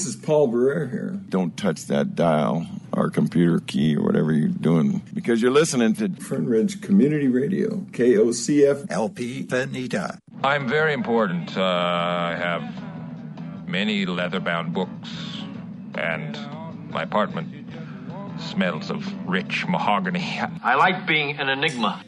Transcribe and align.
this 0.00 0.14
is 0.14 0.16
Paul 0.16 0.48
Barrera 0.48 0.90
here. 0.90 1.20
Don't 1.28 1.54
touch 1.58 1.84
that 1.88 2.14
dial 2.14 2.66
or 2.94 3.10
computer 3.10 3.60
key 3.60 3.96
or 3.96 4.02
whatever 4.02 4.32
you're 4.32 4.48
doing 4.48 5.02
because 5.12 5.42
you're 5.42 5.50
listening 5.50 5.92
to 5.96 6.08
Fern 6.08 6.46
Ridge 6.46 6.80
Community 6.80 7.28
Radio, 7.28 7.84
KOCF 7.90 8.90
LP 8.90 9.44
Veneta. 9.44 10.18
I'm 10.42 10.66
very 10.66 10.94
important. 10.94 11.54
Uh, 11.54 11.62
I 11.62 12.34
have 12.34 13.68
many 13.68 14.06
leather 14.06 14.40
bound 14.40 14.72
books, 14.72 15.10
and 15.94 16.34
my 16.88 17.02
apartment 17.02 17.68
smells 18.40 18.90
of 18.90 19.06
rich 19.28 19.66
mahogany. 19.68 20.40
I 20.64 20.76
like 20.76 21.06
being 21.06 21.36
an 21.38 21.50
enigma. 21.50 22.02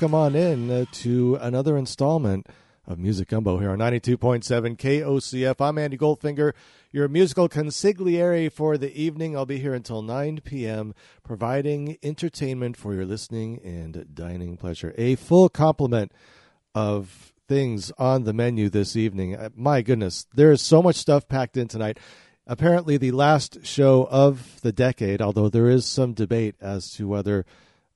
Welcome 0.00 0.14
on 0.14 0.34
in 0.34 0.70
uh, 0.70 0.86
to 0.92 1.36
another 1.42 1.76
installment 1.76 2.46
of 2.86 2.98
Music 2.98 3.28
Gumbo 3.28 3.58
here 3.58 3.72
on 3.72 3.80
92.7 3.80 4.78
KOCF. 4.78 5.60
I'm 5.60 5.76
Andy 5.76 5.98
Goldfinger, 5.98 6.54
your 6.90 7.06
musical 7.06 7.50
consigliere 7.50 8.50
for 8.50 8.78
the 8.78 8.98
evening. 8.98 9.36
I'll 9.36 9.44
be 9.44 9.58
here 9.58 9.74
until 9.74 10.00
9 10.00 10.40
p.m., 10.42 10.94
providing 11.22 11.98
entertainment 12.02 12.78
for 12.78 12.94
your 12.94 13.04
listening 13.04 13.60
and 13.62 14.06
dining 14.14 14.56
pleasure. 14.56 14.94
A 14.96 15.16
full 15.16 15.50
complement 15.50 16.12
of 16.74 17.34
things 17.46 17.92
on 17.98 18.24
the 18.24 18.32
menu 18.32 18.70
this 18.70 18.96
evening. 18.96 19.36
Uh, 19.36 19.50
my 19.54 19.82
goodness, 19.82 20.26
there 20.34 20.50
is 20.50 20.62
so 20.62 20.80
much 20.80 20.96
stuff 20.96 21.28
packed 21.28 21.58
in 21.58 21.68
tonight. 21.68 21.98
Apparently, 22.46 22.96
the 22.96 23.10
last 23.10 23.66
show 23.66 24.08
of 24.10 24.62
the 24.62 24.72
decade, 24.72 25.20
although 25.20 25.50
there 25.50 25.68
is 25.68 25.84
some 25.84 26.14
debate 26.14 26.54
as 26.58 26.90
to 26.92 27.06
whether 27.06 27.44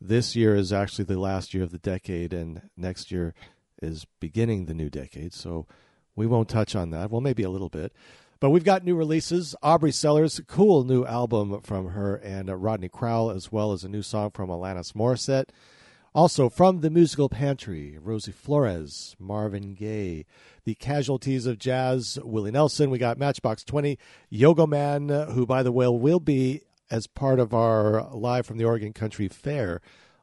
this 0.01 0.37
year 0.37 0.55
is 0.55 0.73
actually 0.73 1.05
the 1.05 1.19
last 1.19 1.55
year 1.55 1.63
of 1.63 1.71
the 1.71 1.79
decade, 1.79 2.33
and 2.33 2.63
next 2.77 3.11
year 3.11 3.35
is 3.81 4.07
beginning 4.21 4.67
the 4.67 4.75
new 4.75 4.91
decade. 4.91 5.33
So 5.33 5.67
we 6.17 6.27
won't 6.27 6.49
touch 6.49 6.75
on 6.77 6.91
that. 6.91 7.11
Well, 7.11 7.21
maybe 7.21 7.43
a 7.43 7.51
little 7.51 7.69
bit. 7.69 7.93
But 8.41 8.51
we've 8.51 8.65
got 8.65 8.85
new 8.85 8.95
releases. 8.95 9.55
Aubrie 9.63 9.95
Sellers, 9.95 10.41
cool 10.47 10.85
new 10.85 11.05
album 11.05 11.61
from 11.63 11.91
her 11.91 12.17
and 12.17 12.51
Rodney 12.63 12.89
Crowell, 12.89 13.31
as 13.31 13.51
well 13.51 13.73
as 13.73 13.85
a 13.85 13.89
new 13.89 14.03
song 14.03 14.31
from 14.31 14.51
Alanis 14.51 14.93
Morissette. 14.93 15.49
Also 16.15 16.49
from 16.49 16.81
the 16.81 16.91
musical 16.91 17.29
pantry, 17.29 17.99
Rosie 18.01 18.31
Flores, 18.31 19.17
Marvin 19.19 19.75
Gaye, 19.75 20.27
the 20.65 20.75
casualties 20.75 21.47
of 21.47 21.59
jazz, 21.59 22.19
Willie 22.23 22.53
Nelson. 22.53 22.91
We 22.91 22.99
got 22.99 23.19
Matchbox 23.19 23.65
20, 23.65 23.99
Yogoman, 24.33 25.33
who, 25.33 25.45
by 25.47 25.63
the 25.63 25.73
way, 25.73 25.89
will 25.89 26.21
be 26.21 26.61
as 26.95 27.09
part 27.09 27.41
of 27.41 27.53
our 27.53 28.09
live 28.15 28.47
from 28.47 28.57
the 28.57 28.65
Oregon 28.65 28.93
Country 28.93 29.27
Fair 29.27 29.81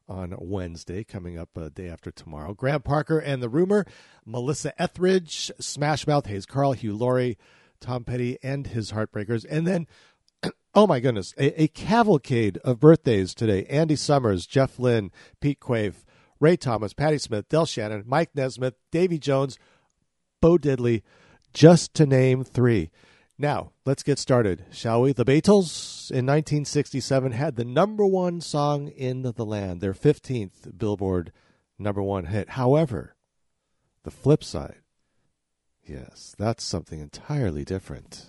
on 0.07 0.33
Wednesday, 0.39 1.03
coming 1.03 1.37
up 1.37 1.57
a 1.57 1.69
day 1.69 1.89
after 1.89 2.11
tomorrow. 2.11 2.53
Graham 2.53 2.81
Parker 2.81 3.19
and 3.19 3.43
the 3.43 3.49
Rumor, 3.49 3.85
Melissa 4.25 4.81
Etheridge, 4.81 5.51
Smash 5.59 6.07
Mouth, 6.07 6.27
Hayes 6.27 6.45
Carll, 6.45 6.71
Hugh 6.71 6.95
Laurie, 6.95 7.37
Tom 7.81 8.05
Petty, 8.05 8.37
and 8.41 8.67
his 8.67 8.93
Heartbreakers. 8.93 9.45
And 9.49 9.67
then, 9.67 9.85
oh 10.73 10.87
my 10.87 11.01
goodness, 11.01 11.33
a, 11.37 11.63
a 11.63 11.67
cavalcade 11.67 12.57
of 12.59 12.79
birthdays 12.79 13.33
today. 13.33 13.65
Andy 13.65 13.97
Summers, 13.97 14.45
Jeff 14.45 14.79
Lynne, 14.79 15.11
Pete 15.41 15.59
Quaife, 15.59 16.05
Ray 16.39 16.55
Thomas, 16.55 16.93
Patti 16.93 17.17
Smith, 17.17 17.49
Del 17.49 17.65
Shannon, 17.65 18.05
Mike 18.05 18.29
Nesmith, 18.33 18.75
Davy 18.91 19.19
Jones, 19.19 19.59
Bo 20.39 20.57
Diddley, 20.57 21.01
just 21.53 21.93
to 21.95 22.05
name 22.05 22.45
three. 22.45 22.91
Now, 23.41 23.71
let's 23.87 24.03
get 24.03 24.19
started, 24.19 24.65
shall 24.69 25.01
we? 25.01 25.13
The 25.13 25.25
Beatles 25.25 26.11
in 26.11 26.27
1967 26.27 27.31
had 27.31 27.55
the 27.55 27.65
number 27.65 28.05
one 28.05 28.39
song 28.39 28.89
in 28.89 29.23
the 29.23 29.43
land, 29.43 29.81
their 29.81 29.95
15th 29.95 30.77
Billboard 30.77 31.31
number 31.79 32.03
one 32.03 32.25
hit. 32.25 32.49
However, 32.49 33.15
the 34.03 34.11
flip 34.11 34.43
side, 34.43 34.81
yes, 35.83 36.35
that's 36.37 36.63
something 36.63 36.99
entirely 36.99 37.65
different. 37.65 38.27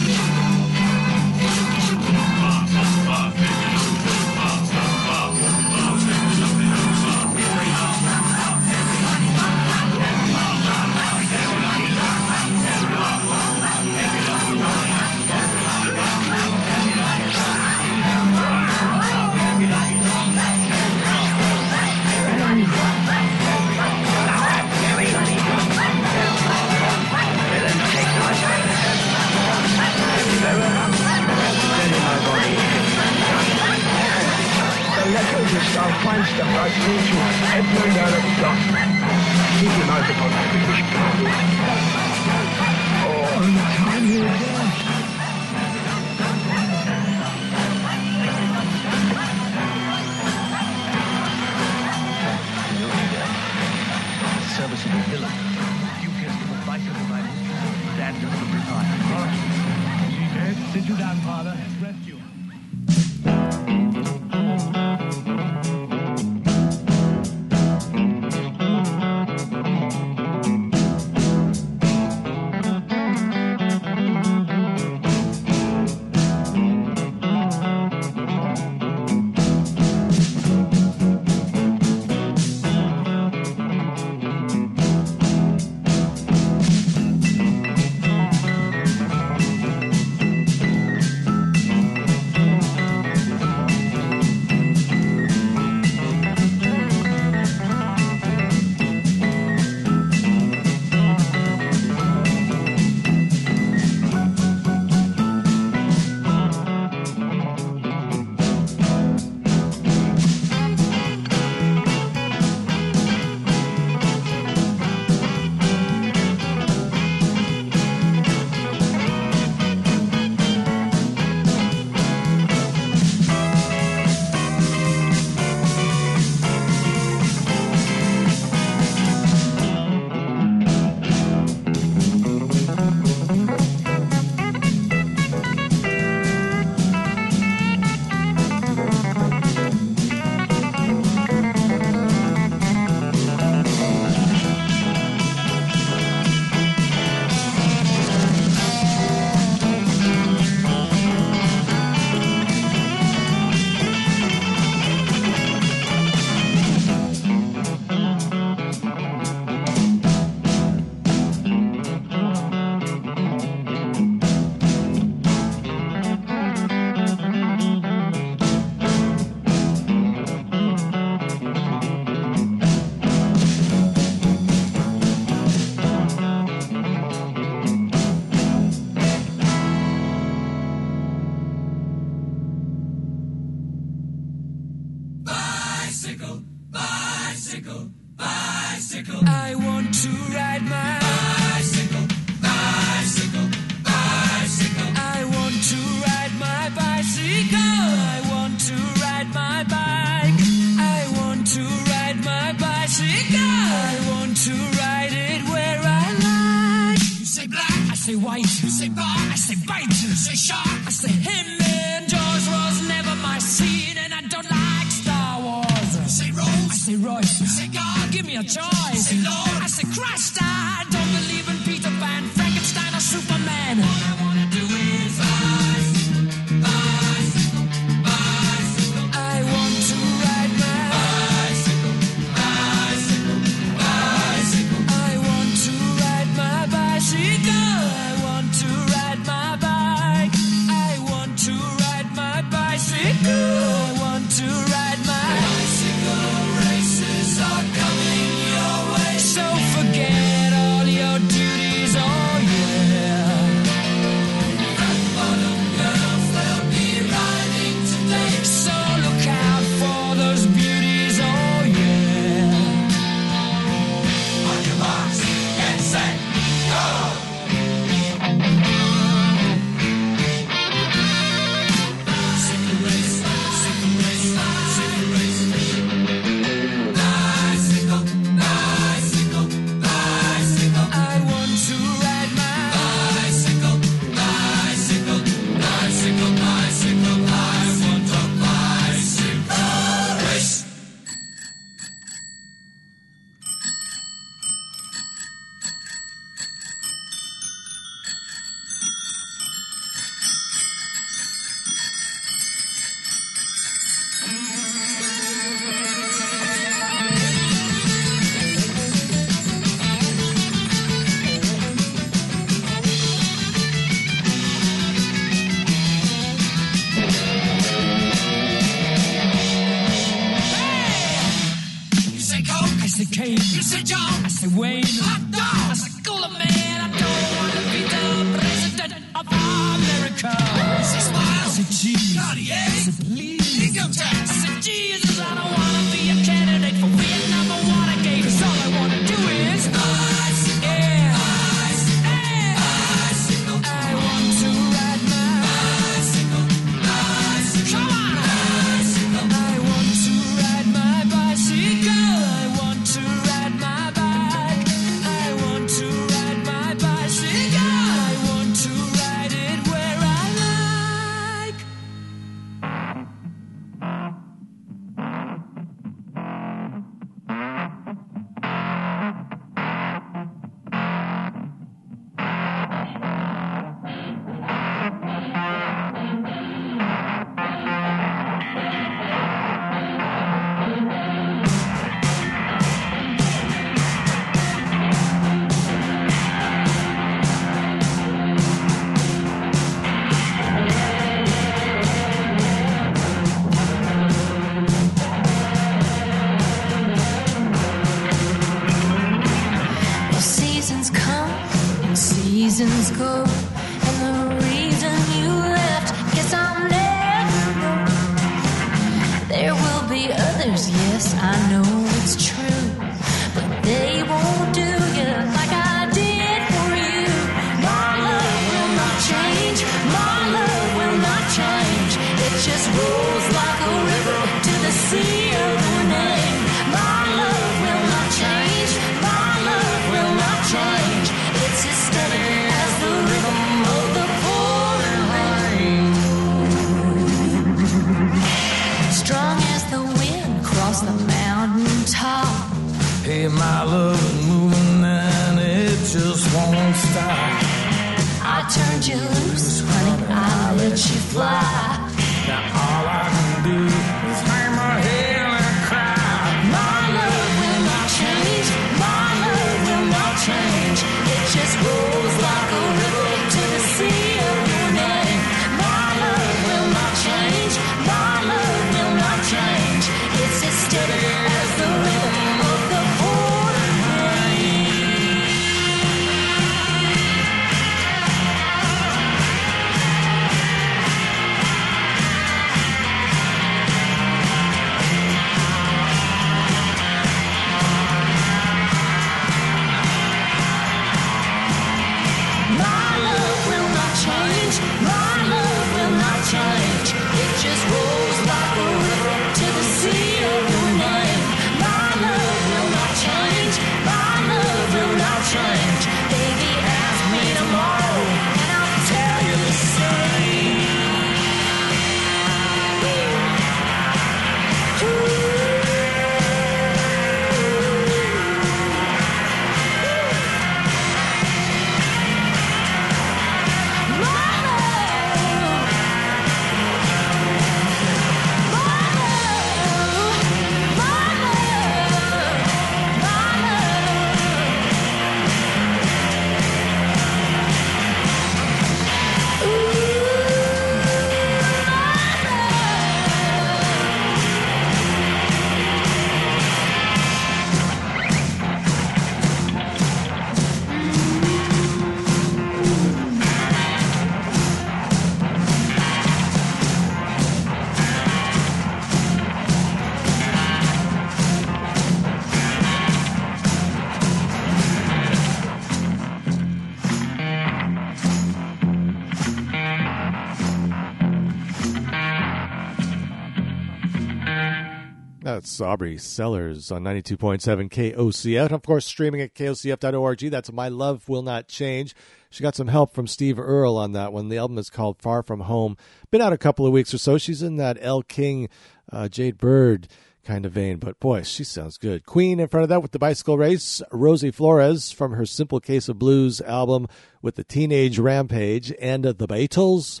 That's 575.54 575.78
Aubrie 575.80 576.00
Sellers 576.00 576.72
on 576.72 576.82
92.7 576.82 577.70
KOCF. 577.70 578.50
Of 578.50 578.62
course, 578.62 578.86
streaming 578.86 579.20
at 579.20 579.34
KOCF.org. 579.34 580.18
That's 580.18 580.50
My 580.50 580.66
Love 580.66 581.08
Will 581.08 581.22
Not 581.22 581.46
Change. 581.46 581.94
She 582.28 582.42
got 582.42 582.56
some 582.56 582.66
help 582.66 582.92
from 582.92 583.06
Steve 583.06 583.38
Earle 583.38 583.76
on 583.76 583.92
that 583.92 584.12
one. 584.12 584.30
The 584.30 584.38
album 584.38 584.58
is 584.58 584.68
called 584.68 585.00
Far 585.00 585.22
From 585.22 585.40
Home. 585.40 585.76
Been 586.10 586.20
out 586.20 586.32
a 586.32 586.38
couple 586.38 586.66
of 586.66 586.72
weeks 586.72 586.92
or 586.92 586.98
so. 586.98 587.18
She's 587.18 587.40
in 587.40 587.56
that 587.58 587.78
Elle 587.80 588.02
King, 588.02 588.48
uh, 588.90 589.06
Jade 589.08 589.38
Bird 589.38 589.86
kind 590.24 590.44
of 590.44 590.50
vein, 590.50 590.78
but 590.78 590.98
boy, 590.98 591.22
she 591.22 591.44
sounds 591.44 591.78
good. 591.78 592.04
Queen 592.04 592.40
in 592.40 592.48
front 592.48 592.64
of 592.64 592.68
that 592.70 592.82
with 592.82 592.90
the 592.90 592.98
bicycle 592.98 593.38
race. 593.38 593.80
Rosie 593.92 594.32
Flores 594.32 594.90
from 594.90 595.12
her 595.12 595.26
Simple 595.26 595.60
Case 595.60 595.88
of 595.88 596.00
Blues 596.00 596.40
album 596.40 596.88
with 597.22 597.36
the 597.36 597.44
Teenage 597.44 598.00
Rampage 598.00 598.72
and 598.80 599.04
the 599.04 599.28
Beatles. 599.28 600.00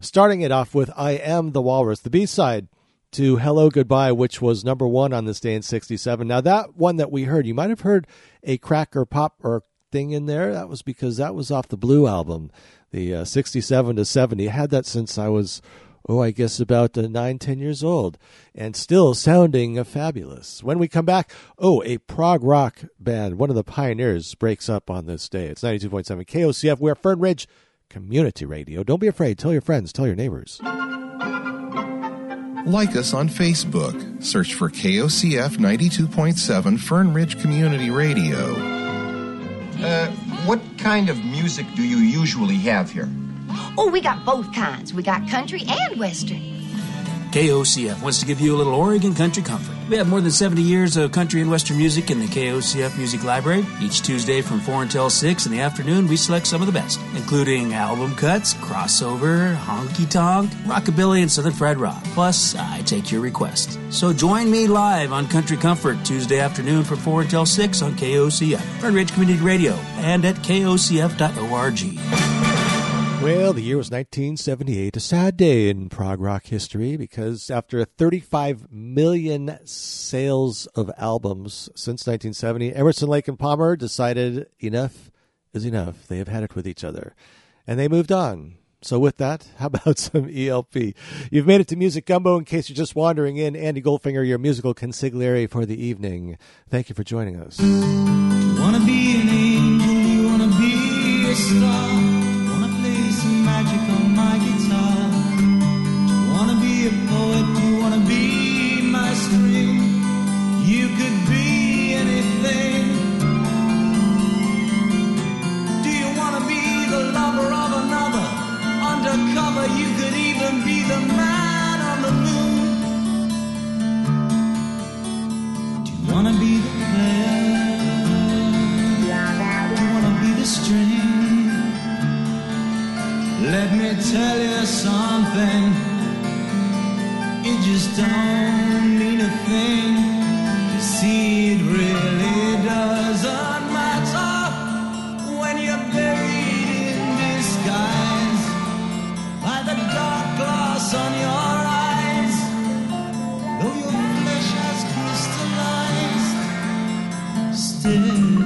Starting 0.00 0.40
it 0.40 0.50
off 0.50 0.74
with 0.74 0.90
I 0.96 1.12
Am 1.12 1.52
the 1.52 1.62
Walrus, 1.62 2.00
the 2.00 2.10
B 2.10 2.26
side 2.26 2.66
to 3.12 3.36
Hello 3.36 3.70
Goodbye, 3.70 4.12
which 4.12 4.40
was 4.42 4.64
number 4.64 4.86
one 4.86 5.12
on 5.12 5.24
this 5.24 5.40
day 5.40 5.54
in 5.54 5.62
67. 5.62 6.26
Now, 6.26 6.40
that 6.40 6.76
one 6.76 6.96
that 6.96 7.10
we 7.10 7.24
heard, 7.24 7.46
you 7.46 7.54
might 7.54 7.70
have 7.70 7.80
heard 7.80 8.06
a 8.42 8.58
cracker 8.58 9.04
pop 9.04 9.36
or 9.42 9.62
thing 9.90 10.10
in 10.10 10.26
there. 10.26 10.52
That 10.52 10.68
was 10.68 10.82
because 10.82 11.16
that 11.16 11.34
was 11.34 11.50
off 11.50 11.68
the 11.68 11.76
Blue 11.76 12.06
album, 12.06 12.50
the 12.90 13.14
uh, 13.14 13.24
67 13.24 13.96
to 13.96 14.04
70. 14.04 14.48
I 14.48 14.52
had 14.52 14.70
that 14.70 14.86
since 14.86 15.16
I 15.18 15.28
was, 15.28 15.62
oh, 16.08 16.22
I 16.22 16.30
guess 16.30 16.60
about 16.60 16.96
uh, 16.98 17.02
nine, 17.02 17.38
ten 17.38 17.58
years 17.58 17.82
old, 17.82 18.18
and 18.54 18.76
still 18.76 19.14
sounding 19.14 19.82
fabulous. 19.84 20.62
When 20.62 20.78
we 20.78 20.88
come 20.88 21.06
back, 21.06 21.30
oh, 21.58 21.82
a 21.84 21.98
prog 21.98 22.44
rock 22.44 22.82
band, 23.00 23.38
one 23.38 23.50
of 23.50 23.56
the 23.56 23.64
pioneers, 23.64 24.34
breaks 24.34 24.68
up 24.68 24.90
on 24.90 25.06
this 25.06 25.28
day. 25.28 25.46
It's 25.46 25.62
92.7 25.62 26.26
KOCF. 26.26 26.78
We're 26.78 26.94
Fern 26.94 27.20
Ridge 27.20 27.48
Community 27.88 28.44
Radio. 28.44 28.82
Don't 28.82 29.00
be 29.00 29.06
afraid. 29.06 29.38
Tell 29.38 29.52
your 29.52 29.62
friends, 29.62 29.92
tell 29.92 30.06
your 30.06 30.16
neighbors. 30.16 30.60
Like 32.68 32.96
us 32.96 33.14
on 33.14 33.30
Facebook. 33.30 34.22
Search 34.22 34.52
for 34.52 34.68
KOCF 34.68 35.56
92.7 35.56 36.78
Fern 36.78 37.14
Ridge 37.14 37.40
Community 37.40 37.88
Radio. 37.88 38.36
Uh, 39.80 40.10
what 40.44 40.60
kind 40.76 41.08
of 41.08 41.16
music 41.24 41.64
do 41.76 41.82
you 41.82 41.96
usually 41.96 42.56
have 42.56 42.90
here? 42.90 43.08
Oh, 43.78 43.88
we 43.90 44.02
got 44.02 44.22
both 44.26 44.52
kinds. 44.52 44.92
We 44.92 45.02
got 45.02 45.26
country 45.30 45.62
and 45.66 45.98
western. 45.98 46.57
KOCF 47.28 48.02
wants 48.02 48.20
to 48.20 48.26
give 48.26 48.40
you 48.40 48.54
a 48.54 48.58
little 48.58 48.74
Oregon 48.74 49.14
country 49.14 49.42
comfort. 49.42 49.74
We 49.88 49.96
have 49.96 50.08
more 50.08 50.20
than 50.20 50.30
70 50.30 50.62
years 50.62 50.96
of 50.96 51.12
country 51.12 51.40
and 51.40 51.50
western 51.50 51.78
music 51.78 52.10
in 52.10 52.18
the 52.18 52.26
KOCF 52.26 52.96
Music 52.98 53.24
Library. 53.24 53.64
Each 53.80 54.02
Tuesday 54.02 54.42
from 54.42 54.60
4 54.60 54.82
until 54.82 55.08
6 55.08 55.46
in 55.46 55.52
the 55.52 55.60
afternoon, 55.60 56.08
we 56.08 56.16
select 56.16 56.46
some 56.46 56.60
of 56.60 56.66
the 56.66 56.72
best, 56.72 57.00
including 57.14 57.74
album 57.74 58.14
cuts, 58.14 58.54
crossover, 58.54 59.56
honky 59.56 60.08
tonk, 60.08 60.50
rockabilly, 60.66 61.22
and 61.22 61.30
southern 61.30 61.52
fried 61.52 61.78
rock. 61.78 62.02
Plus, 62.14 62.54
I 62.54 62.82
take 62.82 63.10
your 63.10 63.20
requests. 63.20 63.78
So 63.90 64.12
join 64.12 64.50
me 64.50 64.66
live 64.66 65.12
on 65.12 65.26
Country 65.28 65.56
Comfort 65.56 66.04
Tuesday 66.04 66.40
afternoon 66.40 66.84
from 66.84 66.98
4 66.98 67.22
until 67.22 67.46
6 67.46 67.82
on 67.82 67.92
KOCF, 67.92 68.60
Fern 68.80 68.94
Ridge 68.94 69.12
Community 69.12 69.42
Radio, 69.42 69.72
and 69.98 70.24
at 70.24 70.36
kocf.org. 70.36 72.37
Well, 73.22 73.52
the 73.52 73.62
year 73.62 73.76
was 73.76 73.90
1978, 73.90 74.96
a 74.96 75.00
sad 75.00 75.36
day 75.36 75.68
in 75.68 75.88
prog 75.88 76.20
rock 76.20 76.46
history 76.46 76.96
because 76.96 77.50
after 77.50 77.84
35 77.84 78.70
million 78.70 79.58
sales 79.64 80.66
of 80.74 80.90
albums 80.96 81.68
since 81.74 82.06
1970, 82.06 82.74
Emerson, 82.74 83.08
Lake, 83.08 83.26
and 83.26 83.38
Palmer 83.38 83.74
decided 83.74 84.46
enough 84.60 85.10
is 85.52 85.64
enough. 85.64 86.06
They 86.06 86.18
have 86.18 86.28
had 86.28 86.44
it 86.44 86.54
with 86.54 86.66
each 86.68 86.84
other. 86.84 87.14
And 87.66 87.78
they 87.78 87.88
moved 87.88 88.12
on. 88.12 88.54
So, 88.80 89.00
with 89.00 89.16
that, 89.16 89.48
how 89.56 89.66
about 89.66 89.98
some 89.98 90.30
ELP? 90.32 90.94
You've 91.30 91.46
made 91.46 91.60
it 91.60 91.68
to 91.68 91.76
Music 91.76 92.06
Gumbo 92.06 92.38
in 92.38 92.44
case 92.44 92.68
you're 92.68 92.76
just 92.76 92.94
wandering 92.94 93.36
in. 93.36 93.56
Andy 93.56 93.82
Goldfinger, 93.82 94.26
your 94.26 94.38
musical 94.38 94.74
consigliere 94.74 95.50
for 95.50 95.66
the 95.66 95.82
evening. 95.84 96.38
Thank 96.70 96.88
you 96.88 96.94
for 96.94 97.02
joining 97.02 97.40
us. 97.40 97.58
Wanna 97.58 98.80
be 98.86 99.20
an 99.20 99.28
angel, 99.28 99.92
you 99.92 100.28
wanna 100.28 100.46
be 100.58 101.30
a 101.30 101.34
star. 101.34 102.07
Let 133.52 133.68
me 133.76 133.90
tell 134.12 134.38
you 134.38 134.64
something. 134.64 135.74
It 137.44 137.60
just 137.68 137.94
don't 137.98 138.98
mean 138.98 139.20
a 139.20 139.30
thing. 139.44 139.92
You 140.72 140.80
see, 140.80 141.52
it 141.52 141.60
really 141.60 142.64
doesn't 142.64 143.64
matter 143.76 144.32
when 145.38 145.58
you're 145.58 145.86
buried 145.92 146.68
in 146.92 146.98
disguise 147.20 148.44
by 149.44 149.58
the 149.68 149.76
dark 149.92 150.26
glass 150.38 150.94
on 150.94 151.12
your 151.26 151.58
eyes. 151.92 152.36
Though 153.60 153.78
your 153.84 154.06
flesh 154.16 154.50
has 154.62 154.80
crystallized, 154.94 156.32
still. 157.54 158.37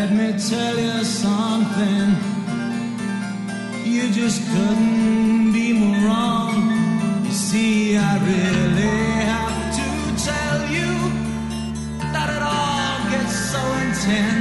Let 0.00 0.12
me 0.12 0.32
tell 0.32 0.78
you 0.78 1.04
something. 1.04 2.08
You 3.84 4.10
just 4.10 4.40
couldn't 4.50 5.52
be 5.52 5.74
more 5.74 6.06
wrong. 6.06 6.54
You 7.26 7.32
see, 7.32 7.98
I 7.98 8.12
really 8.30 8.96
have 9.32 9.58
to 9.78 9.88
tell 10.24 10.60
you 10.76 10.90
that 12.14 12.28
it 12.36 12.42
all 12.42 13.10
gets 13.12 13.36
so 13.52 13.62
intense. 13.84 14.39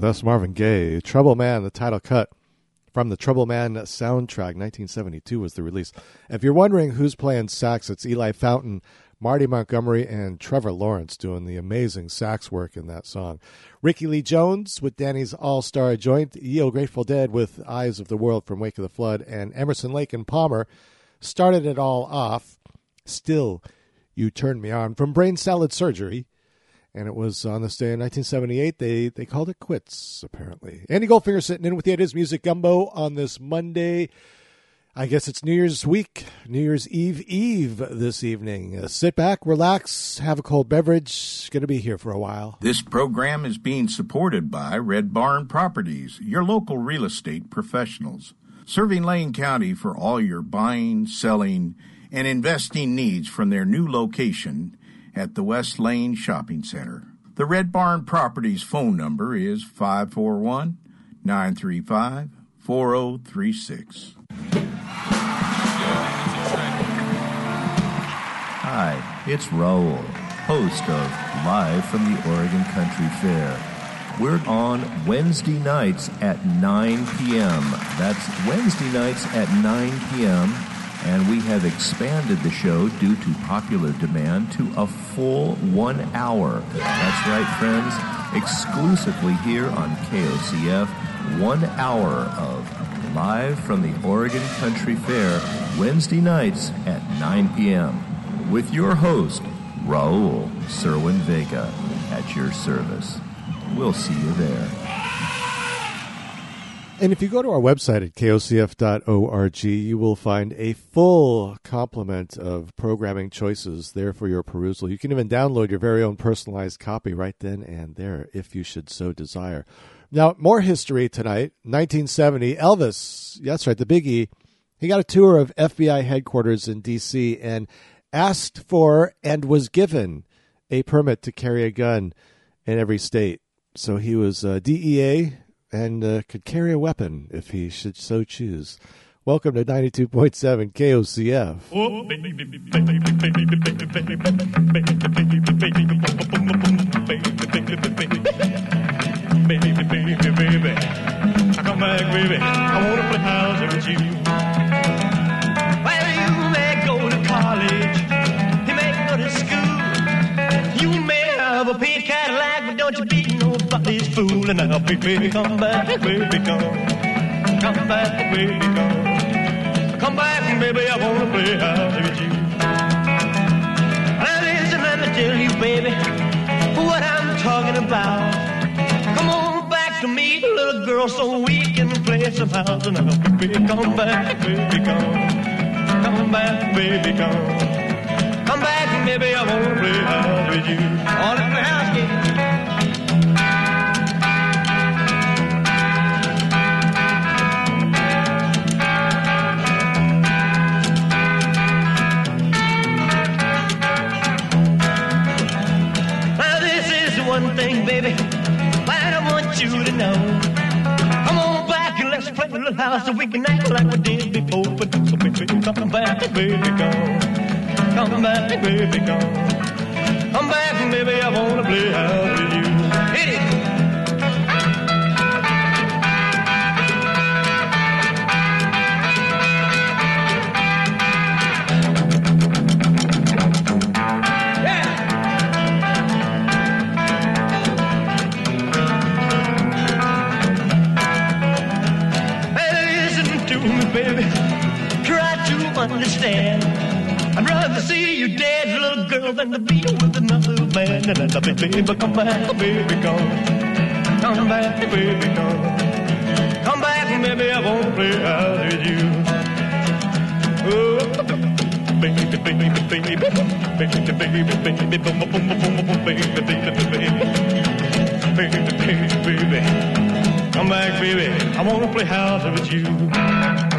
That's 0.00 0.22
Marvin 0.22 0.54
Gaye. 0.54 0.98
Trouble 1.00 1.34
Man, 1.34 1.62
the 1.62 1.68
title 1.68 2.00
cut 2.00 2.30
from 2.90 3.10
the 3.10 3.18
Trouble 3.18 3.44
Man 3.44 3.74
soundtrack. 3.74 4.56
1972 4.56 5.38
was 5.38 5.52
the 5.52 5.62
release. 5.62 5.92
If 6.30 6.42
you're 6.42 6.54
wondering 6.54 6.92
who's 6.92 7.14
playing 7.14 7.48
sax, 7.48 7.90
it's 7.90 8.06
Eli 8.06 8.32
Fountain, 8.32 8.80
Marty 9.20 9.46
Montgomery, 9.46 10.08
and 10.08 10.40
Trevor 10.40 10.72
Lawrence 10.72 11.18
doing 11.18 11.44
the 11.44 11.58
amazing 11.58 12.08
sax 12.08 12.50
work 12.50 12.78
in 12.78 12.86
that 12.86 13.04
song. 13.04 13.40
Rickie 13.82 14.06
Lee 14.06 14.22
Jones 14.22 14.80
with 14.80 14.96
Danny's 14.96 15.34
All 15.34 15.60
Star 15.60 15.94
Joint, 15.96 16.34
Yo 16.34 16.70
Grateful 16.70 17.04
Dead 17.04 17.30
with 17.30 17.60
Eyes 17.68 18.00
of 18.00 18.08
the 18.08 18.16
World 18.16 18.46
from 18.46 18.58
Wake 18.58 18.78
of 18.78 18.82
the 18.82 18.88
Flood, 18.88 19.20
and 19.28 19.52
Emerson 19.54 19.92
Lake 19.92 20.14
and 20.14 20.26
Palmer 20.26 20.66
started 21.20 21.66
it 21.66 21.78
all 21.78 22.06
off. 22.06 22.58
Still, 23.04 23.62
You 24.14 24.30
Turn 24.30 24.62
Me 24.62 24.70
On 24.70 24.94
from 24.94 25.12
Brain 25.12 25.36
Salad 25.36 25.74
Surgery 25.74 26.24
and 26.94 27.06
it 27.06 27.14
was 27.14 27.44
on 27.44 27.62
this 27.62 27.76
day 27.76 27.92
in 27.92 28.00
1978. 28.00 28.78
They 28.78 29.08
they 29.08 29.26
called 29.26 29.48
it 29.48 29.60
quits. 29.60 30.22
Apparently, 30.22 30.84
Andy 30.88 31.06
Goldfinger 31.06 31.42
sitting 31.42 31.66
in 31.66 31.76
with 31.76 31.84
the 31.84 31.92
It 31.92 32.00
Is 32.00 32.14
Music 32.14 32.42
Gumbo 32.42 32.86
on 32.88 33.14
this 33.14 33.40
Monday. 33.40 34.08
I 34.96 35.06
guess 35.06 35.28
it's 35.28 35.44
New 35.44 35.52
Year's 35.52 35.86
week, 35.86 36.26
New 36.48 36.58
Year's 36.58 36.88
Eve 36.88 37.20
Eve 37.22 37.76
this 37.76 38.24
evening. 38.24 38.76
Uh, 38.76 38.88
sit 38.88 39.14
back, 39.14 39.38
relax, 39.46 40.18
have 40.18 40.40
a 40.40 40.42
cold 40.42 40.68
beverage. 40.68 41.48
Going 41.50 41.60
to 41.60 41.68
be 41.68 41.78
here 41.78 41.96
for 41.96 42.10
a 42.10 42.18
while. 42.18 42.58
This 42.60 42.82
program 42.82 43.44
is 43.44 43.56
being 43.56 43.86
supported 43.86 44.50
by 44.50 44.76
Red 44.76 45.14
Barn 45.14 45.46
Properties, 45.46 46.18
your 46.20 46.42
local 46.42 46.76
real 46.76 47.04
estate 47.04 47.50
professionals, 47.50 48.34
serving 48.66 49.04
Lane 49.04 49.32
County 49.32 49.74
for 49.74 49.96
all 49.96 50.20
your 50.20 50.42
buying, 50.42 51.06
selling, 51.06 51.76
and 52.10 52.26
investing 52.26 52.96
needs 52.96 53.28
from 53.28 53.50
their 53.50 53.64
new 53.64 53.88
location 53.88 54.76
at 55.14 55.34
the 55.34 55.42
West 55.42 55.78
Lane 55.78 56.14
Shopping 56.14 56.62
Center. 56.62 57.06
The 57.34 57.46
Red 57.46 57.72
Barn 57.72 58.04
Properties 58.04 58.62
phone 58.62 58.96
number 58.96 59.34
is 59.34 59.64
541 59.64 60.78
935 61.24 62.30
4036. 62.58 64.14
Hi, 68.62 69.22
it's 69.26 69.46
Raul, 69.46 69.96
host 70.46 70.82
of 70.84 71.10
Live 71.44 71.84
from 71.86 72.04
the 72.04 72.30
Oregon 72.30 72.64
Country 72.64 73.08
Fair. 73.20 73.58
We're 74.20 74.40
on 74.46 75.06
Wednesday 75.06 75.58
nights 75.58 76.10
at 76.20 76.44
9 76.44 77.06
p.m. 77.16 77.62
That's 77.98 78.46
Wednesday 78.46 78.90
nights 78.92 79.24
at 79.34 79.48
9 79.62 79.90
p.m. 80.10 80.52
And 81.04 81.28
we 81.28 81.40
have 81.40 81.64
expanded 81.64 82.38
the 82.40 82.50
show 82.50 82.88
due 82.88 83.16
to 83.16 83.34
popular 83.46 83.92
demand 83.92 84.52
to 84.52 84.70
a 84.76 84.86
full 84.86 85.54
one 85.56 86.00
hour. 86.14 86.62
That's 86.74 87.26
right, 87.28 87.46
friends. 87.58 87.94
Exclusively 88.36 89.34
here 89.44 89.66
on 89.66 89.96
KOCF, 89.96 90.88
one 91.40 91.64
hour 91.64 92.30
of 92.38 93.14
Live 93.14 93.58
from 93.60 93.82
the 93.82 94.06
Oregon 94.06 94.42
Country 94.58 94.94
Fair, 94.94 95.40
Wednesday 95.78 96.20
nights 96.20 96.70
at 96.86 97.02
9 97.18 97.48
p.m. 97.56 98.50
With 98.52 98.72
your 98.72 98.94
host, 98.94 99.42
Raul 99.84 100.48
Serwin 100.66 101.18
Vega, 101.26 101.72
at 102.10 102.36
your 102.36 102.52
service. 102.52 103.18
We'll 103.74 103.92
see 103.92 104.14
you 104.14 104.32
there. 104.34 104.68
And 107.00 107.12
if 107.12 107.22
you 107.22 107.28
go 107.28 107.40
to 107.40 107.50
our 107.50 107.60
website 107.60 108.04
at 108.04 108.14
kocf.org, 108.14 109.64
you 109.64 109.96
will 109.96 110.16
find 110.16 110.52
a 110.52 110.74
full 110.74 111.56
complement 111.64 112.36
of 112.36 112.76
programming 112.76 113.30
choices 113.30 113.92
there 113.92 114.12
for 114.12 114.28
your 114.28 114.42
perusal. 114.42 114.90
You 114.90 114.98
can 114.98 115.10
even 115.10 115.26
download 115.26 115.70
your 115.70 115.78
very 115.78 116.02
own 116.02 116.16
personalized 116.16 116.78
copy 116.78 117.14
right 117.14 117.34
then 117.38 117.62
and 117.62 117.94
there 117.94 118.28
if 118.34 118.54
you 118.54 118.62
should 118.62 118.90
so 118.90 119.12
desire. 119.14 119.64
Now, 120.10 120.34
more 120.38 120.60
history 120.60 121.08
tonight. 121.08 121.52
1970, 121.62 122.56
Elvis, 122.56 123.40
that's 123.42 123.66
right, 123.66 123.78
the 123.78 123.86
Biggie, 123.86 124.28
he 124.76 124.86
got 124.86 125.00
a 125.00 125.04
tour 125.04 125.38
of 125.38 125.56
FBI 125.56 126.04
headquarters 126.04 126.68
in 126.68 126.82
D.C. 126.82 127.38
and 127.40 127.66
asked 128.12 128.62
for 128.68 129.14
and 129.22 129.46
was 129.46 129.70
given 129.70 130.24
a 130.70 130.82
permit 130.82 131.22
to 131.22 131.32
carry 131.32 131.64
a 131.64 131.70
gun 131.70 132.12
in 132.66 132.78
every 132.78 132.98
state 132.98 133.40
so 133.74 133.96
he 133.96 134.16
was 134.16 134.44
uh, 134.44 134.58
DEA 134.62 135.32
and 135.72 136.02
uh, 136.04 136.22
could 136.28 136.44
carry 136.44 136.72
a 136.72 136.78
weapon 136.78 137.28
if 137.30 137.50
he 137.50 137.68
should 137.68 137.96
so 137.96 138.24
choose. 138.24 138.78
Welcome 139.24 139.54
to 139.54 139.64
92.7 139.64 140.72
KOCF. 140.72 141.60
Where 155.84 156.10
you 156.14 156.50
may 156.50 156.82
go 156.86 157.08
to 157.08 157.28
college. 157.28 158.09
Nobody's 164.20 164.44
fool. 164.44 164.50
And 164.50 164.70
now, 164.70 164.78
baby, 164.78 165.30
come 165.30 165.56
back, 165.56 166.00
baby, 166.00 166.38
come, 166.44 166.60
come 167.60 167.88
back, 167.88 168.32
baby, 168.32 168.58
come. 168.58 169.98
Come 169.98 170.16
back, 170.16 170.60
baby, 170.60 170.88
I 170.88 170.96
wanna 170.96 171.30
play 171.30 171.56
house 171.58 171.94
with 171.94 172.20
you. 172.20 172.28
Now 174.18 174.40
listen, 174.42 174.80
let 174.82 175.00
me 175.00 175.06
tell 175.14 175.36
you, 175.36 175.50
baby, 175.60 175.92
what 176.76 177.02
I'm 177.02 177.36
talking 177.38 177.84
about. 177.84 178.34
Come 179.16 179.28
on 179.28 179.68
back 179.68 180.00
to 180.00 180.08
me, 180.08 180.40
little 180.40 180.86
girl, 180.86 181.08
so 181.08 181.38
we 181.40 181.60
can 181.72 181.90
play 182.04 182.30
some 182.30 182.48
house 182.48 182.86
and 182.86 182.94
now, 182.94 183.36
baby, 183.38 183.54
come 183.66 183.96
back, 183.96 184.38
baby, 184.40 184.84
come. 184.84 185.40
Come 186.02 186.30
back, 186.32 186.74
baby, 186.74 187.16
come. 187.16 188.46
Come 188.46 188.60
back, 188.60 189.06
baby, 189.06 189.34
I 189.34 189.42
wanna 189.44 189.80
play 189.80 189.98
house 190.12 190.48
with 190.50 190.66
you. 190.68 190.78
On 191.06 191.36
the 191.36 191.62
house 191.62 191.96
game. 191.96 192.39
Baby, 208.00 208.16
that 208.86 209.12
I 209.12 209.30
want 209.30 209.60
you 209.60 209.84
to 209.84 209.92
know. 209.92 210.14
Come 211.26 211.38
on 211.38 211.68
back 211.68 212.00
and 212.00 212.08
let's 212.10 212.30
play 212.30 212.46
a 212.46 212.50
little 212.50 212.72
house 212.72 213.04
so 213.04 213.12
we 213.12 213.26
can 213.26 213.44
act 213.46 213.70
like 213.70 213.90
we 213.90 213.98
did 213.98 214.32
before. 214.32 214.64
But 214.74 214.92
so 215.08 215.16
baby, 215.16 215.46
come 215.46 215.88
back, 215.90 216.20
baby, 216.32 216.56
come. 216.80 217.20
Come 217.94 218.22
back, 218.22 218.62
baby, 218.62 218.98
come. 219.04 219.34
Come 220.32 220.48
back, 220.48 220.74
and 220.80 220.90
baby, 220.90 221.20
I 221.20 221.28
wanna 221.28 221.62
play 221.62 221.90
house 221.92 222.40
with 222.40 222.52
you. 222.54 222.64
Hit 223.16 223.28
it. 223.36 223.79
I'd 246.18 247.48
rather 247.48 247.80
see 247.80 248.18
you 248.18 248.36
dead, 248.36 248.80
little 248.80 249.08
girl, 249.08 249.32
than 249.32 249.52
to 249.52 249.58
be 249.60 249.80
with 249.80 250.16
another 250.16 250.66
man. 250.74 251.08
And 251.08 251.36
I 251.36 251.40
baby, 251.40 251.68
baby, 251.68 251.94
come 251.94 252.12
back, 252.12 252.58
baby, 252.58 252.94
come. 253.00 253.30
Come 254.20 254.48
back, 254.48 254.80
baby, 254.90 255.34
come. 255.34 255.60
Come 256.64 256.80
back, 256.80 257.22
baby, 257.22 257.52
I 257.52 257.60
wanna 257.60 257.90
play 257.94 258.16
house 258.18 258.58
with 258.58 258.86
you. 258.86 259.00
Oh, 260.66 260.98
baby, 262.00 262.24
baby, 262.26 262.68
baby, 262.90 262.90
baby, 262.90 263.16
baby, 263.78 264.00
baby, 264.10 264.42
baby, 264.50 264.98
boom, 264.98 265.30
baby, 265.38 266.26
baby, 266.26 266.44
baby, 266.44 266.74
baby, 268.36 268.60
baby, 268.74 269.24
baby. 269.24 269.60
Come 270.52 270.68
back, 270.68 271.00
baby. 271.00 271.28
I 271.56 271.62
wanna 271.62 271.92
play 271.92 272.04
house 272.04 272.44
with 272.44 272.72
you. 272.72 273.69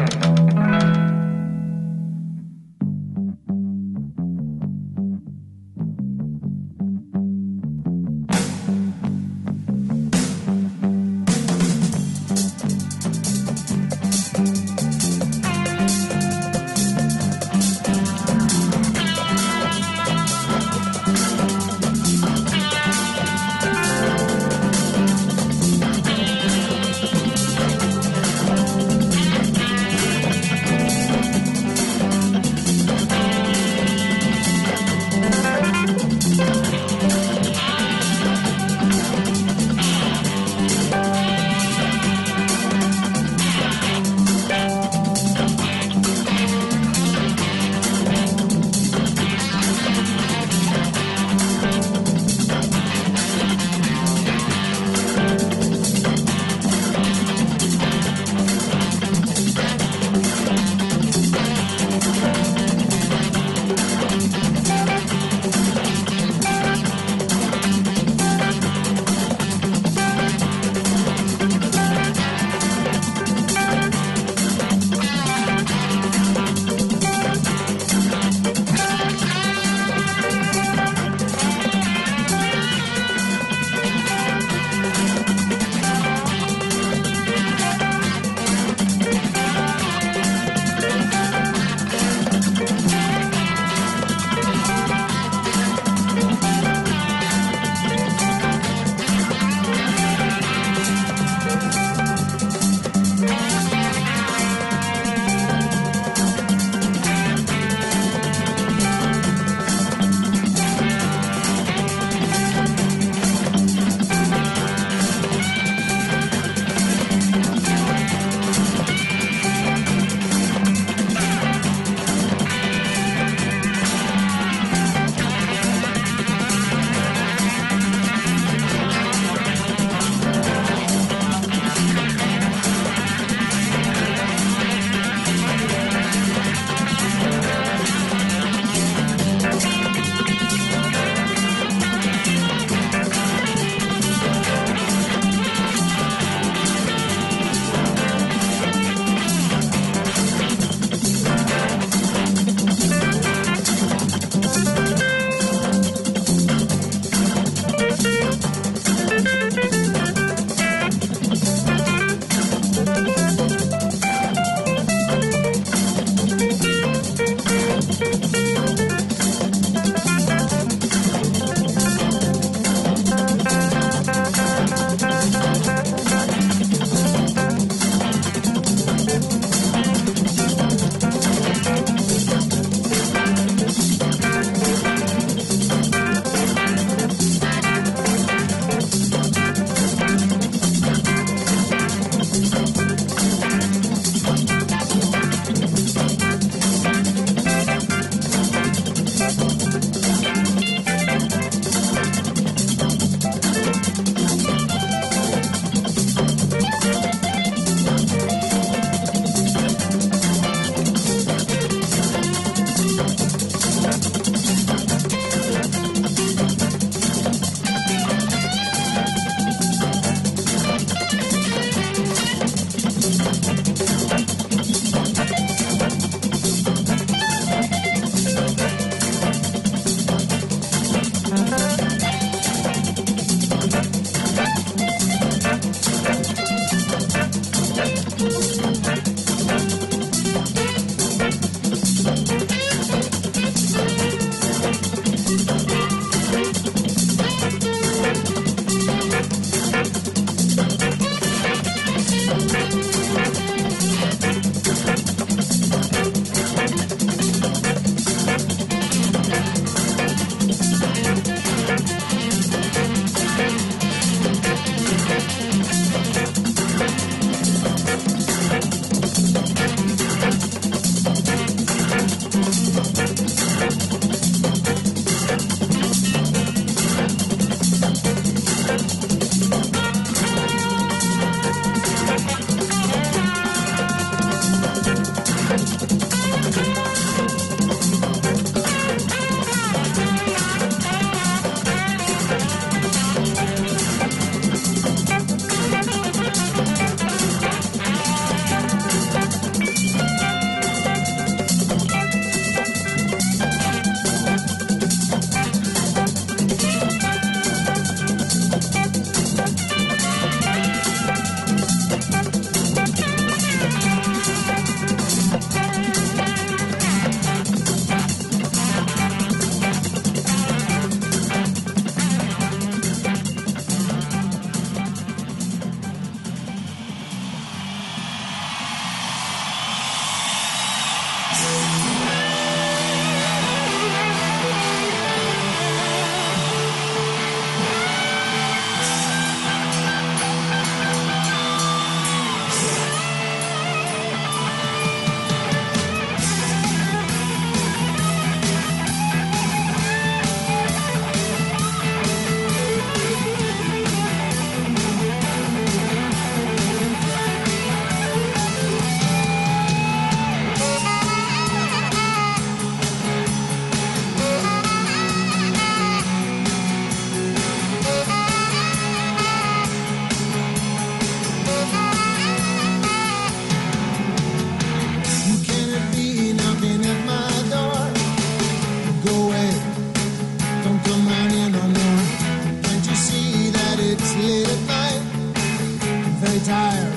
Tired 386.40 386.94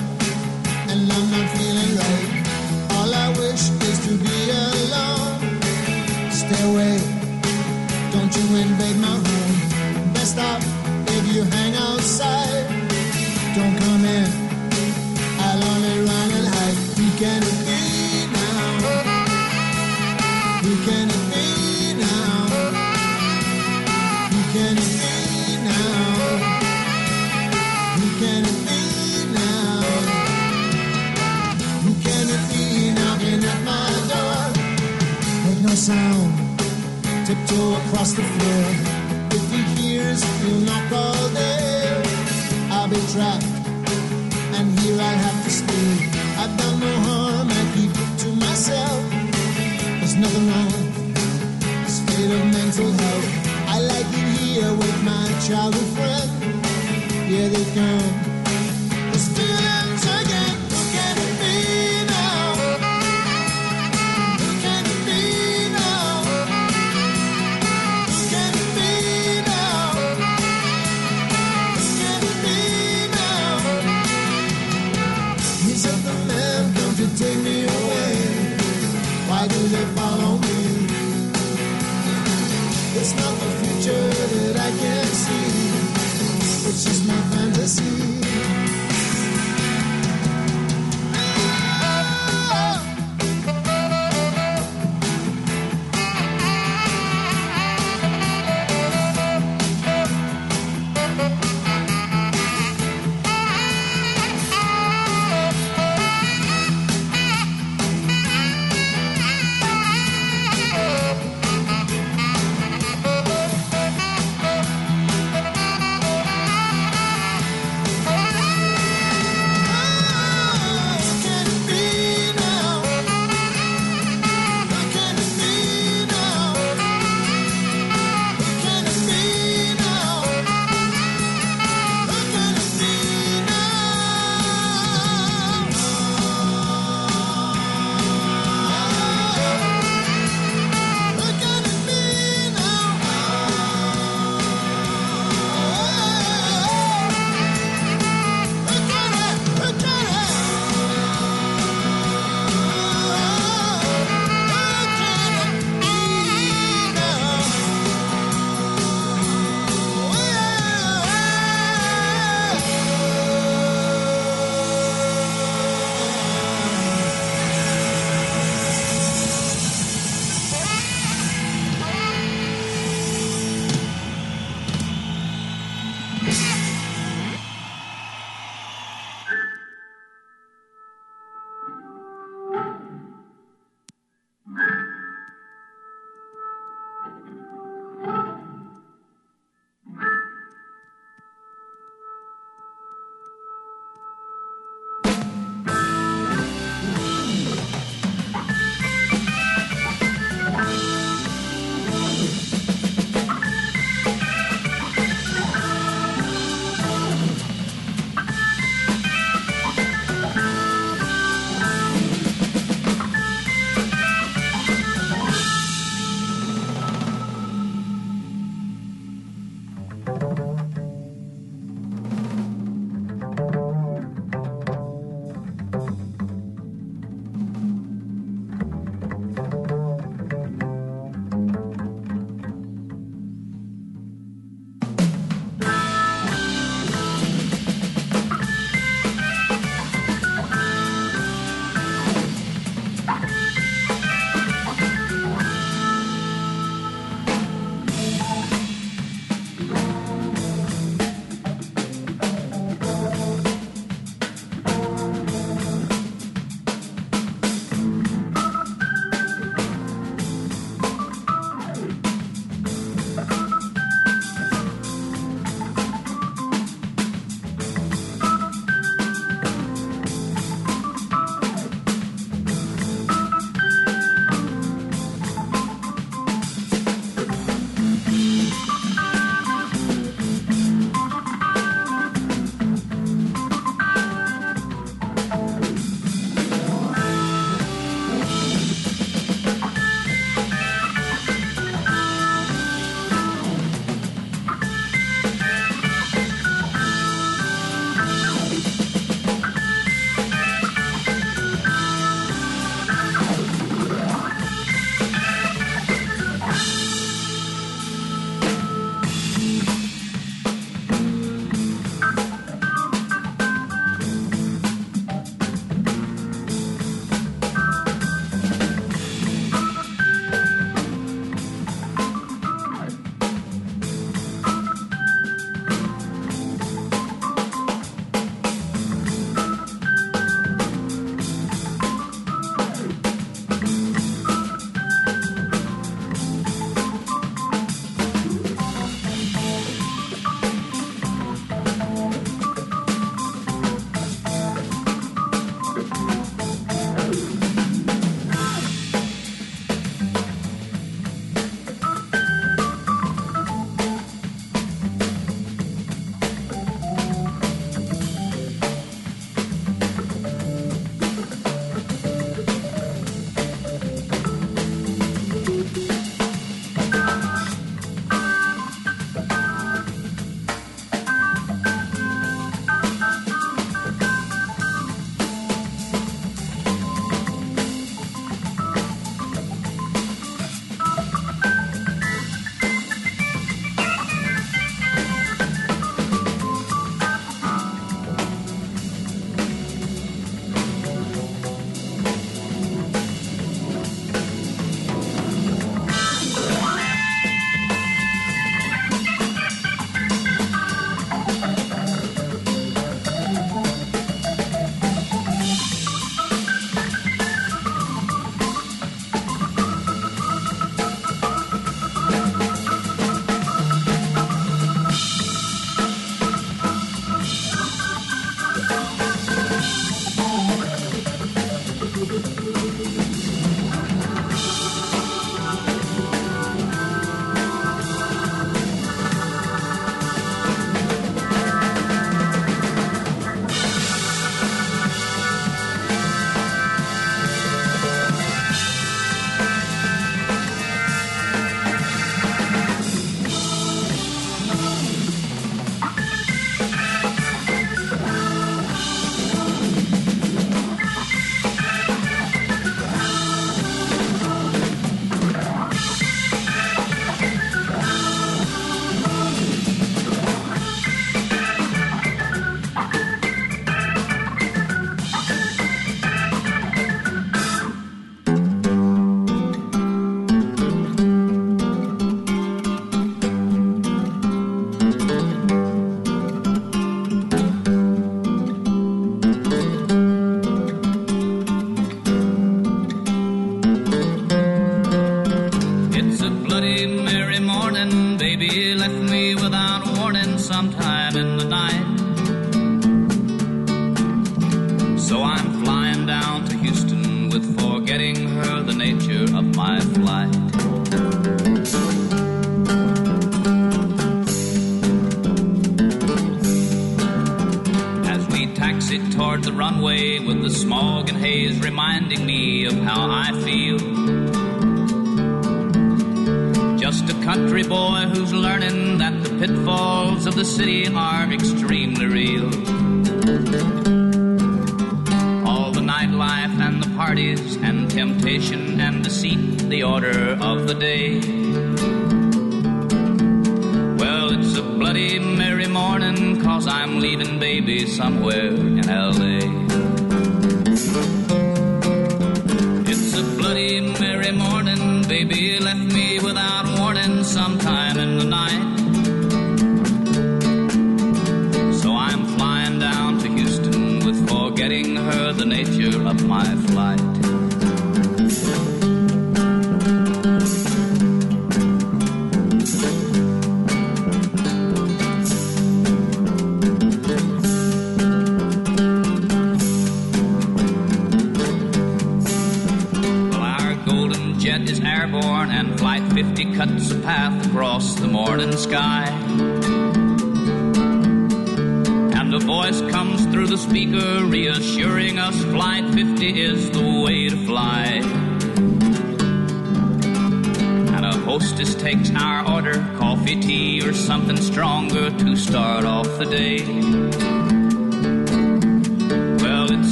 and 0.88 1.12
I'm 1.12 1.30
not 1.30 1.48
feeling 1.56 1.92
right. 1.96 2.28
All 2.92 3.14
I 3.14 3.28
wish 3.38 3.68
is 3.88 3.98
to 4.06 4.16
be 4.16 4.50
alone. 4.50 5.60
Stay 6.30 6.62
away, 6.70 6.98
don't 8.12 8.32
you 8.36 8.56
invade 8.56 8.96
my 8.96 9.14
home. 9.26 10.12
Best 10.14 10.38
off 10.38 10.64
if 11.08 11.34
you 11.34 11.42
hang 11.44 11.74
outside. 11.74 12.45
Sound. 35.86 36.34
Tiptoe 37.24 37.76
across 37.82 38.10
the 38.12 38.22
floor. 38.34 38.64
If 39.30 39.44
he 39.52 39.62
hears, 39.78 40.20
he'll 40.42 40.62
knock 40.66 40.90
all 40.90 41.28
day. 41.28 42.02
I'll 42.72 42.88
be 42.88 43.00
trapped, 43.12 43.46
and 44.56 44.66
here 44.80 44.98
I'll 45.00 45.20
have 45.26 45.44
to 45.44 45.50
stay. 45.62 45.90
I've 46.40 46.54
done 46.58 46.80
no 46.80 46.92
harm, 47.06 47.48
I 47.60 47.62
keep 47.76 47.92
it 48.04 48.12
to 48.22 48.28
myself. 48.46 49.00
There's 50.00 50.16
nothing 50.16 50.46
wrong. 50.50 50.74
State 51.86 52.32
of 52.36 52.44
mental 52.58 52.90
health. 52.90 53.28
I 53.74 53.78
like 53.92 54.10
it 54.20 54.28
here 54.40 54.72
with 54.82 54.98
my 55.04 55.24
childhood 55.46 55.90
friend. 55.94 56.30
Here 57.30 57.48
they 57.48 57.64
come. 57.78 58.25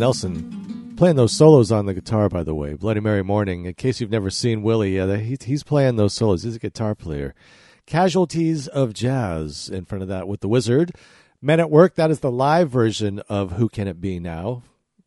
Nelson 0.00 0.94
playing 0.96 1.16
those 1.16 1.36
solos 1.36 1.70
on 1.70 1.84
the 1.84 1.92
guitar, 1.92 2.30
by 2.30 2.42
the 2.42 2.54
way. 2.54 2.72
Bloody 2.72 3.00
Mary 3.00 3.22
Morning. 3.22 3.66
In 3.66 3.74
case 3.74 4.00
you've 4.00 4.10
never 4.10 4.30
seen 4.30 4.62
Willie, 4.62 4.96
yeah, 4.96 5.16
he, 5.18 5.36
he's 5.44 5.62
playing 5.62 5.96
those 5.96 6.14
solos. 6.14 6.42
He's 6.42 6.56
a 6.56 6.58
guitar 6.58 6.94
player. 6.94 7.34
Casualties 7.84 8.66
of 8.66 8.94
Jazz 8.94 9.68
in 9.68 9.84
front 9.84 10.00
of 10.00 10.08
that 10.08 10.26
with 10.26 10.40
the 10.40 10.48
Wizard. 10.48 10.92
Men 11.42 11.60
at 11.60 11.70
Work, 11.70 11.96
that 11.96 12.10
is 12.10 12.20
the 12.20 12.30
live 12.30 12.70
version 12.70 13.18
of 13.28 13.52
Who 13.52 13.68
Can 13.68 13.88
It 13.88 14.00
Be 14.00 14.18
Now? 14.18 14.62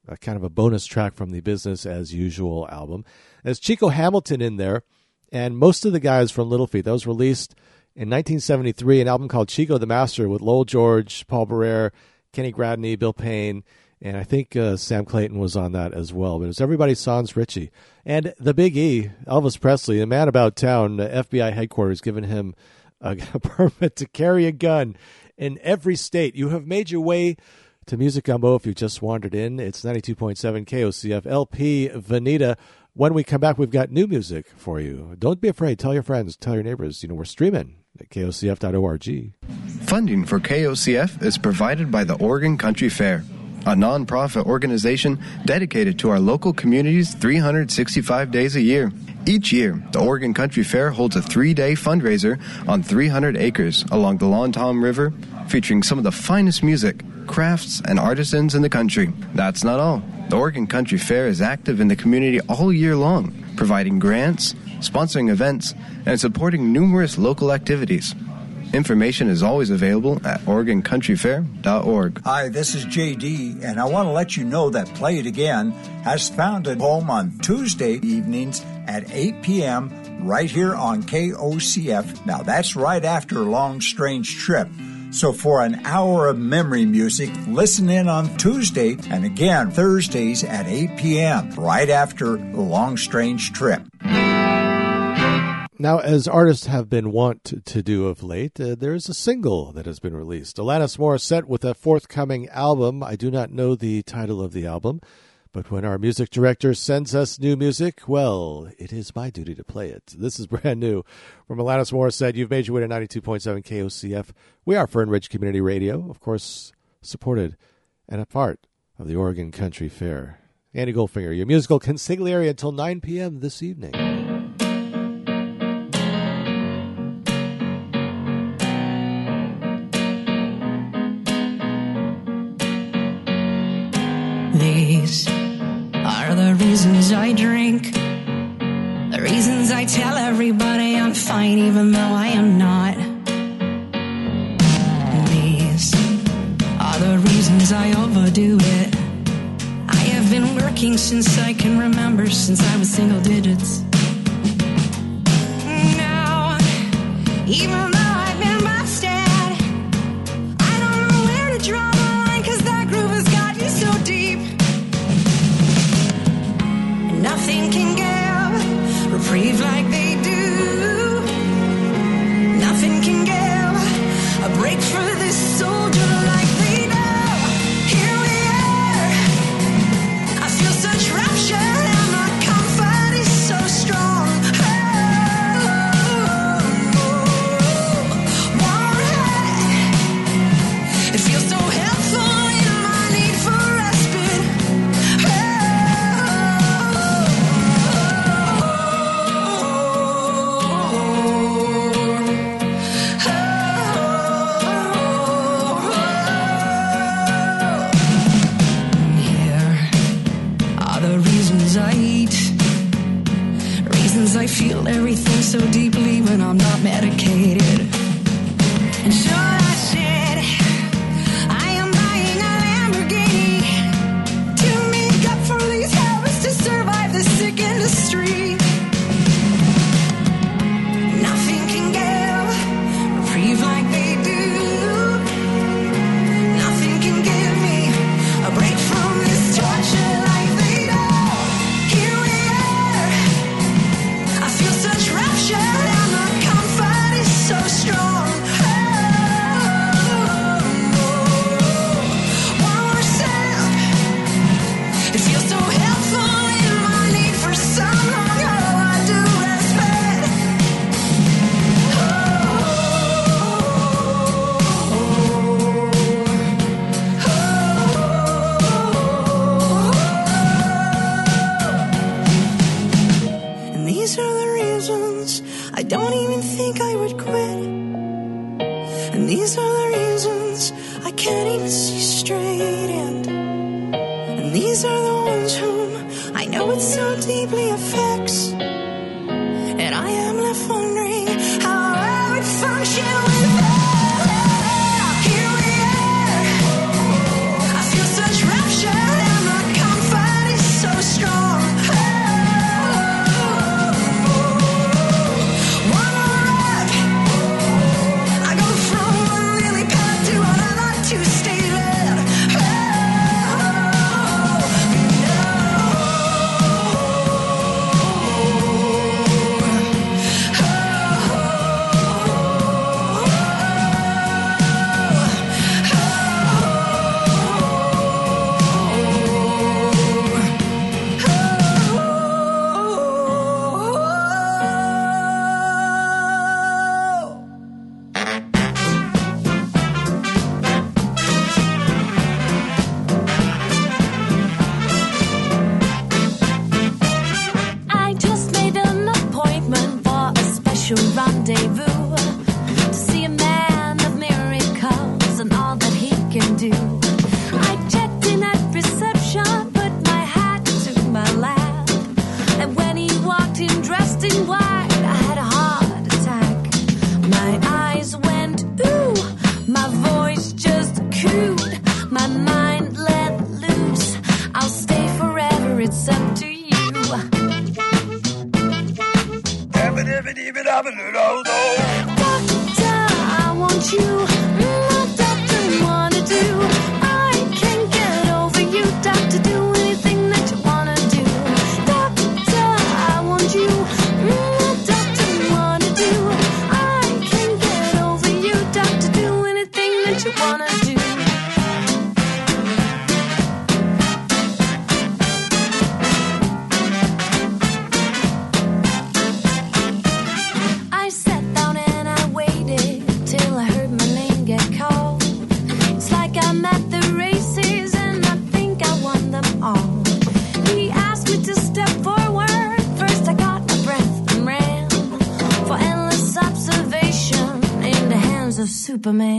A 0.08 0.16
kind 0.16 0.36
of 0.38 0.44
a 0.44 0.50
bonus 0.50 0.86
track 0.86 1.16
from 1.16 1.32
the 1.32 1.42
Business 1.42 1.88
as 1.88 2.14
Usual 2.14 2.70
album. 2.72 3.04
There's 3.44 3.60
Chico 3.60 3.90
Hamilton 3.90 4.42
in 4.42 4.58
there, 4.58 4.84
and 5.32 5.58
most 5.58 5.86
of 5.86 5.94
the 5.94 6.00
guys 6.00 6.30
from 6.30 6.50
Little 6.50 6.68
Feat. 6.68 6.86
That 6.86 6.92
was 6.92 7.08
released 7.08 7.56
in 7.96 8.12
1973, 8.12 9.02
an 9.02 9.08
album 9.08 9.28
called 9.28 9.50
Chico 9.50 9.80
the 9.80 9.88
Master 9.88 10.30
with 10.30 10.42
Lowell 10.42 10.66
George, 10.66 11.26
Paul 11.26 11.48
Barrere, 11.48 11.92
Kenny 12.32 12.52
Gradney, 12.52 12.98
Bill 12.98 13.14
Payne, 13.14 13.64
and 14.04 14.18
I 14.18 14.24
think 14.24 14.56
uh, 14.56 14.76
Sam 14.76 15.06
Clayton 15.06 15.40
was 15.40 15.56
on 15.56 15.72
that 15.72 15.94
as 15.94 16.12
well. 16.12 16.38
But 16.38 16.46
it 16.46 16.48
was 16.48 16.62
everybody 16.62 16.94
sans 16.94 17.36
Richie. 17.38 17.72
And 18.06 18.34
the 18.38 18.54
Big 18.54 18.76
E, 18.76 19.10
Elvis 19.26 19.60
Presley, 19.60 19.98
the 19.98 20.06
man 20.06 20.28
about 20.28 20.58
town, 20.58 20.98
FBI 20.98 21.54
headquarters, 21.54 22.02
giving 22.02 22.26
him 22.26 22.54
a, 23.00 23.18
a 23.34 23.40
permit 23.40 23.96
to 23.96 24.06
carry 24.06 24.46
a 24.46 24.52
gun 24.52 24.98
in 25.38 25.58
every 25.62 25.96
state. 25.96 26.36
You 26.36 26.50
have 26.50 26.68
made 26.68 26.92
your 26.92 27.00
way 27.02 27.38
to 27.86 27.98
Music 27.98 28.26
Gumbo 28.26 28.56
if 28.56 28.66
you 28.66 28.74
just 28.74 29.02
wandered 29.02 29.34
in. 29.34 29.58
It's 29.60 29.84
92.7 29.84 30.66
KOCF 30.66 31.26
LP 31.26 31.90
Veneta. 31.90 32.58
When 32.96 33.14
we 33.14 33.24
come 33.24 33.42
back, 33.42 33.58
we've 33.58 33.70
got 33.70 33.90
new 33.90 34.06
music 34.06 34.48
for 34.56 34.80
you. 34.80 35.16
Don't 35.18 35.42
be 35.42 35.48
afraid. 35.48 35.80
Tell 35.80 35.94
your 35.94 36.04
friends, 36.04 36.36
tell 36.36 36.54
your 36.54 36.64
neighbors. 36.64 37.02
You 37.02 37.10
know, 37.10 37.16
we're 37.16 37.26
streaming 37.26 37.78
at 38.00 38.10
kocf.org. 38.10 39.34
Funding 39.82 40.26
for 40.26 40.40
KOCF 40.40 41.24
is 41.24 41.38
provided 41.38 41.90
by 41.90 42.04
the 42.04 42.16
Oregon 42.16 42.58
Country 42.58 42.90
Fair, 42.90 43.24
a 43.66 43.76
nonprofit 43.76 44.46
organization 44.46 45.20
dedicated 45.46 45.98
to 46.00 46.10
our 46.10 46.20
local 46.20 46.54
communities 46.54 47.14
365 47.16 48.32
days 48.32 48.56
a 48.56 48.62
year. 48.62 48.92
Each 49.26 49.54
year, 49.54 49.82
the 49.92 50.00
Oregon 50.00 50.34
Country 50.34 50.64
Fair 50.64 50.92
holds 50.92 51.16
a 51.16 51.22
three 51.22 51.54
day 51.54 51.74
fundraiser 51.74 52.42
on 52.68 52.84
300 52.84 53.38
acres 53.38 53.86
along 53.92 54.18
the 54.18 54.28
Long 54.28 54.52
Tom 54.52 54.84
River, 54.84 55.14
featuring 55.48 55.82
some 55.82 55.98
of 55.98 56.04
the 56.04 56.12
finest 56.12 56.62
music, 56.62 57.04
crafts, 57.26 57.82
and 57.86 58.00
artisans 58.00 58.54
in 58.54 58.62
the 58.62 58.70
country. 58.70 59.14
That's 59.34 59.64
not 59.64 59.80
all. 59.80 60.04
The 60.30 60.36
Oregon 60.36 60.68
Country 60.68 60.98
Fair 60.98 61.28
is 61.28 61.42
active 61.42 61.80
in 61.80 61.88
the 61.88 61.96
community 61.96 62.42
all 62.42 62.74
year 62.74 62.96
long, 62.96 63.34
providing 63.56 64.00
grants, 64.00 64.54
sponsoring 64.80 65.30
events, 65.30 65.74
and 66.06 66.20
supporting 66.20 66.74
numerous 66.74 67.18
local 67.18 67.54
activities. 67.54 68.14
Information 68.74 69.30
is 69.30 69.44
always 69.44 69.70
available 69.70 70.20
at 70.26 70.42
OregonCountryFair.org. 70.42 72.22
Hi, 72.24 72.50
this 72.50 72.74
is 72.74 72.88
JD, 72.88 73.64
and 73.64 73.80
I 73.80 73.86
want 73.86 74.08
to 74.08 74.12
let 74.12 74.36
you 74.36 74.44
know 74.44 74.72
that 74.72 74.88
Play 74.96 75.20
It 75.20 75.28
Again 75.28 75.70
has 76.04 76.28
found 76.28 76.66
a 76.66 76.76
home 76.76 77.12
on 77.12 77.38
Tuesday 77.38 78.00
evenings 78.02 78.66
at 78.88 79.12
8 79.12 79.44
p.m. 79.44 80.26
right 80.26 80.50
here 80.50 80.74
on 80.74 81.04
KOCF. 81.04 82.26
Now, 82.26 82.42
that's 82.42 82.76
right 82.76 83.06
after 83.06 83.38
a 83.38 83.46
long, 83.46 83.80
strange 83.80 84.40
trip. 84.40 84.68
So, 85.12 85.32
for 85.32 85.64
an 85.64 85.86
hour 85.86 86.28
of 86.28 86.40
memory 86.40 86.86
music, 86.88 87.30
listen 87.48 87.92
in 87.92 88.08
on 88.08 88.36
Tuesday 88.38 88.98
and 89.12 89.24
again 89.24 89.70
Thursdays 89.70 90.44
at 90.44 90.66
8 90.66 90.98
p.m. 90.98 91.52
right 91.52 91.92
after 91.92 92.38
the 92.38 92.60
long, 92.60 92.98
strange 92.98 93.54
trip. 93.54 93.84
Now, 95.80 95.98
as 95.98 96.28
artists 96.28 96.68
have 96.68 96.88
been 96.88 97.12
wont 97.12 97.66
to, 97.66 97.82
do 97.82 98.08
of 98.08 98.22
late, 98.22 98.60
uh, 98.60 98.76
there 98.76 98.94
is 98.94 99.10
a 99.10 99.14
single 99.14 99.72
that 99.72 99.88
has 99.88 100.00
been 100.00 100.16
released. 100.16 100.58
Alanis 100.58 101.00
Morissette 101.00 101.46
with 101.46 101.66
a 101.66 101.74
forthcoming 101.74 102.48
album. 102.50 103.02
I 103.02 103.16
do 103.16 103.32
not 103.32 103.50
know 103.50 103.74
the 103.74 104.04
title 104.04 104.40
of 104.40 104.54
the 104.54 104.68
album, 104.68 105.02
but 105.52 105.72
when 105.72 105.84
our 105.84 105.98
music 105.98 106.30
director 106.30 106.76
sends 106.76 107.16
us 107.16 107.40
new 107.40 107.56
music, 107.56 108.02
well, 108.08 108.70
it 108.78 108.94
is 108.94 109.16
my 109.16 109.32
duty 109.32 109.56
to 109.56 109.64
play 109.64 109.90
it. 109.90 110.14
This 110.16 110.40
is 110.40 110.46
brand 110.54 110.80
new 110.80 111.04
from 111.48 111.58
Alanis 111.58 111.92
Morissette. 111.92 112.36
You've 112.36 112.52
made 112.52 112.68
your 112.68 112.76
way 112.76 112.82
to 112.82 112.88
92.7 112.88 113.66
KOCF. 113.66 114.30
We 114.66 114.76
are 114.76 114.86
Fern 114.86 115.10
Ridge 115.10 115.30
Community 115.30 115.60
Radio, 115.60 116.08
of 116.08 116.20
course, 116.20 116.72
supported 117.02 117.58
and 118.08 118.22
a 118.22 118.28
part 118.28 118.60
of 119.00 119.08
the 119.08 119.16
Oregon 119.16 119.52
Country 119.52 119.90
Fair. 119.90 120.40
Andy 120.76 120.94
Goldfinger, 120.94 121.36
your 121.36 121.48
musical 121.48 121.80
consigliere 121.80 122.48
until 122.48 122.72
9 122.72 123.02
p.m. 123.02 123.40
this 123.40 123.64
evening. 123.64 124.13
Reasons 136.74 137.14
I 137.14 137.34
drink. 137.34 137.94
The 137.94 139.20
reasons 139.22 139.72
I 139.72 139.86
tell 139.86 140.18
everybody 140.18 140.96
I'm 140.96 141.14
fine 141.14 141.60
even 141.60 141.92
though 141.92 142.00
I 142.26 142.30
am 142.30 142.58
not. 142.58 142.96
These 145.30 145.94
are 146.80 146.98
the 146.98 147.20
reasons 147.30 147.72
I 147.72 147.94
overdo 148.04 148.58
it. 148.60 148.96
I 149.88 150.02
have 150.16 150.32
been 150.32 150.56
working 150.56 150.98
since 150.98 151.38
I 151.38 151.54
can 151.54 151.78
remember, 151.78 152.28
since 152.28 152.60
I 152.60 152.78
was 152.78 152.90
single 152.90 153.22
digits. 153.22 153.84
Now, 155.96 156.58
even 157.46 158.03
feel 214.54 214.88
everything 214.88 215.42
so 215.42 215.60
deeply 215.72 216.22
when 216.22 216.40
I'm 216.40 216.58
not 216.58 216.84
medicated. 216.84 217.93
Superman. 429.04 429.33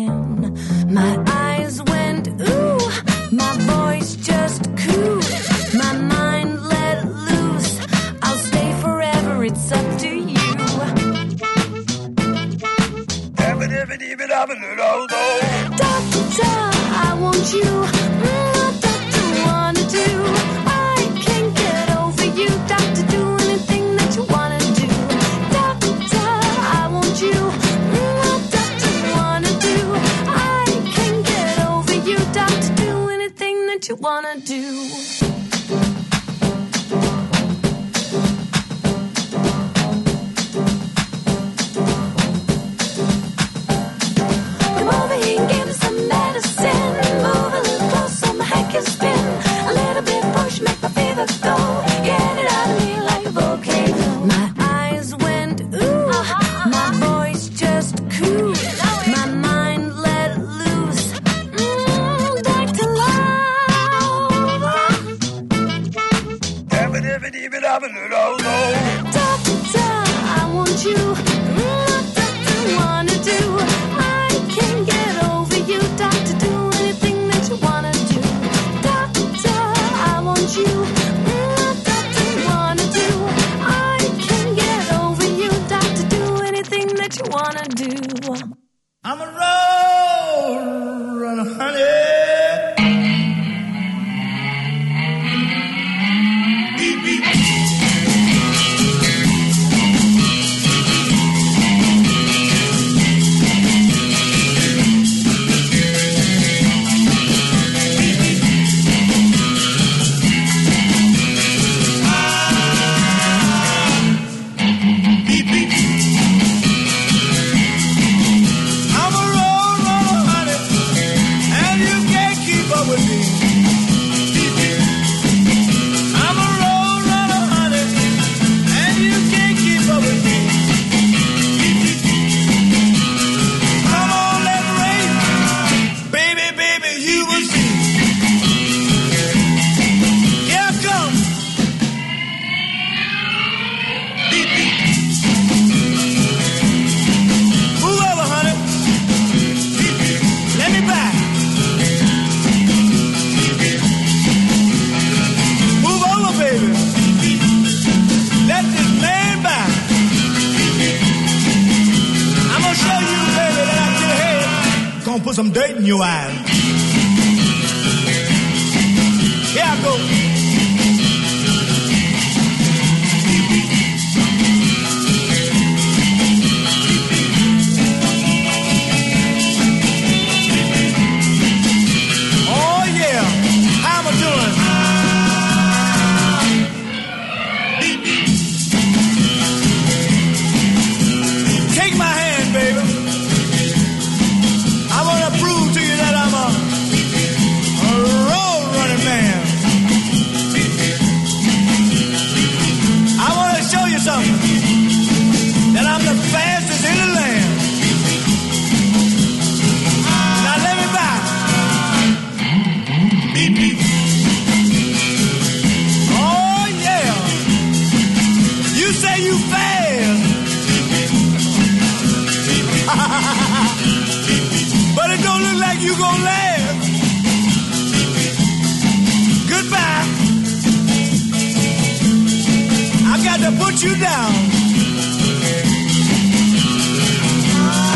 tried 233.36 233.51
to 233.51 233.56
put 233.59 233.82
you 233.82 233.97
down. 233.97 234.32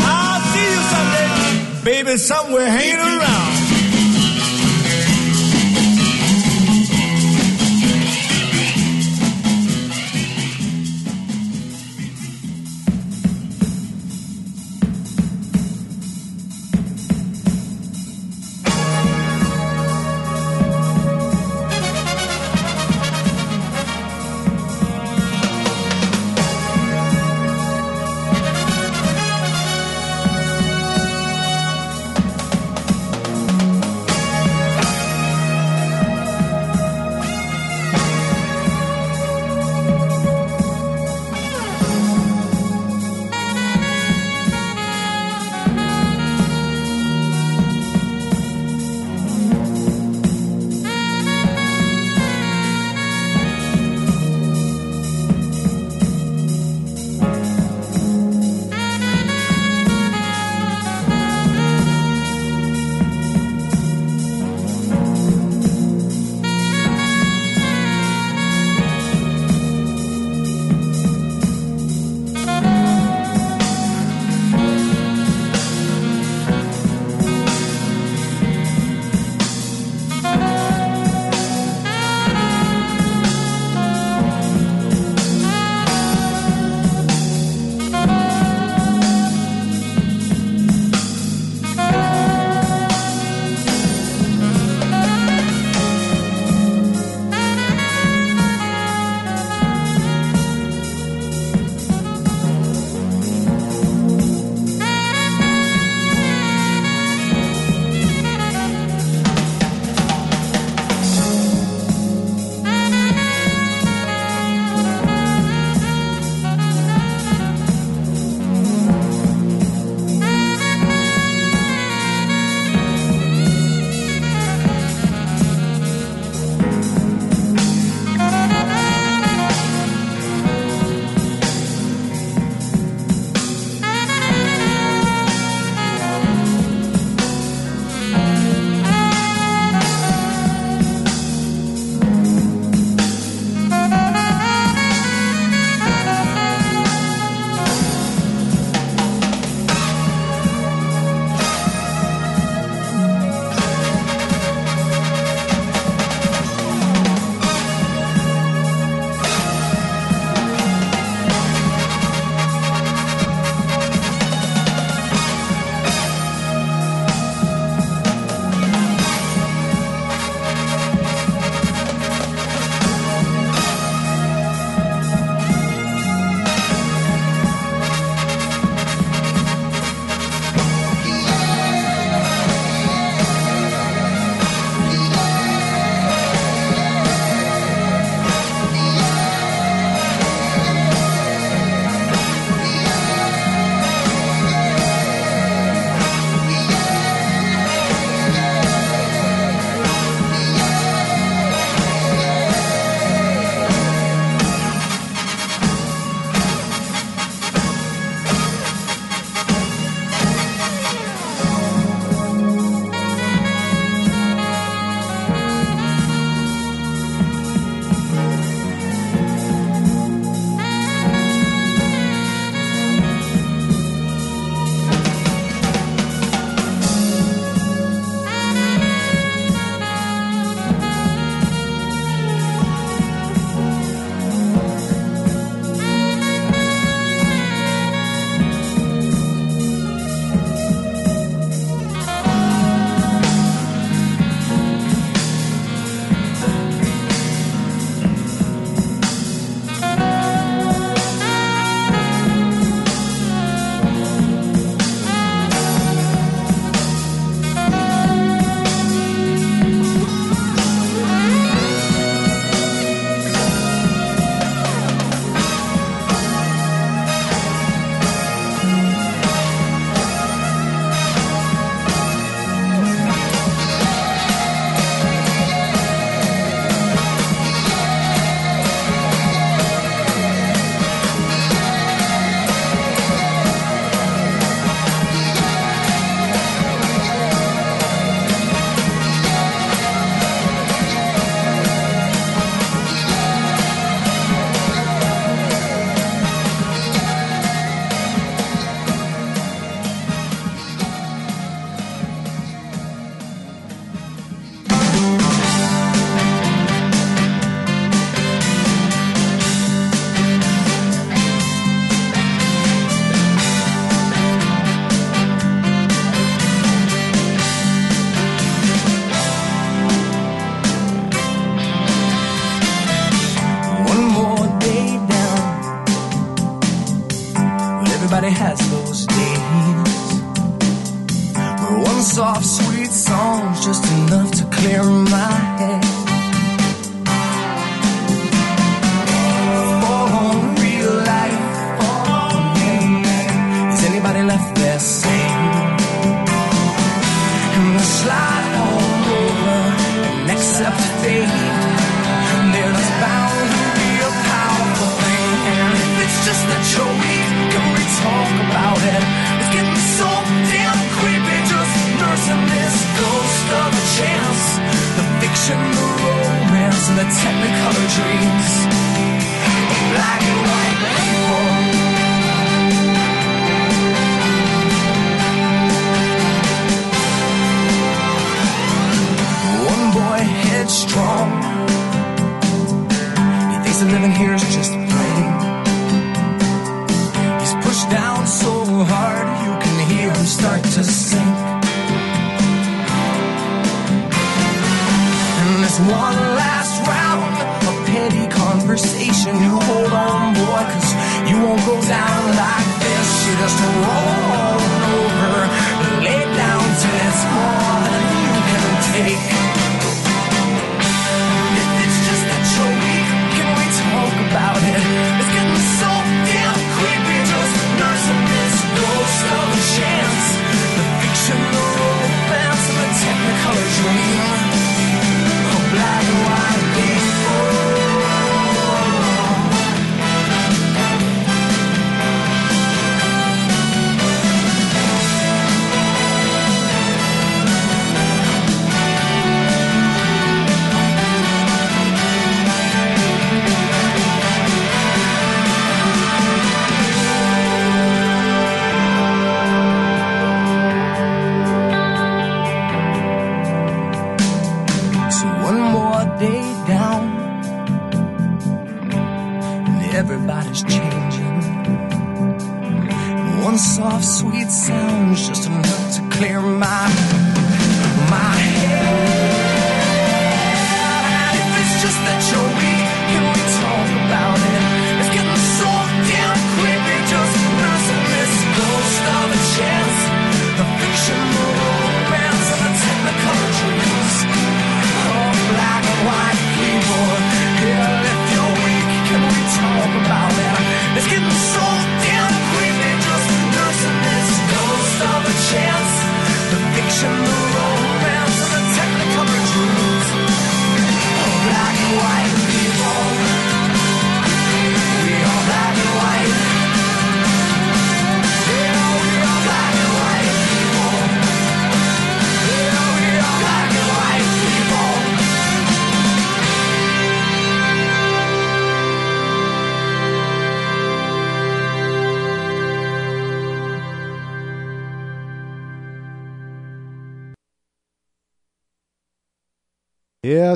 I'll 0.05 0.41
see 0.51 0.65
you 0.65 0.81
someday, 0.91 1.83
baby, 1.83 2.17
somewhere 2.17 2.67
hanging 2.67 2.99
around. 2.99 3.58
Everybody 328.11 328.33
has 328.33 328.59
those 328.71 329.05
days 329.05 329.39
one 331.83 332.01
soft, 332.01 332.43
sweet 332.43 332.87
song's 332.87 333.63
just 333.63 333.85
enough 333.85 334.31
to 334.31 334.45
clear 334.45 334.83
my 334.83 335.31
head. 335.59 335.98
And 366.89 366.97
the 366.97 367.03
technicolor 367.03 367.87
dreams. 367.97 368.51
Black 369.93 370.21
and 370.31 370.39
white 370.49 370.79
people. 370.97 371.45
One 379.73 379.85
boy 379.99 380.21
headstrong. 380.45 381.29
He 383.51 383.57
thinks 383.63 383.79
that 383.79 383.89
living 383.91 384.11
here 384.11 384.33
is 384.33 384.43
just 384.55 384.73
play. 384.91 385.17
He's 387.39 387.55
pushed 387.65 387.89
down 387.89 388.25
so 388.25 388.51
hard 388.93 389.27
you 389.45 389.53
can 389.63 389.75
hear 389.89 390.09
him 390.11 390.25
start 390.25 390.63
to 390.63 390.83
sink. 390.83 391.37
And 395.41 395.63
this 395.63 395.79
one 395.79 396.28
conversation. 398.79 399.35
You 399.41 399.59
hold 399.59 399.91
on, 399.91 400.33
boy, 400.33 400.63
cause 400.71 400.93
you 401.29 401.37
won't 401.41 401.65
go 401.65 401.81
down 401.81 402.35
like 402.35 402.79
this. 402.79 403.27
You 403.27 403.35
just 403.37 403.59
roll 403.61 404.58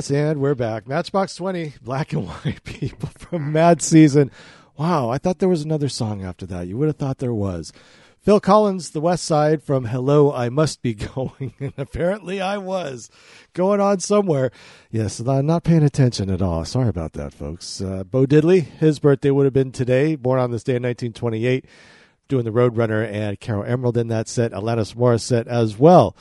Yes, 0.04 0.10
and 0.10 0.38
we're 0.38 0.54
back. 0.54 0.86
Matchbox 0.86 1.34
20, 1.36 1.74
Black 1.80 2.12
and 2.12 2.26
White 2.44 2.62
People 2.62 3.08
from 3.16 3.52
Mad 3.52 3.80
Season. 3.80 4.30
Wow, 4.76 5.08
I 5.08 5.16
thought 5.16 5.38
there 5.38 5.48
was 5.48 5.62
another 5.62 5.88
song 5.88 6.22
after 6.22 6.44
that. 6.44 6.66
You 6.66 6.76
would 6.76 6.88
have 6.88 6.98
thought 6.98 7.18
there 7.18 7.32
was. 7.32 7.72
Phil 8.20 8.38
Collins, 8.38 8.90
The 8.90 9.00
West 9.00 9.24
Side 9.24 9.62
from 9.62 9.86
Hello, 9.86 10.30
I 10.30 10.50
Must 10.50 10.82
Be 10.82 10.92
Going. 11.14 11.54
And 11.58 11.72
apparently 11.78 12.38
I 12.38 12.58
was 12.58 13.08
going 13.54 13.80
on 13.80 14.00
somewhere. 14.00 14.50
Yes, 14.90 15.20
I'm 15.20 15.46
not 15.46 15.64
paying 15.64 15.82
attention 15.82 16.28
at 16.28 16.42
all. 16.42 16.66
Sorry 16.66 16.90
about 16.90 17.14
that, 17.14 17.32
folks. 17.32 17.80
Uh, 17.80 18.04
Bo 18.04 18.26
Diddley, 18.26 18.60
his 18.60 18.98
birthday 18.98 19.30
would 19.30 19.46
have 19.46 19.54
been 19.54 19.72
today, 19.72 20.16
born 20.16 20.38
on 20.38 20.50
this 20.50 20.64
day 20.64 20.76
in 20.76 20.82
1928, 20.82 21.64
doing 22.28 22.44
the 22.44 22.50
Roadrunner 22.50 23.10
and 23.10 23.40
Caro 23.40 23.62
Emerald 23.62 23.96
in 23.96 24.08
that 24.08 24.28
set, 24.28 24.52
Alanis 24.52 24.94
Morissette 24.94 25.46
as 25.46 25.78
well. 25.78 26.14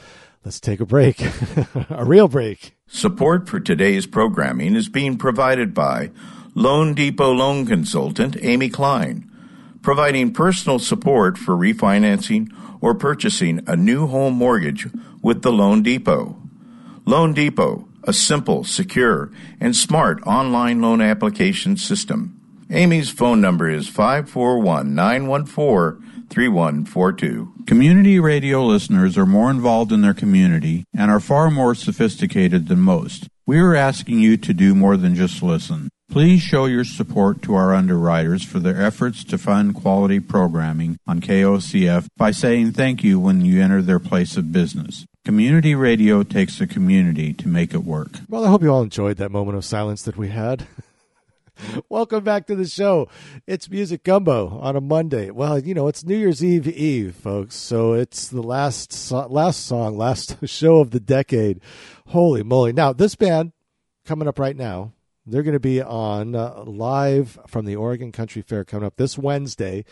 Let's 0.46 0.60
take 0.60 0.82
a 0.82 0.86
break, 0.86 1.22
a 1.90 2.04
real 2.04 2.28
break. 2.28 2.76
Support 2.88 3.48
for 3.48 3.62
today's 3.62 4.06
programming 4.06 4.76
is 4.76 4.90
being 4.90 5.18
provided 5.18 5.74
by 5.74 6.12
Loan 6.54 6.94
Depot 6.94 7.32
loan 7.32 7.66
consultant 7.66 8.36
Amy 8.42 8.68
Klein, 8.68 9.32
providing 9.82 10.34
personal 10.34 10.80
support 10.80 11.38
for 11.38 11.56
refinancing 11.56 12.50
or 12.82 12.94
purchasing 12.94 13.62
a 13.68 13.78
new 13.78 14.06
home 14.08 14.34
mortgage 14.34 14.86
with 15.22 15.44
the 15.44 15.52
Loan 15.54 15.82
Depot. 15.82 16.36
Loan 17.06 17.34
Depot, 17.34 17.88
a 18.04 18.12
simple, 18.12 18.66
secure, 18.66 19.32
and 19.62 19.74
smart 19.74 20.22
online 20.28 20.82
loan 20.82 21.00
application 21.00 21.78
system. 21.78 22.38
Amy's 22.70 23.10
phone 23.10 23.40
number 23.40 23.70
is 23.70 23.88
541 23.88 24.94
914 24.94 26.03
3142. 26.30 27.66
Community 27.66 28.20
radio 28.20 28.64
listeners 28.64 29.18
are 29.18 29.26
more 29.26 29.50
involved 29.50 29.92
in 29.92 30.02
their 30.02 30.14
community 30.14 30.86
and 30.94 31.10
are 31.10 31.20
far 31.20 31.50
more 31.50 31.76
sophisticated 31.76 32.68
than 32.68 32.80
most. 32.80 33.28
We 33.46 33.60
are 33.60 33.76
asking 33.76 34.20
you 34.20 34.38
to 34.38 34.54
do 34.54 34.74
more 34.74 34.98
than 34.98 35.16
just 35.16 35.44
listen. 35.44 35.90
Please 36.10 36.42
show 36.42 36.66
your 36.66 36.84
support 36.84 37.42
to 37.42 37.56
our 37.56 37.74
underwriters 37.74 38.44
for 38.44 38.60
their 38.60 38.80
efforts 38.82 39.24
to 39.24 39.38
fund 39.38 39.74
quality 39.76 40.20
programming 40.20 40.98
on 41.08 41.22
KOCF 41.22 42.08
by 42.18 42.32
saying 42.32 42.74
thank 42.74 43.04
you 43.04 43.20
when 43.20 43.44
you 43.44 43.62
enter 43.62 43.82
their 43.82 44.00
place 44.00 44.38
of 44.38 44.52
business. 44.52 45.06
Community 45.26 45.74
radio 45.74 46.22
takes 46.22 46.62
a 46.62 46.68
community 46.68 47.34
to 47.34 47.48
make 47.48 47.74
it 47.74 47.84
work. 47.84 48.12
Well, 48.30 48.46
I 48.46 48.50
hope 48.50 48.62
you 48.62 48.72
all 48.72 48.84
enjoyed 48.84 49.18
that 49.18 49.32
moment 49.32 49.58
of 49.58 49.66
silence 49.66 50.04
that 50.04 50.18
we 50.18 50.30
had. 50.30 50.68
Welcome 51.90 52.24
back 52.24 52.48
to 52.48 52.56
the 52.56 52.68
show. 52.68 53.08
It's 53.48 53.70
Music 53.70 54.04
Gumbo 54.04 54.60
on 54.60 54.76
a 54.76 54.82
Monday. 54.82 55.30
Well, 55.30 55.60
you 55.60 55.74
know, 55.74 55.88
it's 55.88 56.04
New 56.04 56.16
Year's 56.16 56.44
Eve 56.44 56.68
Eve, 56.68 57.16
folks. 57.16 57.56
So 57.56 57.94
it's 57.94 58.28
the 58.28 58.42
last 58.42 58.92
so- 58.92 59.28
last 59.28 59.66
song, 59.66 59.98
last 59.98 60.38
show 60.48 60.80
of 60.80 60.92
the 60.92 61.00
decade. 61.00 61.62
Holy 62.08 62.44
moly. 62.44 62.74
Now, 62.74 62.94
this 62.94 63.16
band 63.16 63.52
coming 64.06 64.28
up 64.28 64.40
right 64.40 64.56
now, 64.56 64.94
they're 65.26 65.44
going 65.44 65.54
to 65.54 65.60
be 65.60 65.82
on 65.82 66.36
uh, 66.36 66.64
live 66.66 67.40
from 67.48 67.66
the 67.66 67.76
Oregon 67.76 68.12
Country 68.12 68.42
Fair 68.42 68.66
coming 68.66 68.86
up 68.86 68.98
this 68.98 69.18
Wednesday. 69.18 69.86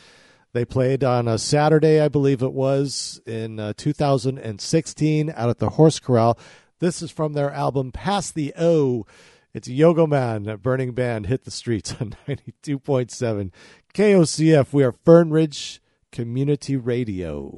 They 0.53 0.65
played 0.65 1.03
on 1.03 1.29
a 1.29 1.37
Saturday, 1.37 2.01
I 2.01 2.09
believe 2.09 2.41
it 2.41 2.51
was, 2.51 3.21
in 3.25 3.57
uh, 3.57 3.73
2016 3.77 5.33
out 5.33 5.49
at 5.49 5.59
the 5.59 5.69
Horse 5.69 5.99
Corral. 5.99 6.37
This 6.79 7.01
is 7.01 7.11
from 7.11 7.33
their 7.33 7.51
album 7.51 7.93
Pass 7.93 8.31
the 8.31 8.53
O. 8.59 9.05
It's 9.53 9.67
Yogoman, 9.67 10.61
burning 10.61 10.93
band, 10.93 11.25
hit 11.25 11.43
the 11.43 11.51
streets 11.51 11.93
on 11.99 12.15
92.7 12.27 13.51
KOCF. 13.93 14.71
We 14.71 14.83
are 14.85 14.93
Fern 14.93 15.29
Ridge 15.29 15.81
Community 16.11 16.77
Radio. 16.77 17.53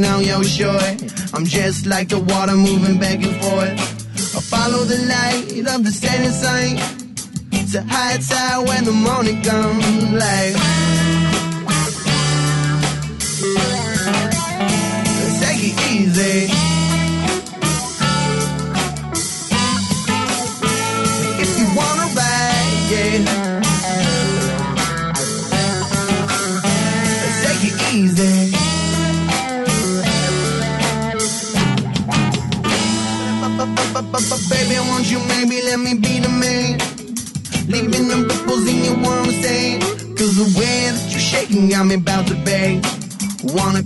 on 0.00 0.24
your 0.24 0.42
shore. 0.42 0.80
I'm 1.34 1.44
just 1.44 1.84
like 1.84 2.08
the 2.08 2.18
water 2.18 2.56
moving 2.56 2.98
back 2.98 3.22
and 3.22 3.36
forth. 3.44 3.76
I 4.34 4.40
follow 4.40 4.84
the 4.84 4.96
light 5.04 5.74
of 5.74 5.84
the 5.84 5.90
setting 5.90 6.30
sun 6.30 6.76
to 7.72 7.82
high 7.82 8.16
tide 8.16 8.66
when 8.66 8.84
the 8.84 8.92
morning 8.92 9.42
comes. 9.42 10.12
Like. 10.12 11.11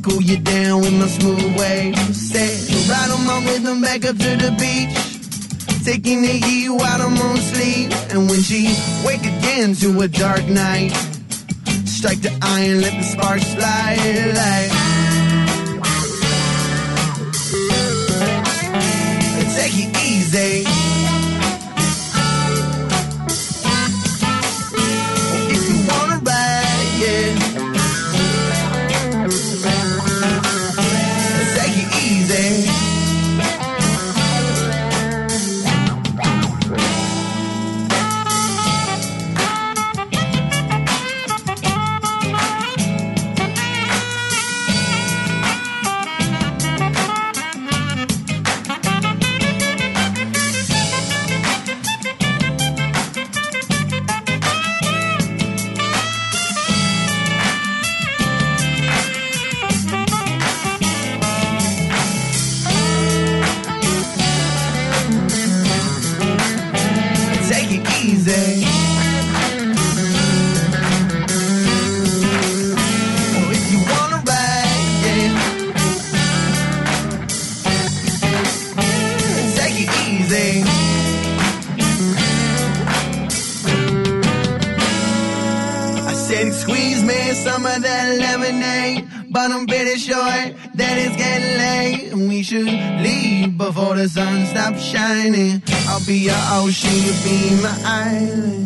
cool 0.08 0.22
you 0.22 0.38
down 0.38 0.80
with 0.80 0.92
my 0.92 1.06
smooth 1.06 1.58
waves. 1.58 2.30
Said, 2.30 2.88
ride 2.88 3.10
on 3.10 3.26
my 3.26 3.44
rhythm 3.50 3.80
back 3.80 4.04
up 4.04 4.16
to 4.16 4.36
the 4.36 4.52
beach. 4.58 4.94
Taking 5.84 6.22
the 6.22 6.28
heat 6.46 6.68
while 6.68 7.02
I'm 7.02 7.18
on 7.18 7.36
sleep. 7.38 7.90
And 8.10 8.30
when 8.30 8.40
she 8.40 8.74
wake 9.04 9.22
again 9.22 9.74
to 9.74 10.00
a 10.00 10.08
dark 10.08 10.44
night, 10.46 10.90
strike 11.84 12.20
the 12.20 12.36
iron, 12.40 12.82
let 12.82 12.92
the 12.92 13.02
sparks 13.02 13.52
fly 13.54 13.96
like. 14.34 14.95
the 93.96 94.08
sun 94.08 94.44
stops 94.46 94.82
shining, 94.82 95.62
I'll 95.88 96.04
be 96.04 96.18
your 96.18 96.34
ocean, 96.50 96.90
you'll 96.92 97.22
be 97.24 97.62
my 97.62 97.80
island. 97.84 98.65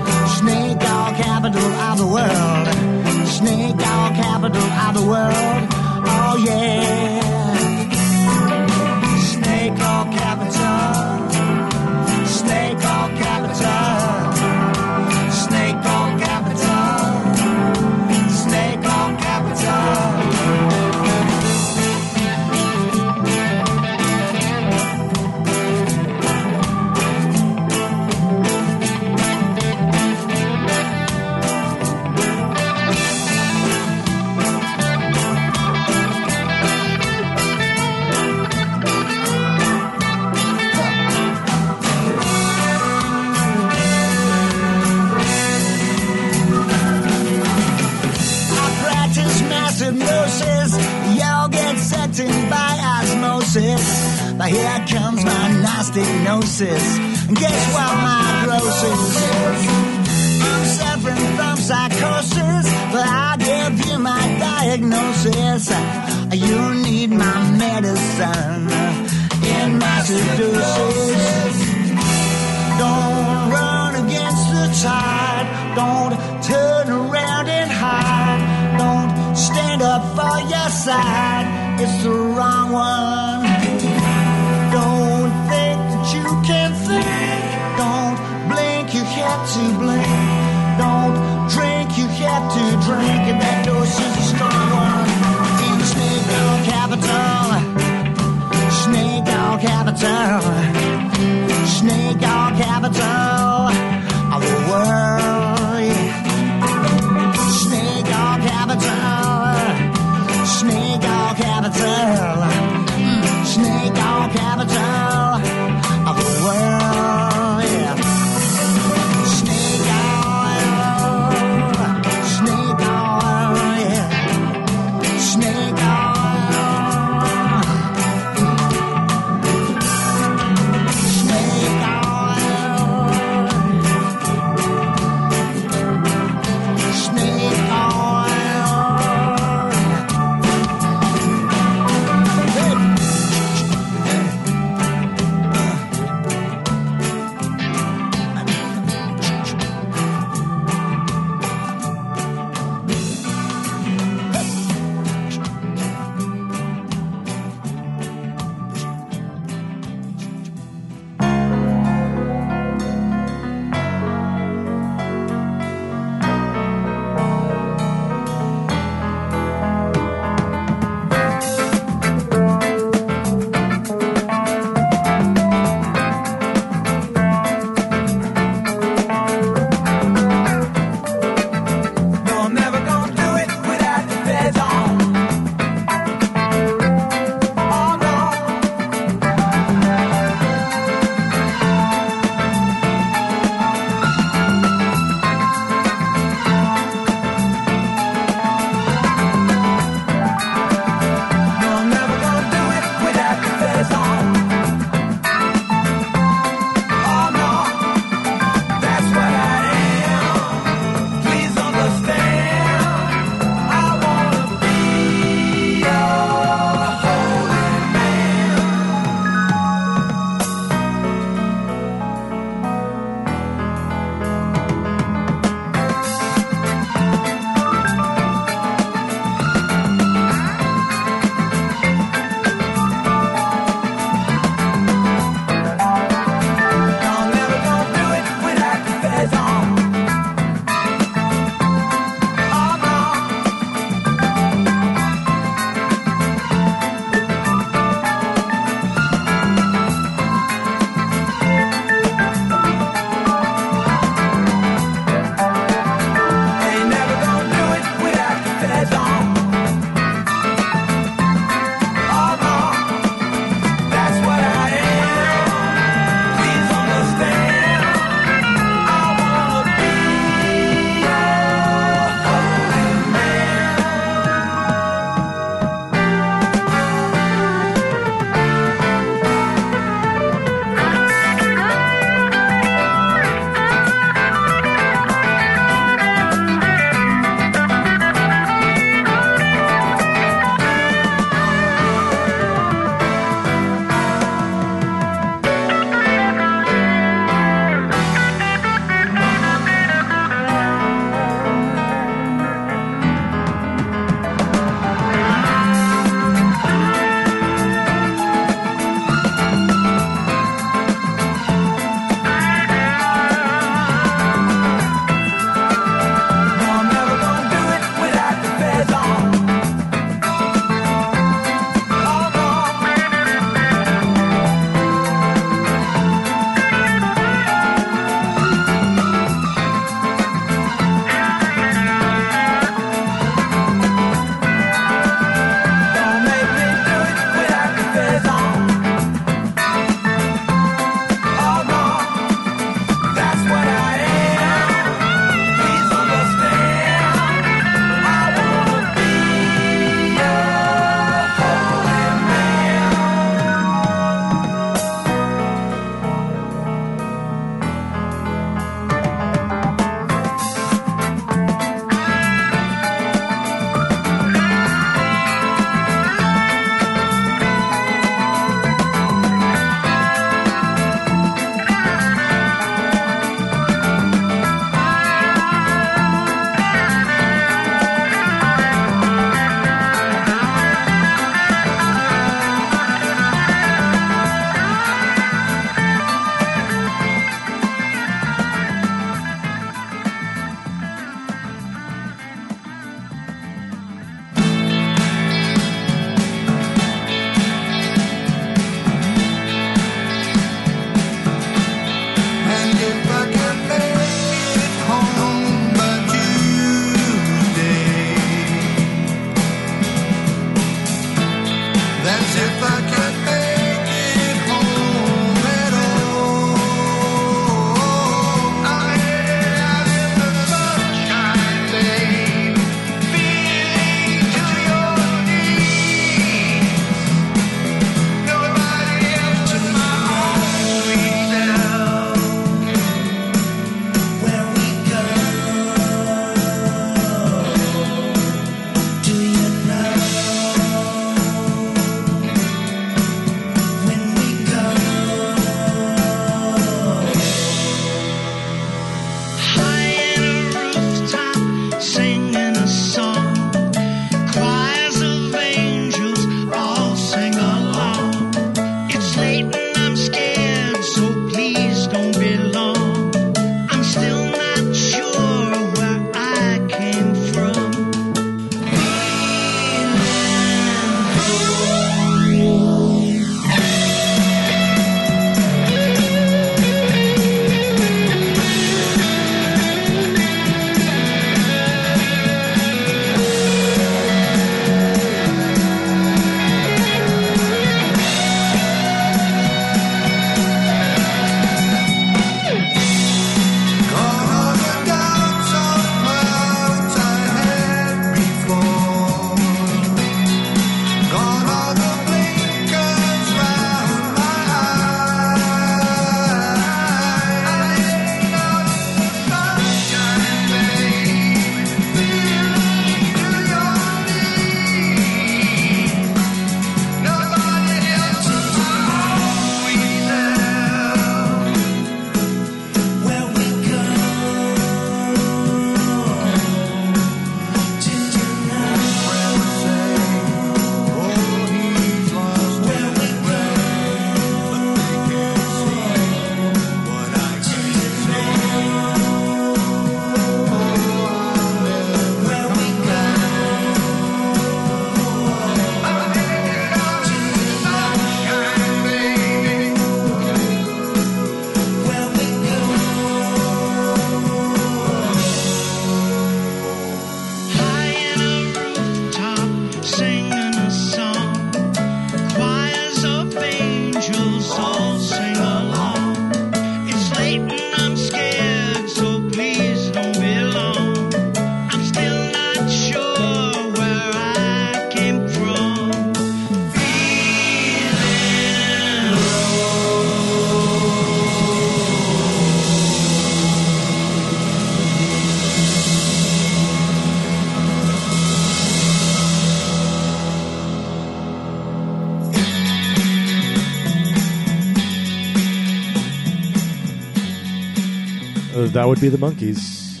Would 598.90 599.00
be 599.00 599.08
the 599.08 599.18
Monkees. 599.18 600.00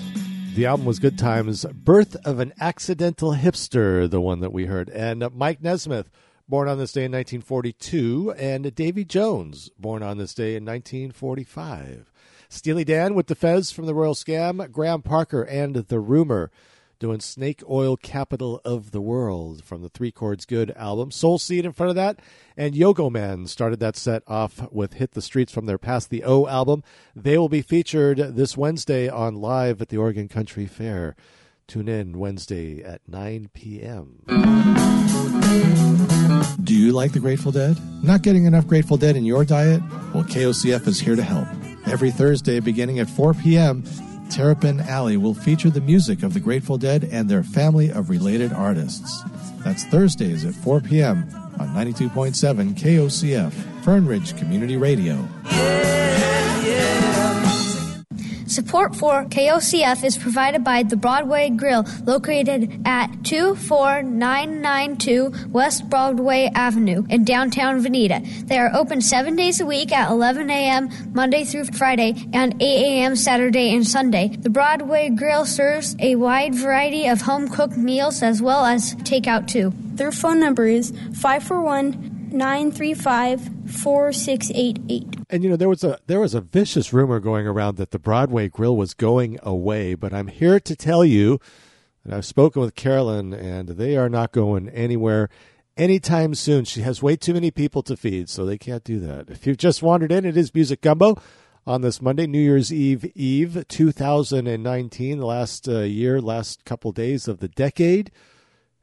The 0.56 0.66
album 0.66 0.84
was 0.84 0.98
Good 0.98 1.16
Times. 1.16 1.64
Birth 1.64 2.16
of 2.26 2.40
an 2.40 2.52
Accidental 2.60 3.34
Hipster, 3.34 4.10
the 4.10 4.20
one 4.20 4.40
that 4.40 4.52
we 4.52 4.66
heard. 4.66 4.88
And 4.90 5.22
uh, 5.22 5.30
Mike 5.32 5.62
Nesmith, 5.62 6.10
born 6.48 6.66
on 6.66 6.78
this 6.78 6.90
day 6.90 7.04
in 7.04 7.12
1942. 7.12 8.34
And 8.36 8.74
Davy 8.74 9.04
Jones, 9.04 9.70
born 9.78 10.02
on 10.02 10.18
this 10.18 10.34
day 10.34 10.56
in 10.56 10.64
1945. 10.64 12.10
Steely 12.48 12.82
Dan 12.82 13.14
with 13.14 13.28
the 13.28 13.36
Fez 13.36 13.70
from 13.70 13.86
the 13.86 13.94
Royal 13.94 14.14
Scam. 14.14 14.68
Graham 14.72 15.02
Parker 15.02 15.44
and 15.44 15.76
The 15.76 16.00
Rumour 16.00 16.50
doing 17.00 17.18
Snake 17.18 17.62
Oil 17.68 17.96
Capital 17.96 18.60
of 18.62 18.92
the 18.92 19.00
World 19.00 19.64
from 19.64 19.82
the 19.82 19.88
Three 19.88 20.12
Chords 20.12 20.44
Good 20.44 20.70
album. 20.76 21.10
Soul 21.10 21.38
Seed 21.38 21.64
in 21.64 21.72
front 21.72 21.88
of 21.88 21.96
that. 21.96 22.20
And 22.56 22.74
Yogoman 22.74 23.48
started 23.48 23.80
that 23.80 23.96
set 23.96 24.22
off 24.26 24.70
with 24.70 24.94
Hit 24.94 25.12
the 25.12 25.22
Streets 25.22 25.50
from 25.50 25.64
their 25.64 25.78
Past 25.78 26.10
the 26.10 26.22
O 26.22 26.46
album. 26.46 26.84
They 27.16 27.38
will 27.38 27.48
be 27.48 27.62
featured 27.62 28.18
this 28.18 28.56
Wednesday 28.56 29.08
on 29.08 29.36
Live 29.36 29.80
at 29.80 29.88
the 29.88 29.96
Oregon 29.96 30.28
Country 30.28 30.66
Fair. 30.66 31.16
Tune 31.66 31.88
in 31.88 32.18
Wednesday 32.18 32.82
at 32.82 33.00
9 33.08 33.48
p.m. 33.54 34.24
Do 36.62 36.74
you 36.74 36.92
like 36.92 37.12
the 37.12 37.20
Grateful 37.20 37.52
Dead? 37.52 37.78
Not 38.02 38.22
getting 38.22 38.44
enough 38.44 38.66
Grateful 38.66 38.98
Dead 38.98 39.16
in 39.16 39.24
your 39.24 39.44
diet? 39.44 39.80
Well, 40.12 40.24
KOCF 40.24 40.86
is 40.86 41.00
here 41.00 41.16
to 41.16 41.22
help. 41.22 41.48
Every 41.86 42.10
Thursday 42.10 42.60
beginning 42.60 42.98
at 42.98 43.08
4 43.08 43.34
p.m., 43.34 43.84
Terrapin 44.30 44.80
Alley 44.80 45.16
will 45.16 45.34
feature 45.34 45.70
the 45.70 45.80
music 45.80 46.22
of 46.22 46.34
the 46.34 46.40
Grateful 46.40 46.78
Dead 46.78 47.08
and 47.10 47.28
their 47.28 47.42
family 47.42 47.90
of 47.90 48.08
related 48.08 48.52
artists. 48.52 49.22
That's 49.64 49.84
Thursdays 49.84 50.44
at 50.44 50.54
4 50.54 50.80
p.m. 50.80 51.28
on 51.58 51.68
92.7 51.68 52.74
KOCF, 52.74 53.52
Fern 53.82 54.06
Ridge 54.06 54.36
Community 54.38 54.76
Radio. 54.76 55.28
Support 58.50 58.96
for 58.96 59.24
KOCF 59.26 60.02
is 60.02 60.18
provided 60.18 60.64
by 60.64 60.82
the 60.82 60.96
Broadway 60.96 61.50
Grill, 61.50 61.86
located 62.04 62.82
at 62.84 63.22
24992 63.22 65.32
West 65.50 65.88
Broadway 65.88 66.50
Avenue 66.52 67.04
in 67.08 67.22
downtown 67.22 67.80
Veneta. 67.80 68.26
They 68.48 68.58
are 68.58 68.74
open 68.74 69.02
seven 69.02 69.36
days 69.36 69.60
a 69.60 69.66
week 69.66 69.92
at 69.92 70.10
11 70.10 70.50
a.m. 70.50 70.90
Monday 71.12 71.44
through 71.44 71.66
Friday 71.66 72.26
and 72.32 72.60
8 72.60 72.60
a.m. 72.60 73.14
Saturday 73.14 73.72
and 73.72 73.86
Sunday. 73.86 74.36
The 74.36 74.50
Broadway 74.50 75.10
Grill 75.10 75.46
serves 75.46 75.94
a 76.00 76.16
wide 76.16 76.56
variety 76.56 77.06
of 77.06 77.20
home 77.20 77.46
cooked 77.46 77.76
meals 77.76 78.20
as 78.20 78.42
well 78.42 78.64
as 78.64 78.96
takeout 78.96 79.46
too. 79.46 79.72
Their 79.94 80.10
phone 80.10 80.40
number 80.40 80.66
is 80.66 80.90
541 81.12 82.09
935 82.32 83.70
4688. 83.70 85.20
And 85.28 85.44
you 85.44 85.50
know 85.50 85.56
there 85.56 85.68
was 85.68 85.84
a 85.84 85.98
there 86.06 86.20
was 86.20 86.34
a 86.34 86.40
vicious 86.40 86.92
rumor 86.92 87.20
going 87.20 87.46
around 87.46 87.76
that 87.76 87.90
the 87.90 87.98
Broadway 87.98 88.48
Grill 88.48 88.76
was 88.76 88.94
going 88.94 89.38
away, 89.42 89.94
but 89.94 90.12
I'm 90.12 90.28
here 90.28 90.60
to 90.60 90.76
tell 90.76 91.04
you 91.04 91.40
that 92.04 92.16
I've 92.16 92.26
spoken 92.26 92.62
with 92.62 92.74
Carolyn 92.74 93.32
and 93.32 93.70
they 93.70 93.96
are 93.96 94.08
not 94.08 94.32
going 94.32 94.68
anywhere 94.70 95.28
anytime 95.76 96.34
soon. 96.34 96.64
She 96.64 96.82
has 96.82 97.02
way 97.02 97.16
too 97.16 97.34
many 97.34 97.50
people 97.50 97.82
to 97.84 97.96
feed, 97.96 98.28
so 98.28 98.44
they 98.44 98.58
can't 98.58 98.84
do 98.84 99.00
that. 99.00 99.30
If 99.30 99.46
you've 99.46 99.56
just 99.56 99.82
wandered 99.82 100.12
in, 100.12 100.24
it 100.24 100.36
is 100.36 100.54
Music 100.54 100.80
Gumbo 100.80 101.20
on 101.66 101.82
this 101.82 102.00
Monday, 102.00 102.26
New 102.26 102.40
Year's 102.40 102.72
Eve 102.72 103.04
Eve 103.14 103.64
2019, 103.68 105.18
the 105.18 105.26
last 105.26 105.68
uh, 105.68 105.80
year, 105.80 106.20
last 106.20 106.64
couple 106.64 106.92
days 106.92 107.28
of 107.28 107.38
the 107.38 107.48
decade, 107.48 108.10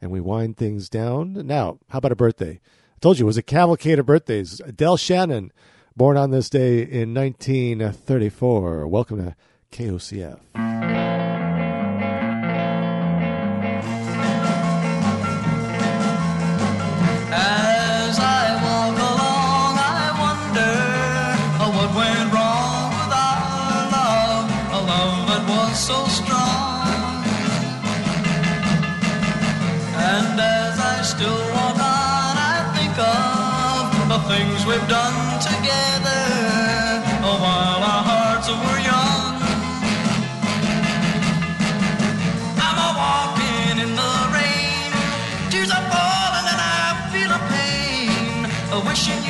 and 0.02 0.12
we 0.12 0.22
wind 0.22 0.58
things 0.58 0.90
down. 0.90 1.34
Now, 1.46 1.80
how 1.90 2.00
about 2.00 2.12
a 2.12 2.16
birthday? 2.16 2.60
I 2.98 3.00
told 3.00 3.20
you 3.20 3.26
it 3.26 3.28
was 3.28 3.38
a 3.38 3.44
cavalcade 3.44 4.00
of 4.00 4.08
birthdays. 4.08 4.60
a 4.60 4.72
Del 4.72 4.98
Shannon, 4.98 5.52
born 5.96 6.18
on 6.18 6.32
this 6.32 6.50
day 6.50 6.82
in 6.82 7.14
1934. 7.14 8.88
Welcome 8.88 9.24
to 9.24 9.36
KOCF. 9.72 10.97
Things 34.28 34.66
we've 34.66 34.88
done 34.90 35.40
together. 35.40 36.24
Oh, 37.24 37.38
while 37.44 37.82
our 37.94 38.04
hearts 38.12 38.48
were 38.50 38.82
young. 38.92 39.34
I'm 42.66 42.78
a 42.88 42.90
walking 43.04 43.76
in 43.86 43.92
the 44.02 44.14
rain, 44.36 44.92
tears 45.50 45.72
are 45.72 45.88
falling 45.94 46.48
and 46.54 46.60
I 46.60 46.88
feel 47.14 47.32
a 47.40 47.42
pain, 47.56 48.86
wishing 48.88 49.27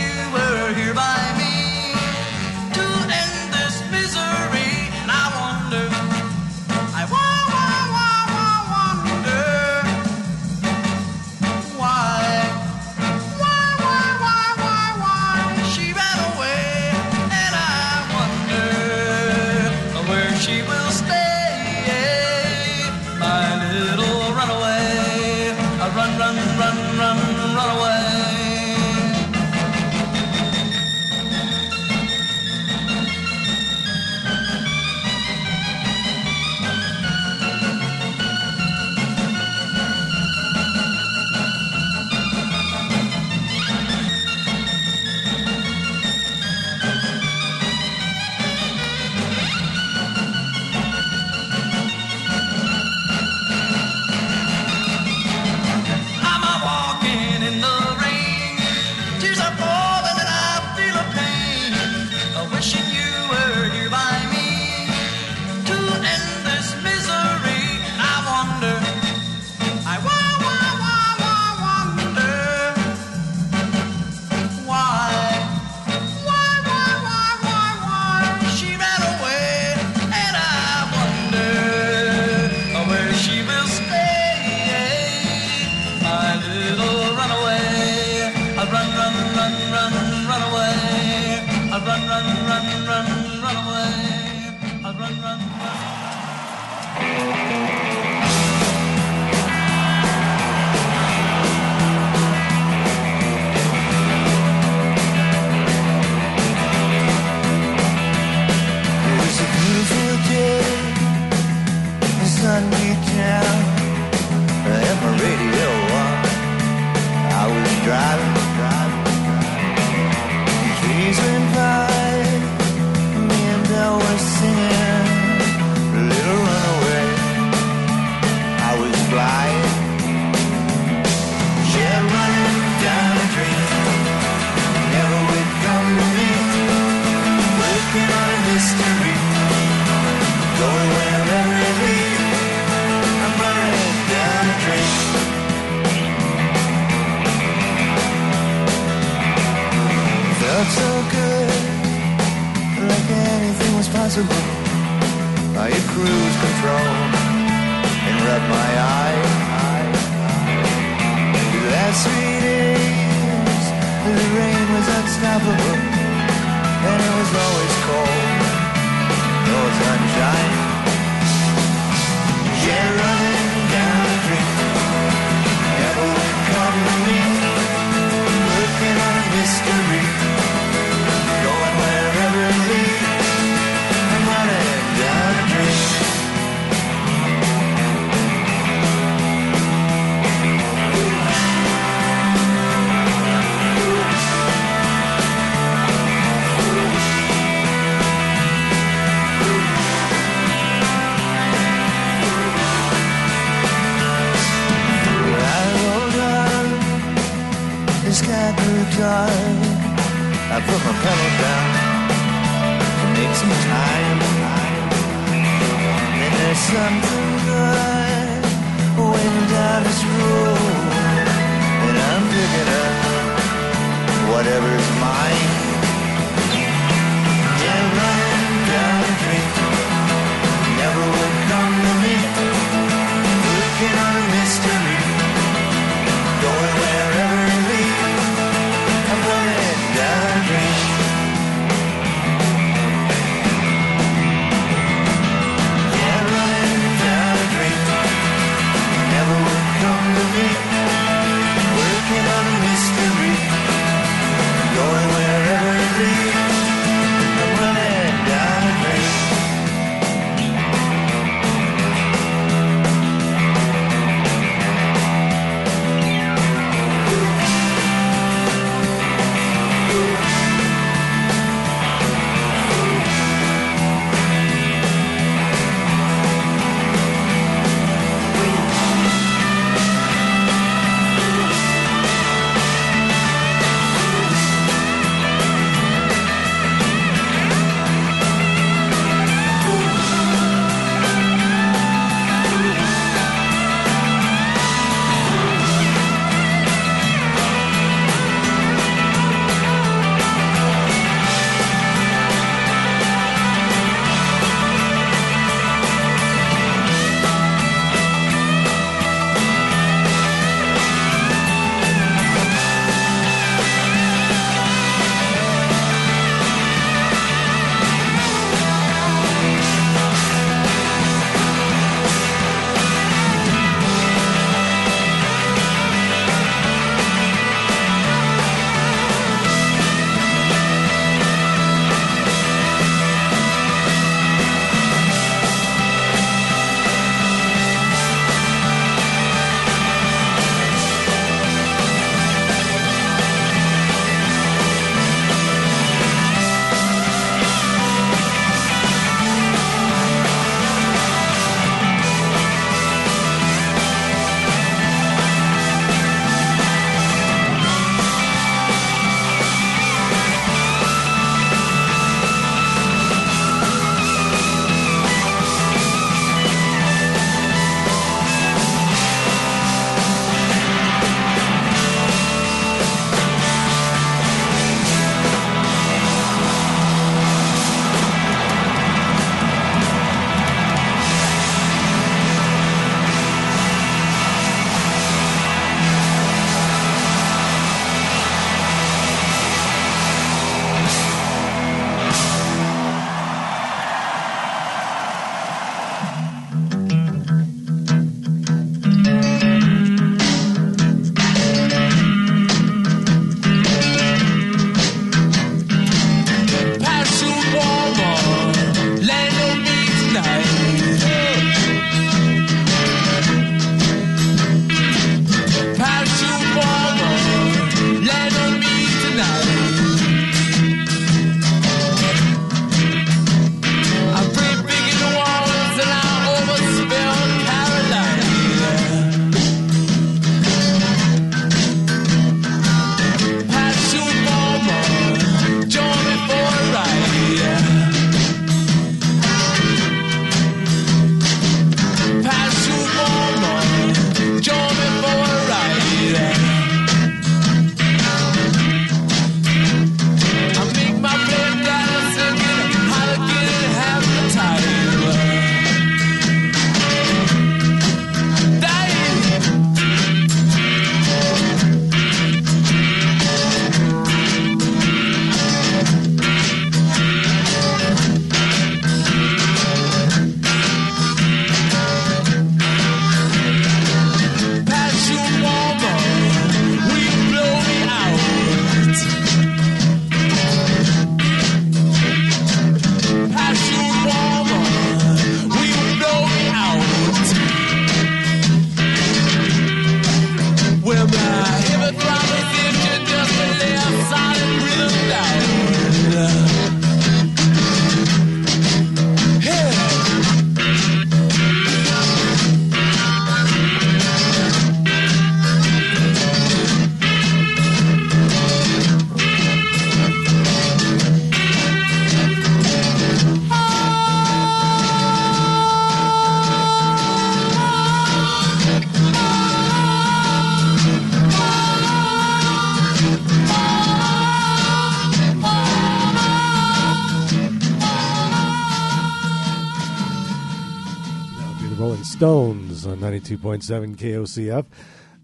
92.7 533.28 533.98
KOCF. 533.98 534.66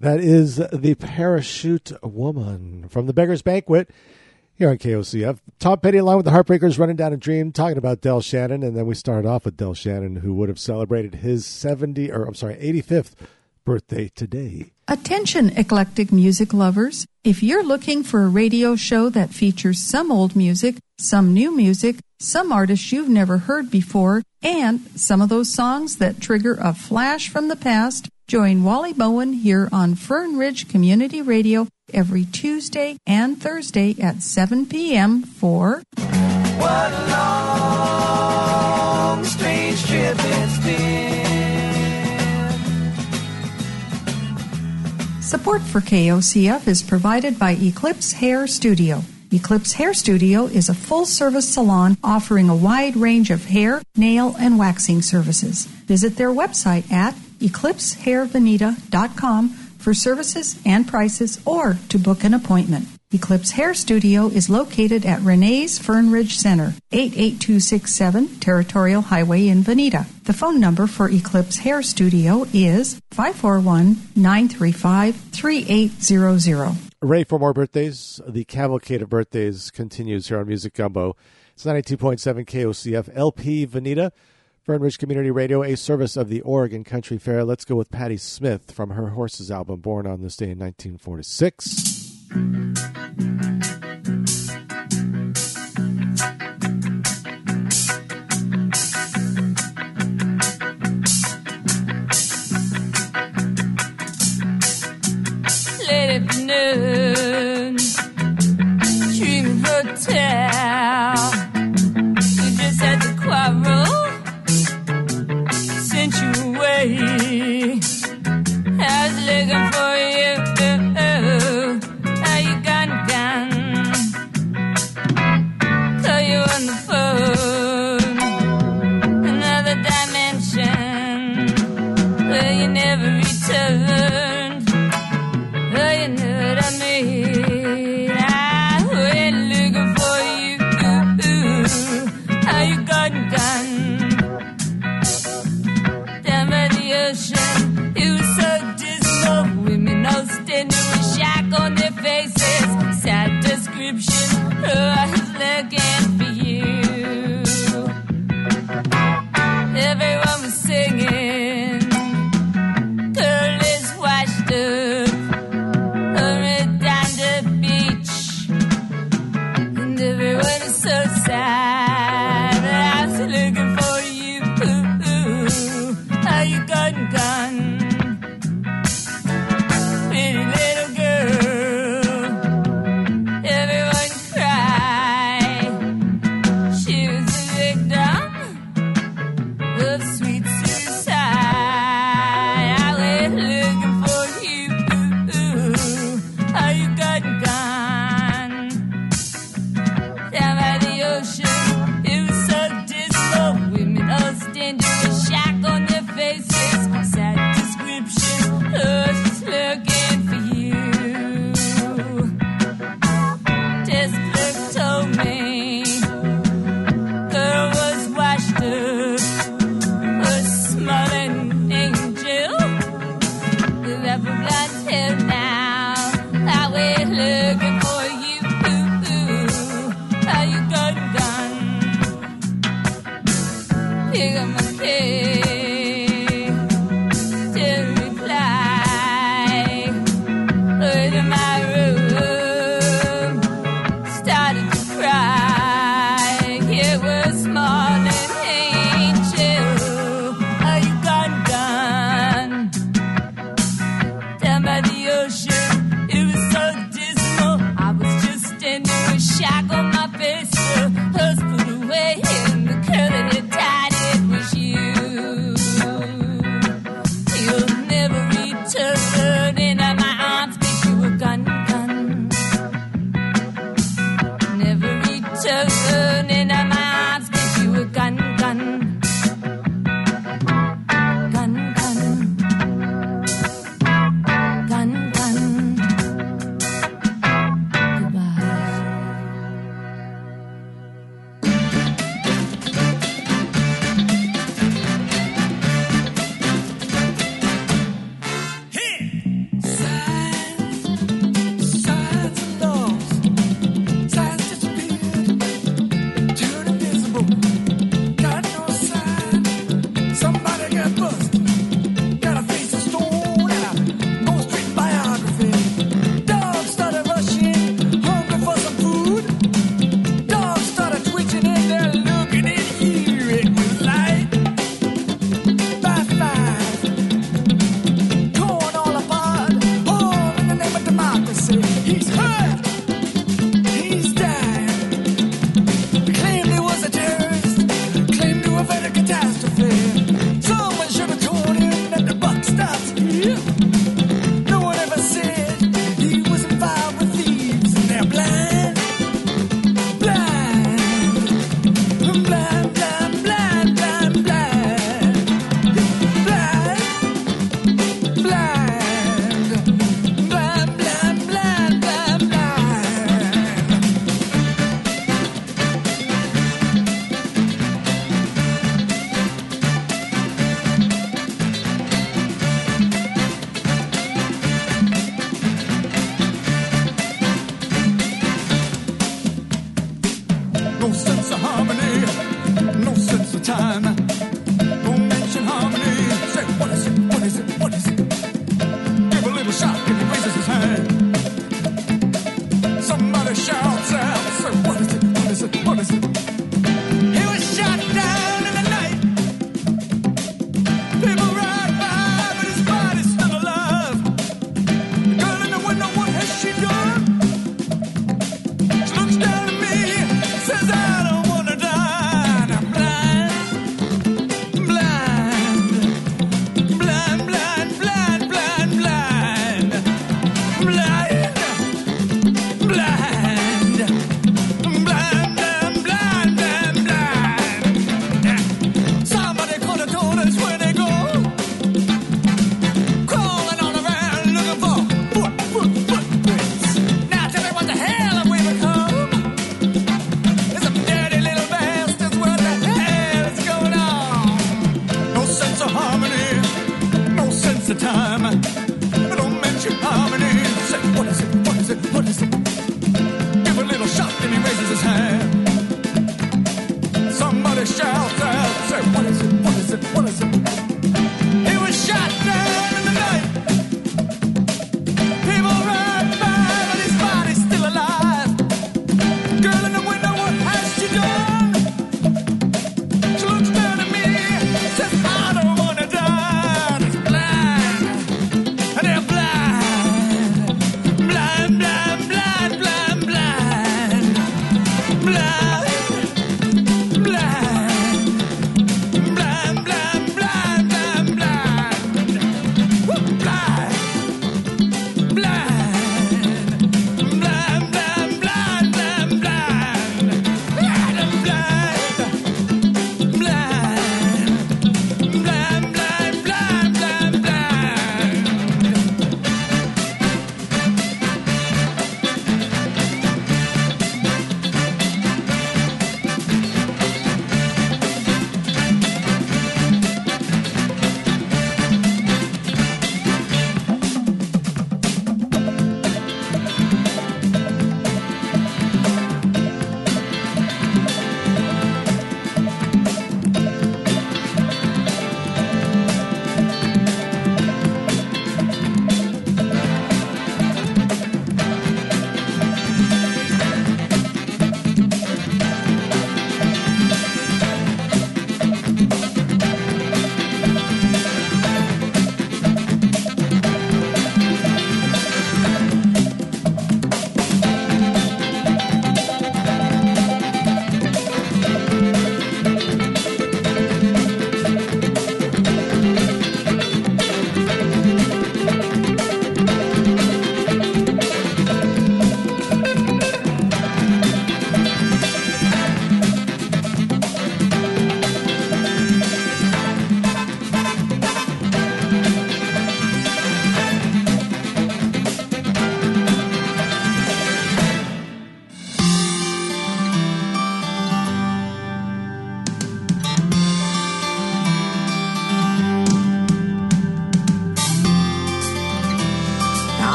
That 0.00 0.20
is 0.20 0.56
The 0.56 0.94
Parachute 0.96 1.92
Woman 2.02 2.88
from 2.88 3.06
The 3.06 3.14
Beggars 3.14 3.40
Banquet 3.40 3.90
here 4.54 4.68
on 4.68 4.76
KOCF. 4.76 5.38
Tom 5.58 5.80
Petty 5.80 5.96
along 5.96 6.16
with 6.18 6.26
the 6.26 6.32
Heartbreakers 6.32 6.78
running 6.78 6.96
down 6.96 7.14
a 7.14 7.16
dream 7.16 7.52
talking 7.52 7.78
about 7.78 8.02
Del 8.02 8.20
Shannon. 8.20 8.62
And 8.62 8.76
then 8.76 8.84
we 8.84 8.94
started 8.94 9.26
off 9.26 9.46
with 9.46 9.56
Del 9.56 9.72
Shannon, 9.72 10.16
who 10.16 10.34
would 10.34 10.50
have 10.50 10.58
celebrated 10.58 11.16
his 11.16 11.46
70, 11.46 12.12
or 12.12 12.24
I'm 12.24 12.34
sorry, 12.34 12.56
85th 12.56 13.12
birthday 13.64 14.08
today. 14.14 14.72
Attention, 14.88 15.50
eclectic 15.56 16.12
music 16.12 16.54
lovers. 16.54 17.06
If 17.24 17.42
you're 17.42 17.64
looking 17.64 18.04
for 18.04 18.22
a 18.22 18.28
radio 18.28 18.76
show 18.76 19.08
that 19.08 19.34
features 19.34 19.80
some 19.80 20.12
old 20.12 20.36
music, 20.36 20.76
some 20.96 21.34
new 21.34 21.50
music, 21.50 21.96
some 22.20 22.52
artists 22.52 22.92
you've 22.92 23.08
never 23.08 23.38
heard 23.38 23.68
before, 23.68 24.22
and 24.44 24.80
some 24.94 25.20
of 25.20 25.28
those 25.28 25.52
songs 25.52 25.96
that 25.96 26.20
trigger 26.20 26.56
a 26.60 26.72
flash 26.72 27.28
from 27.28 27.48
the 27.48 27.56
past, 27.56 28.08
join 28.28 28.62
Wally 28.62 28.92
Bowen 28.92 29.32
here 29.32 29.68
on 29.72 29.96
Fern 29.96 30.36
Ridge 30.36 30.68
Community 30.68 31.20
Radio 31.20 31.66
every 31.92 32.24
Tuesday 32.24 32.96
and 33.08 33.42
Thursday 33.42 33.96
at 34.00 34.22
7 34.22 34.66
p.m. 34.66 35.24
for 35.24 35.82
What 35.96 36.92
a 36.92 37.10
long, 37.10 39.24
strange 39.24 39.84
trip 39.84 40.16
it's 40.16 40.58
been. 40.64 41.05
Support 45.26 45.62
for 45.62 45.80
KOCF 45.80 46.68
is 46.68 46.84
provided 46.84 47.36
by 47.36 47.56
Eclipse 47.60 48.12
Hair 48.12 48.46
Studio. 48.46 49.02
Eclipse 49.32 49.72
Hair 49.72 49.92
Studio 49.94 50.44
is 50.44 50.68
a 50.68 50.74
full 50.74 51.04
service 51.04 51.52
salon 51.52 51.96
offering 52.04 52.48
a 52.48 52.54
wide 52.54 52.96
range 52.96 53.32
of 53.32 53.46
hair, 53.46 53.82
nail, 53.96 54.36
and 54.38 54.56
waxing 54.56 55.02
services. 55.02 55.66
Visit 55.66 56.14
their 56.14 56.30
website 56.30 56.92
at 56.92 57.14
eclipsehairveneta.com 57.40 59.48
for 59.48 59.92
services 59.92 60.60
and 60.64 60.86
prices 60.86 61.40
or 61.44 61.76
to 61.88 61.98
book 61.98 62.22
an 62.22 62.32
appointment. 62.32 62.86
Eclipse 63.12 63.52
Hair 63.52 63.74
Studio 63.74 64.26
is 64.26 64.50
located 64.50 65.06
at 65.06 65.20
Renee's 65.20 65.78
Fern 65.78 66.10
Ridge 66.10 66.36
Center, 66.36 66.74
88267 66.90 68.40
Territorial 68.40 69.00
Highway 69.00 69.46
in 69.46 69.62
Veneta. 69.62 70.06
The 70.24 70.32
phone 70.32 70.58
number 70.58 70.88
for 70.88 71.08
Eclipse 71.08 71.58
Hair 71.58 71.84
Studio 71.84 72.46
is 72.52 73.00
541 73.12 73.98
935 74.16 75.14
3800. 75.14 76.76
Ray 77.00 77.22
for 77.22 77.38
more 77.38 77.52
birthdays. 77.52 78.20
The 78.26 78.44
cavalcade 78.44 79.02
of 79.02 79.08
birthdays 79.08 79.70
continues 79.70 80.26
here 80.26 80.40
on 80.40 80.48
Music 80.48 80.74
Gumbo. 80.74 81.14
It's 81.54 81.64
92.7 81.64 82.44
KOCF 82.44 83.16
LP 83.16 83.68
Veneta, 83.68 84.10
Fern 84.64 84.82
Ridge 84.82 84.98
Community 84.98 85.30
Radio, 85.30 85.62
a 85.62 85.76
service 85.76 86.16
of 86.16 86.28
the 86.28 86.40
Oregon 86.40 86.82
Country 86.82 87.18
Fair. 87.18 87.44
Let's 87.44 87.64
go 87.64 87.76
with 87.76 87.92
Patti 87.92 88.16
Smith 88.16 88.72
from 88.72 88.90
her 88.90 89.10
Horses 89.10 89.48
album, 89.48 89.78
born 89.78 90.08
on 90.08 90.22
this 90.22 90.36
day 90.36 90.50
in 90.50 90.58
1946. 90.58 92.05
Late 92.36 93.85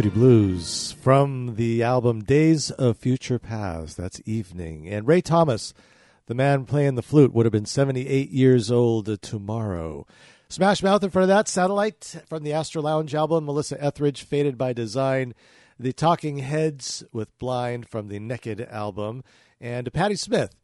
Moody 0.00 0.08
Blues 0.08 0.92
from 0.92 1.56
the 1.56 1.82
album 1.82 2.24
Days 2.24 2.70
of 2.70 2.96
Future 2.96 3.38
Past. 3.38 3.98
That's 3.98 4.22
Evening. 4.24 4.88
And 4.88 5.06
Ray 5.06 5.20
Thomas, 5.20 5.74
the 6.24 6.34
man 6.34 6.64
playing 6.64 6.94
the 6.94 7.02
flute, 7.02 7.34
would 7.34 7.44
have 7.44 7.52
been 7.52 7.66
78 7.66 8.30
years 8.30 8.70
old 8.70 9.20
tomorrow. 9.20 10.06
Smash 10.48 10.82
Mouth 10.82 11.04
in 11.04 11.10
front 11.10 11.24
of 11.24 11.28
that. 11.28 11.48
Satellite 11.48 12.22
from 12.26 12.44
the 12.44 12.54
Astro 12.54 12.80
Lounge 12.80 13.14
album. 13.14 13.44
Melissa 13.44 13.78
Etheridge, 13.78 14.22
Faded 14.22 14.56
by 14.56 14.72
Design. 14.72 15.34
The 15.78 15.92
Talking 15.92 16.38
Heads 16.38 17.04
with 17.12 17.38
Blind 17.38 17.86
from 17.86 18.08
the 18.08 18.18
Naked 18.18 18.62
album. 18.70 19.22
And 19.60 19.92
Patti 19.92 20.16
Smith 20.16 20.54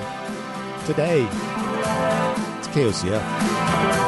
today. 0.87 1.27
It's 2.57 2.67
KOCF. 2.69 4.02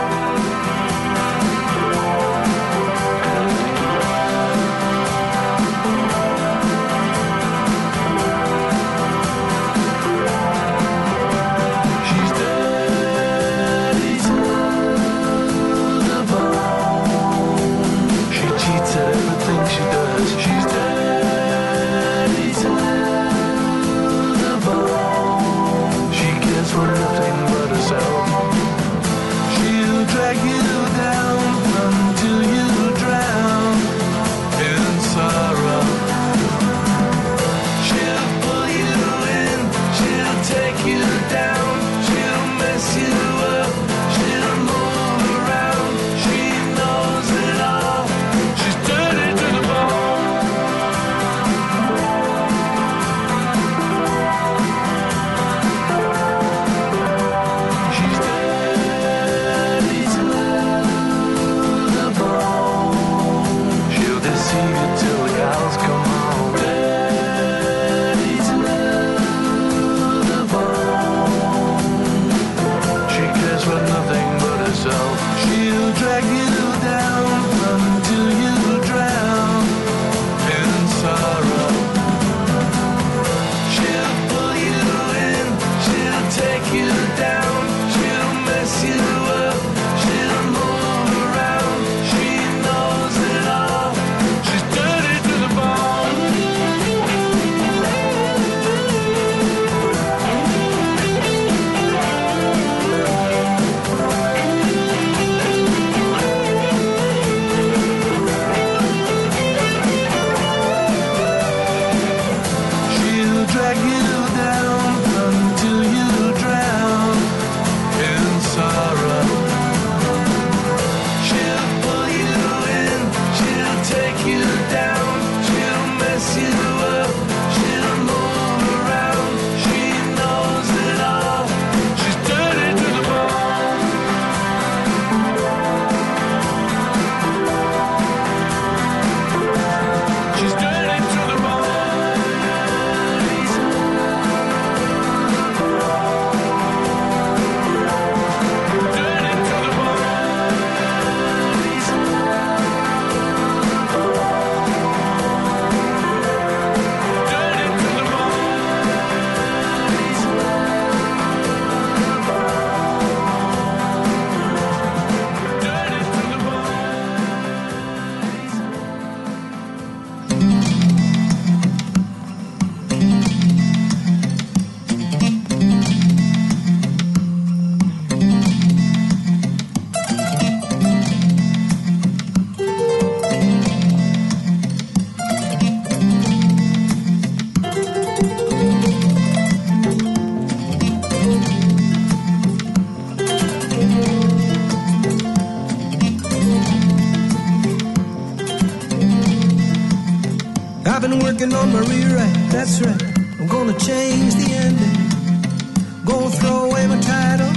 Working 201.45 201.57
on 201.57 201.73
my 201.73 201.79
rewrite, 201.79 202.51
that's 202.51 202.81
right. 202.81 203.01
I'm 203.39 203.47
gonna 203.47 203.77
change 203.79 204.33
the 204.35 204.47
ending. 204.65 206.05
Gonna 206.05 206.29
throw 206.31 206.65
away 206.69 206.87
my 206.87 206.99
title 206.99 207.53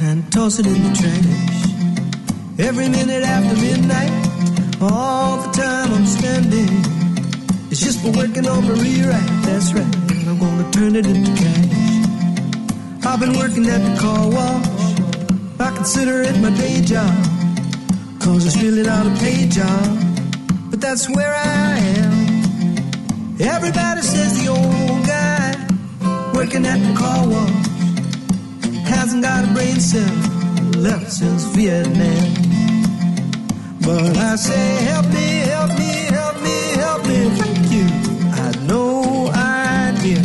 and 0.00 0.30
toss 0.32 0.58
it 0.58 0.66
in 0.66 0.82
the 0.82 0.92
trash. 1.00 2.58
Every 2.58 2.88
minute 2.88 3.24
after 3.24 3.56
midnight, 3.60 4.12
all 4.80 5.42
the 5.42 5.52
time 5.52 5.92
I'm 5.92 6.06
spending. 6.06 6.68
It's 7.70 7.80
just 7.80 8.00
for 8.00 8.12
working 8.12 8.46
on 8.46 8.64
my 8.64 8.74
rewrite, 8.74 9.32
that's 9.42 9.72
right. 9.72 9.94
And 10.10 10.28
I'm 10.28 10.38
gonna 10.38 10.70
turn 10.70 10.94
it 10.96 11.06
into 11.06 11.32
cash. 11.42 13.06
I've 13.06 13.20
been 13.20 13.36
working 13.38 13.66
at 13.66 13.80
the 13.88 13.94
car 14.00 14.28
wash. 14.36 14.66
I 15.60 15.74
consider 15.74 16.22
it 16.22 16.38
my 16.40 16.50
day 16.50 16.80
job. 16.82 17.14
Cause 18.20 18.46
it's 18.46 18.62
really 18.62 18.82
not 18.82 19.06
a 19.06 19.14
paid 19.18 19.50
job. 19.50 19.98
But 20.70 20.80
that's 20.80 21.08
where 21.08 21.34
I 21.34 21.78
am. 21.78 22.07
Everybody 23.40 24.02
says 24.02 24.42
the 24.42 24.48
old 24.48 25.06
guy 25.06 25.54
working 26.34 26.66
at 26.66 26.78
the 26.78 26.92
car 26.98 27.22
wash 27.28 27.68
hasn't 28.88 29.22
got 29.22 29.44
a 29.44 29.52
brain 29.54 29.78
cell 29.78 30.16
left 30.76 31.12
since 31.12 31.44
Vietnam. 31.54 32.34
But 33.80 34.16
I 34.16 34.34
say, 34.34 34.82
help 34.90 35.06
me, 35.06 35.28
help 35.54 35.70
me, 35.78 35.92
help 36.18 36.42
me, 36.42 36.56
help 36.82 37.06
me. 37.06 37.30
Thank 37.38 37.70
you. 37.70 37.86
I 38.32 38.36
had 38.42 38.62
no 38.66 39.28
idea 39.30 40.22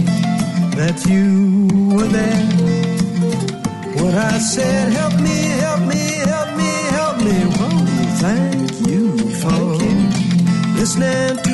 that 0.80 1.06
you 1.06 1.68
were 1.96 2.08
there. 2.08 2.44
When 4.02 4.16
I 4.16 4.40
said, 4.40 4.92
help 4.92 5.14
me, 5.22 5.38
help 5.62 5.82
me, 5.82 6.04
help 6.34 6.50
me, 6.58 6.72
help 6.98 7.18
me. 7.20 7.38
Well, 7.58 7.86
thank 8.26 8.72
you 8.90 9.18
for 9.42 9.62
listening 10.80 11.38
to 11.44 11.53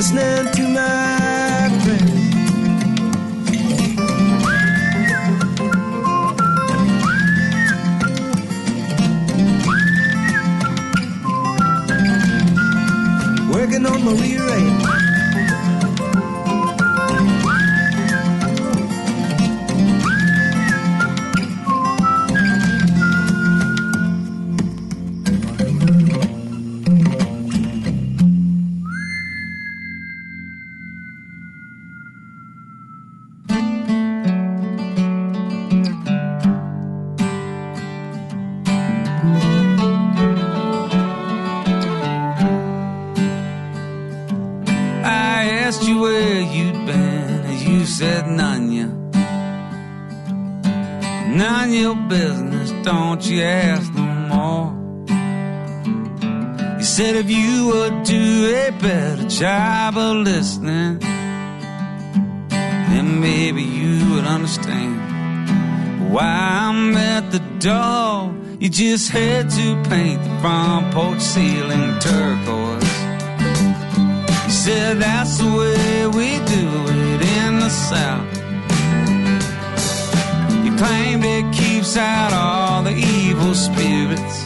listening 0.00 0.50
to 0.50 0.66
my 0.66 0.99
just 68.80 69.10
had 69.10 69.50
to 69.50 69.76
paint 69.90 70.24
the 70.24 70.30
front 70.40 70.90
porch 70.94 71.20
ceiling 71.20 71.92
turquoise. 71.98 72.94
You 74.46 74.54
said 74.64 74.96
that's 75.04 75.36
the 75.36 75.50
way 75.60 76.06
we 76.06 76.28
do 76.56 76.66
it 76.88 77.20
in 77.38 77.52
the 77.64 77.68
South. 77.68 78.32
You 80.64 80.72
claimed 80.78 81.24
it 81.26 81.46
keeps 81.52 81.94
out 81.98 82.32
all 82.32 82.82
the 82.82 82.96
evil 82.96 83.54
spirits. 83.54 84.36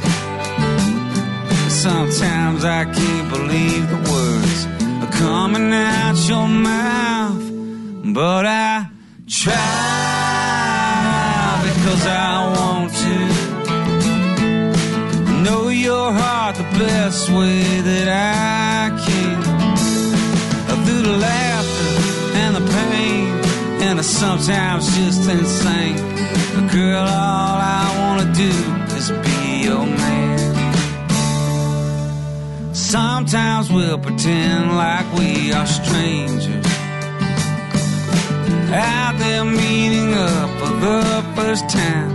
Sometimes 1.86 2.64
I 2.64 2.86
can't 2.86 3.28
believe 3.30 3.88
the 3.88 4.02
words 4.12 4.60
are 5.04 5.12
coming 5.12 5.72
out 5.72 6.16
your 6.28 6.48
mouth, 6.48 7.44
but 8.12 8.46
I 8.46 8.53
sometimes 24.14 24.96
just 24.96 25.28
insane. 25.28 25.96
Girl, 26.70 27.00
all 27.00 27.58
I 27.80 27.84
wanna 27.98 28.32
do 28.32 28.52
is 28.96 29.10
be 29.10 29.64
your 29.66 29.84
man. 29.84 30.38
Sometimes 32.72 33.72
we'll 33.72 33.98
pretend 33.98 34.76
like 34.76 35.06
we 35.18 35.52
are 35.52 35.66
strangers. 35.66 36.66
Out 38.72 39.14
there 39.18 39.44
meeting 39.44 40.14
up 40.14 40.50
for 40.60 40.72
the 40.86 41.02
first 41.34 41.68
time. 41.68 42.12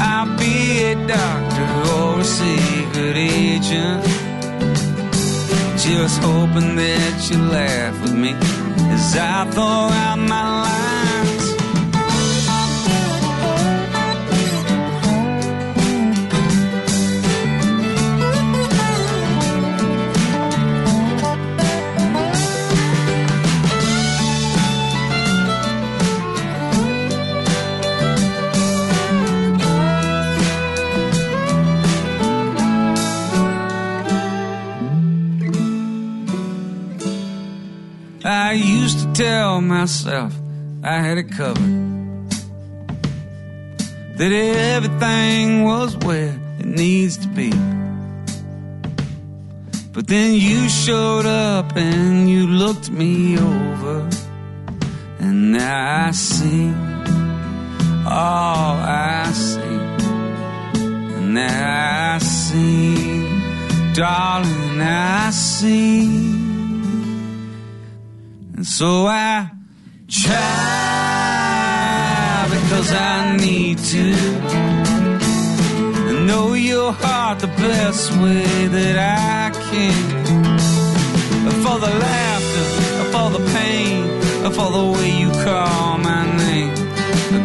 I'll 0.00 0.36
be 0.36 0.82
a 0.82 0.94
doctor 1.06 1.68
or 1.94 2.20
a 2.20 2.24
secret 2.24 3.16
agent 3.16 4.04
just 5.78 6.18
hoping 6.20 6.74
that 6.74 7.30
you 7.30 7.38
laugh 7.38 7.94
with 8.02 8.14
me 8.14 8.55
as 8.96 9.16
I 9.16 9.44
throw 9.50 9.62
out 9.62 10.18
my 10.18 10.42
lines. 10.42 10.75
Myself 39.86 40.34
I 40.82 40.98
had 40.98 41.16
it 41.16 41.30
covered. 41.30 41.74
That 44.18 44.32
everything 44.74 45.62
was 45.62 45.96
where 45.98 46.34
it 46.58 46.66
needs 46.66 47.16
to 47.18 47.28
be. 47.28 47.50
But 49.94 50.08
then 50.08 50.34
you 50.34 50.68
showed 50.68 51.24
up 51.24 51.76
and 51.76 52.28
you 52.28 52.48
looked 52.48 52.90
me 52.90 53.38
over. 53.38 53.98
And 55.20 55.52
now 55.52 56.06
I 56.08 56.10
see 56.10 56.66
all 58.04 58.74
I 58.82 59.30
see. 59.32 59.82
And 61.16 61.32
now 61.34 62.16
I 62.16 62.18
see, 62.18 63.28
darling, 63.94 64.80
I 64.80 65.30
see. 65.30 66.06
And 68.56 68.66
so 68.66 69.06
I 69.06 69.55
try 70.08 70.36
because 72.48 72.92
I 72.92 73.36
need 73.36 73.78
to 73.78 74.12
know 76.26 76.54
your 76.54 76.92
heart 76.92 77.40
the 77.40 77.48
best 77.48 78.12
way 78.12 78.68
that 78.68 78.96
I 78.98 79.50
can. 79.70 80.26
For 81.62 81.78
the 81.80 81.90
laughter, 82.06 82.64
for 83.12 83.30
the 83.36 83.42
pain, 83.52 84.04
for 84.52 84.70
the 84.70 84.84
way 84.96 85.10
you 85.10 85.30
call 85.44 85.98
my 85.98 86.24
name. 86.36 86.74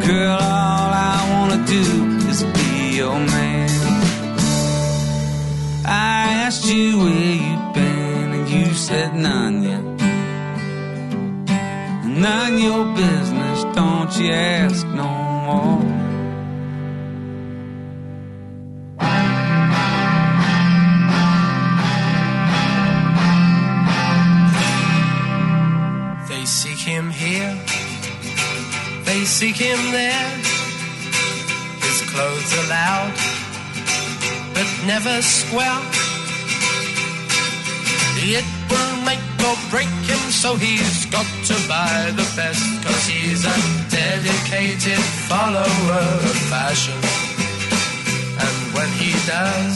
Girl, 0.06 0.38
all 0.38 0.92
I 0.94 1.28
wanna 1.34 1.66
do 1.66 1.84
is 2.30 2.44
be 2.44 2.98
your 2.98 3.18
man. 3.18 3.70
I 5.86 6.34
asked 6.46 6.66
you 6.66 7.00
where 7.00 7.10
you'd 7.10 7.74
been, 7.74 8.34
and 8.34 8.50
you 8.50 8.74
said 8.74 9.16
none 9.16 9.64
yet. 9.64 10.01
None 12.22 12.60
your 12.60 12.86
business, 12.94 13.64
don't 13.74 14.16
you 14.20 14.32
ask 14.32 14.86
no 14.90 15.10
more. 15.48 15.82
They 26.30 26.46
seek 26.46 26.78
him 26.78 27.10
here, 27.10 27.58
they 29.06 29.26
seek 29.26 29.56
him 29.56 29.80
there. 29.92 30.30
His 31.88 32.02
clothes 32.12 32.52
are 32.60 32.68
loud, 32.70 33.14
but 34.54 34.68
never 34.86 35.24
square. 35.24 35.82
It 38.24 38.46
will 38.70 38.91
make 39.06 39.24
or 39.48 39.58
break 39.70 39.92
him, 40.06 40.22
so 40.32 40.56
he's 40.56 41.06
got 41.08 41.26
to 41.50 41.56
buy 41.68 42.12
the 42.16 42.28
best, 42.36 42.64
cause 42.84 43.06
he's 43.08 43.46
a 43.46 43.58
dedicated 43.90 45.02
follower 45.30 46.06
of 46.30 46.38
fashion. 46.52 46.98
And 48.46 48.58
when 48.76 48.90
he 49.02 49.12
does 49.26 49.76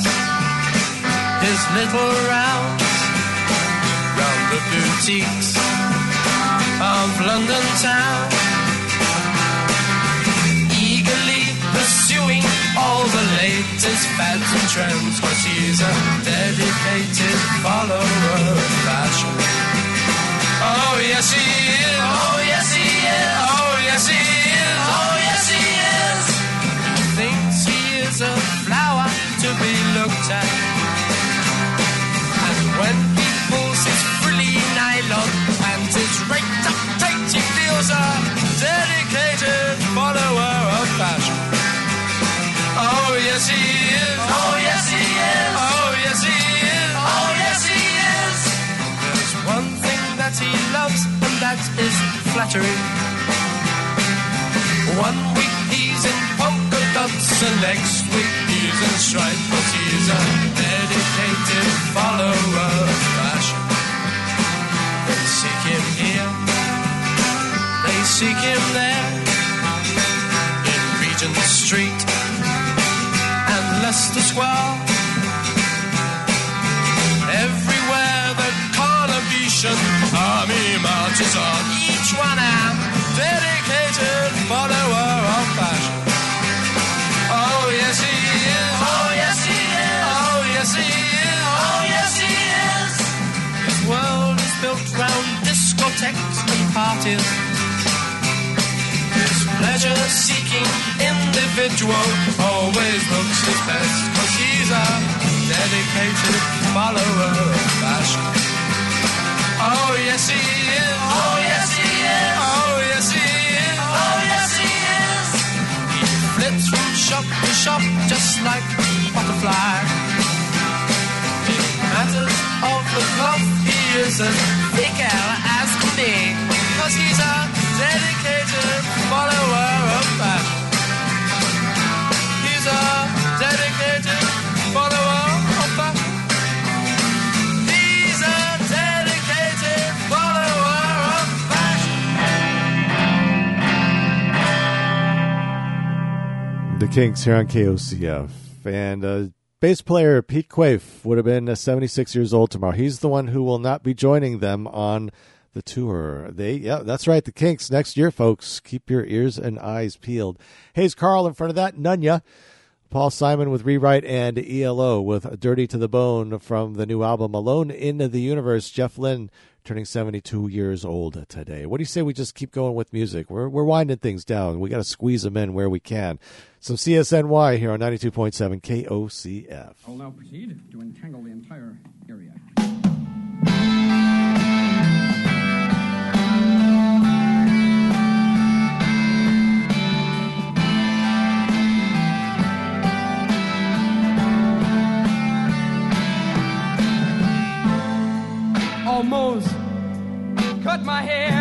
his 1.46 1.62
little 1.78 2.14
rounds 2.32 2.96
round 4.18 4.44
the 4.52 4.62
boutiques 4.72 5.52
of 6.82 7.08
London 7.26 7.66
town, 7.82 8.35
pursuing 12.26 12.44
all 12.78 13.04
the 13.04 13.26
latest 13.38 14.08
fads 14.18 14.50
and 14.54 14.68
trends, 14.70 15.20
cause 15.20 15.44
he's 15.46 15.82
a 15.82 15.94
dedicated 16.24 17.38
follower 17.62 18.02
of 18.02 18.60
fashion. 18.86 19.36
Oh 20.62 20.98
yes 21.02 21.32
he 21.32 21.42
is. 21.42 22.00
Oh 22.02 22.42
yes 22.46 22.76
he 22.76 22.84
is. 22.84 23.34
Oh 23.38 23.78
yes 23.86 24.08
he 24.08 24.18
is. 24.18 24.78
Oh 24.90 25.16
yes 25.28 25.44
he 25.54 25.66
is. 26.02 26.26
Thinks 27.16 27.58
he 27.66 27.82
is 28.02 28.22
a 28.22 28.36
flower 28.66 29.10
to 29.42 29.50
be 29.62 29.74
looked 29.98 30.30
at. 30.30 30.50
And 32.46 32.60
when 32.80 32.98
he 33.18 33.28
pulls 33.50 33.82
his 33.86 34.02
frilly 34.22 34.56
nylon 34.74 35.30
and 35.72 35.86
his 35.94 36.14
raked 36.30 36.66
up 36.66 36.80
tight, 37.00 37.30
he 37.34 37.42
feels 37.56 37.90
a 37.90 38.25
yes 43.36 43.50
he 43.52 43.68
is. 44.00 44.20
Oh 44.32 44.56
yes 44.64 44.86
he 44.96 45.04
is. 45.04 45.52
Oh 45.60 45.92
yes 46.08 46.20
he 46.24 46.40
is. 46.72 46.92
Oh 46.96 47.30
yes 47.44 47.60
he 47.68 47.84
is. 48.24 48.40
There's 49.04 49.34
one 49.44 49.70
thing 49.84 50.04
that 50.16 50.36
he 50.40 50.52
loves, 50.72 51.04
and 51.04 51.36
that 51.44 51.60
is 51.76 51.96
flattery. 52.32 52.76
One 54.96 55.20
week 55.36 55.56
he's 55.68 56.04
in 56.08 56.20
polka 56.40 56.80
dots, 56.96 57.28
and 57.44 57.58
next 57.60 58.08
week 58.16 58.34
he's 58.48 58.80
in 58.88 58.96
stripes. 59.04 59.46
But 59.52 59.68
he's 59.84 60.08
a 60.16 60.22
dedicated 60.56 61.68
follower 61.92 62.40
of 62.72 62.88
fashion. 63.20 63.60
They 65.12 65.24
seek 65.28 65.62
him 65.76 65.84
here, 66.00 66.32
they 67.84 68.00
seek 68.08 68.40
him 68.40 68.64
there, 68.72 68.95
and 96.96 97.20
parties. 97.20 97.28
His 99.16 99.38
pleasure-seeking 99.60 100.68
individual 101.00 102.06
always 102.40 103.02
looks 103.12 103.40
his 103.48 103.60
best, 103.68 103.96
cause 104.16 104.34
he's 104.40 104.72
a 104.72 104.88
dedicated 105.50 106.36
follower 106.74 107.32
of 107.52 107.72
fashion. 107.80 108.26
Oh 109.60 109.96
yes 110.06 110.30
he 110.30 110.40
is. 110.40 110.98
Oh 111.00 111.38
yes 111.42 111.68
he 111.76 111.90
is. 112.06 112.36
Oh 112.40 112.78
yes 112.92 113.12
he 113.12 113.28
is. 113.56 113.80
Oh 113.80 114.20
yes 114.32 114.50
he 114.60 114.72
is. 115.04 115.30
He 115.96 116.06
flits 116.36 116.68
from 116.70 116.90
shop 116.96 117.26
to 117.26 117.52
shop 117.54 117.82
just 118.08 118.44
like 118.44 118.64
a 118.64 118.88
butterfly. 119.16 119.80
In 121.46 121.64
matters 121.94 122.38
of 122.64 122.82
the 122.94 123.04
cloth, 123.16 123.48
he 123.64 123.80
is 124.00 124.20
as 124.20 124.38
fickle 124.76 125.30
as 125.56 125.70
can 125.80 125.92
be, 125.96 126.55
cause 126.86 126.94
he's 126.94 127.18
a 127.18 127.50
dedicated 127.82 128.84
follower 129.10 129.74
of 129.98 130.06
fashion. 130.22 130.62
He's 132.46 132.66
a 132.70 132.86
dedicated 133.42 134.26
follower 134.70 135.26
of 135.62 135.70
fashion. 135.80 136.14
He's 137.66 138.22
a 138.22 138.40
dedicated 138.70 139.90
follower 140.14 140.86
of 146.74 146.80
The 146.80 146.88
Kinks 146.88 147.24
here 147.24 147.36
on 147.36 147.48
KOCF. 147.48 148.30
And 148.64 149.04
uh, 149.04 149.30
bass 149.60 149.82
player 149.82 150.22
Pete 150.22 150.50
Quaife 150.50 151.04
would 151.04 151.18
have 151.18 151.26
been 151.26 151.50
uh, 151.50 151.56
76 151.56 152.14
years 152.14 152.32
old 152.32 152.52
tomorrow. 152.52 152.74
He's 152.76 153.00
the 153.00 153.10
one 153.10 153.30
who 153.30 153.42
will 153.42 153.58
not 153.58 153.82
be 153.82 153.96
joining 153.96 154.38
them 154.38 154.68
on 154.68 155.10
the 155.56 155.64
tour. 155.64 156.30
They, 156.32 156.54
yeah, 156.54 156.82
that's 156.84 157.08
right. 157.08 157.24
The 157.24 157.32
Kinks 157.32 157.72
next 157.72 157.98
year, 157.98 158.12
folks. 158.12 158.60
Keep 158.60 158.92
your 158.92 159.06
ears 159.06 159.40
and 159.40 159.58
eyes 159.58 159.96
peeled. 159.98 160.38
Hayes 160.74 160.94
Carll 160.94 161.26
in 161.26 161.34
front 161.34 161.50
of 161.50 161.56
that. 161.56 161.78
Nunya 161.78 162.22
Paul 162.92 163.10
Simon 163.10 163.50
with 163.50 163.66
Rewrite 163.66 164.06
and 164.06 164.38
ELO 164.38 165.02
with 165.02 165.40
Dirty 165.40 165.66
to 165.68 165.78
the 165.78 165.90
Bone 165.90 166.40
from 166.40 166.76
the 166.76 166.86
new 166.86 167.04
album 167.04 167.34
Alone 167.34 167.72
in 167.72 167.98
the 167.98 168.22
Universe. 168.22 168.70
Jeff 168.70 168.98
Lynne 168.98 169.32
turning 169.64 169.86
72 169.86 170.48
years 170.50 170.86
old 170.86 171.28
today. 171.28 171.66
What 171.66 171.78
do 171.78 171.82
you 171.82 171.88
say 171.88 172.04
we 172.04 172.14
just 172.14 172.36
keep 172.36 172.52
going 172.52 172.76
with 172.76 172.94
music? 172.94 173.30
We're, 173.30 173.50
we're 173.50 173.64
winding 173.64 173.98
things 173.98 174.24
down. 174.24 174.60
We 174.60 174.70
got 174.70 174.78
to 174.78 174.84
squeeze 174.84 175.24
them 175.24 175.36
in 175.36 175.54
where 175.54 175.70
we 175.70 175.80
can. 175.80 176.20
Some 176.60 176.76
CSNY 176.76 177.58
here 177.58 177.72
on 177.72 177.80
92.7 177.80 178.62
KOCF. 178.62 179.74
I 179.86 179.90
will 179.90 179.98
now 179.98 180.12
proceed 180.12 180.72
to 180.72 180.82
entangle 180.82 181.24
the 181.24 181.32
entire 181.32 181.78
area. 182.08 182.34
Almost 198.96 199.50
cut 200.64 200.82
my 200.86 201.02
hair. 201.02 201.34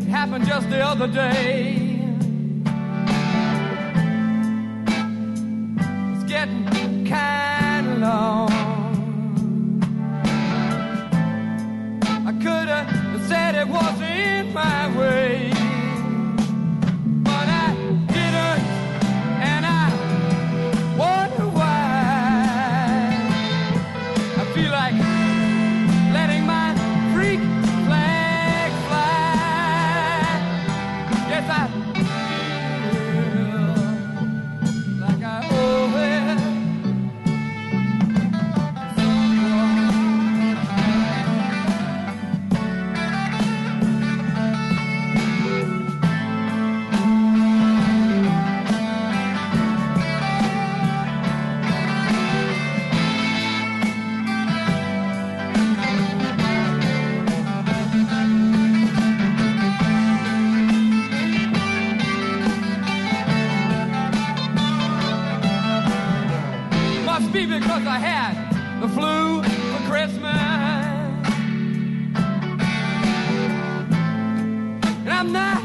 It 0.00 0.08
happened 0.08 0.46
just 0.46 0.68
the 0.68 0.84
other 0.84 1.06
day. 1.06 1.76
It's 6.12 6.24
getting 6.24 7.06
kind 7.06 7.86
of 7.92 7.98
long. 7.98 8.50
I 12.26 12.32
could 12.42 12.68
have 12.68 13.28
said 13.28 13.54
it 13.54 13.68
wasn't 13.68 14.52
my 14.52 14.98
way. 14.98 15.59
Because 67.80 67.94
I 67.94 67.98
had 67.98 68.80
the 68.82 68.88
flu 68.88 69.42
for 69.42 69.90
Christmas. 69.90 70.36
And 75.04 75.10
I'm 75.10 75.32
not 75.32 75.62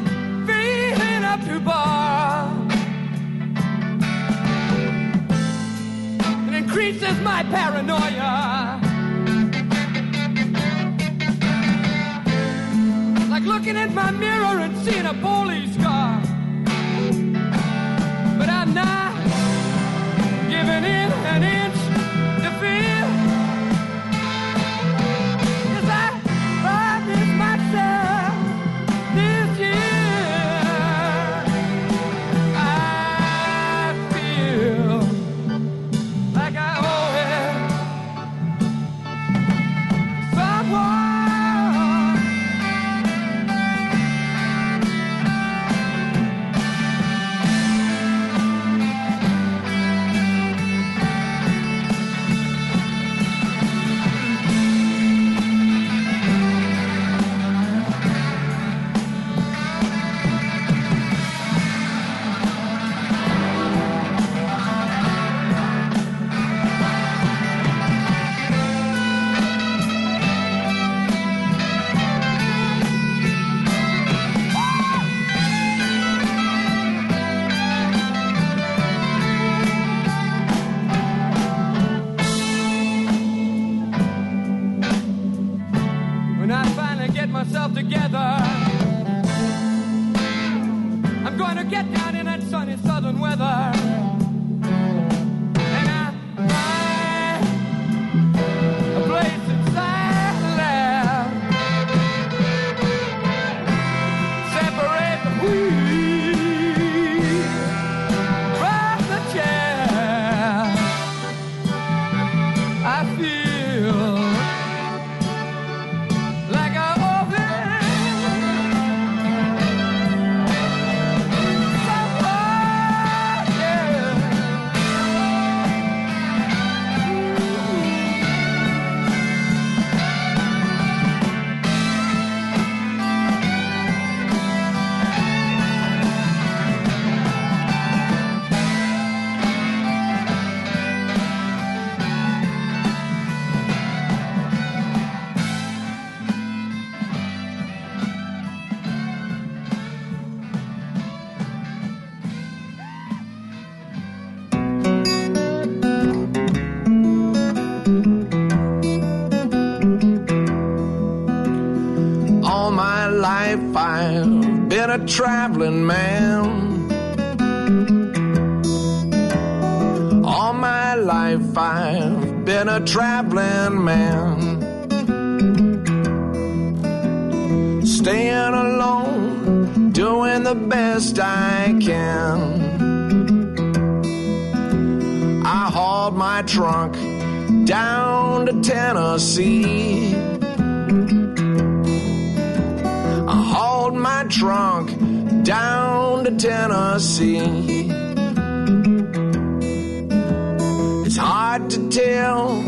feeling 0.47 1.23
up 1.23 1.41
to 1.45 1.59
bar. 1.59 2.47
It 6.47 6.53
increases 6.53 7.19
my 7.21 7.43
paranoia. 7.43 8.79
Like 13.29 13.43
looking 13.43 13.75
at 13.75 13.91
my 13.91 14.11
mirror 14.11 14.59
and 14.61 14.77
seeing 14.85 15.05
a 15.05 15.13
police 15.15 15.64
traveling 165.07 165.85
man. 165.85 166.91
All 170.25 170.53
my 170.53 170.95
life 170.95 171.57
I've 171.57 172.43
been 172.43 172.67
a 172.69 172.79
traveling 172.85 173.83
man. 173.83 174.61
Staying 177.85 178.53
alone 178.65 179.91
doing 179.91 180.43
the 180.43 180.55
best 180.55 181.19
I 181.19 181.75
can. 181.79 182.39
I 185.45 185.69
hauled 185.69 186.15
my 186.15 186.41
trunk 186.43 186.95
down 187.65 188.47
to 188.47 188.61
Tennessee. 188.61 190.15
I 193.27 193.37
hauled 193.53 193.95
my 193.95 194.23
trunk 194.29 194.74
down 195.45 196.23
to 196.23 196.31
Tennessee. 196.31 197.37
It's 201.05 201.17
hard 201.17 201.69
to 201.69 201.89
tell 201.89 202.59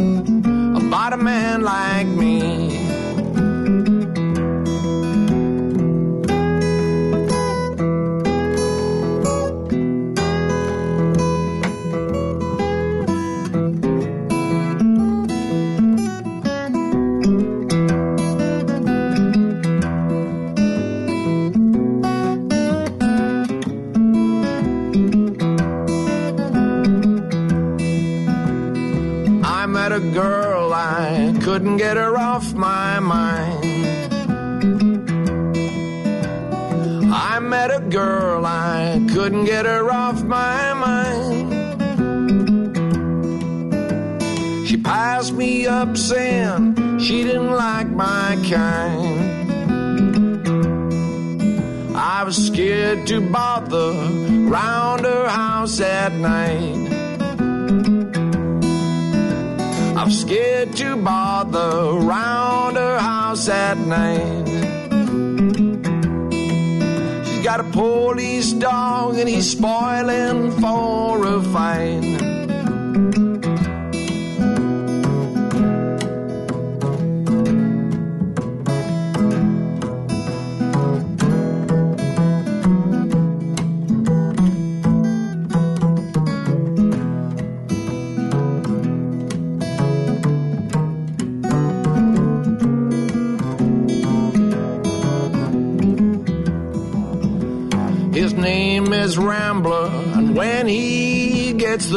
about 0.78 1.14
a 1.14 1.18
man 1.18 1.64
like 1.64 2.06
up 45.78 45.96
saying 45.96 46.98
she 46.98 47.24
didn't 47.24 47.52
like 47.52 47.88
my 47.88 48.36
kind. 48.50 49.20
I 51.96 52.24
was 52.24 52.48
scared 52.48 53.06
to 53.08 53.22
bother 53.22 53.92
round 54.50 55.06
her 55.06 55.28
house 55.30 55.80
at 55.80 56.14
night. 56.14 56.78
I'm 60.00 60.10
scared 60.10 60.76
to 60.78 60.96
bother 60.96 62.00
round 62.16 62.76
her 62.78 62.98
house 62.98 63.48
at 63.48 63.78
night. 63.78 64.48
She's 67.28 67.44
got 67.44 67.60
a 67.60 67.70
police 67.72 68.52
dog 68.54 69.20
and 69.20 69.30
he's 69.30 69.52
spoiling 69.52 70.54
for 70.60 71.24
a 71.36 71.44
fight. 71.54 72.07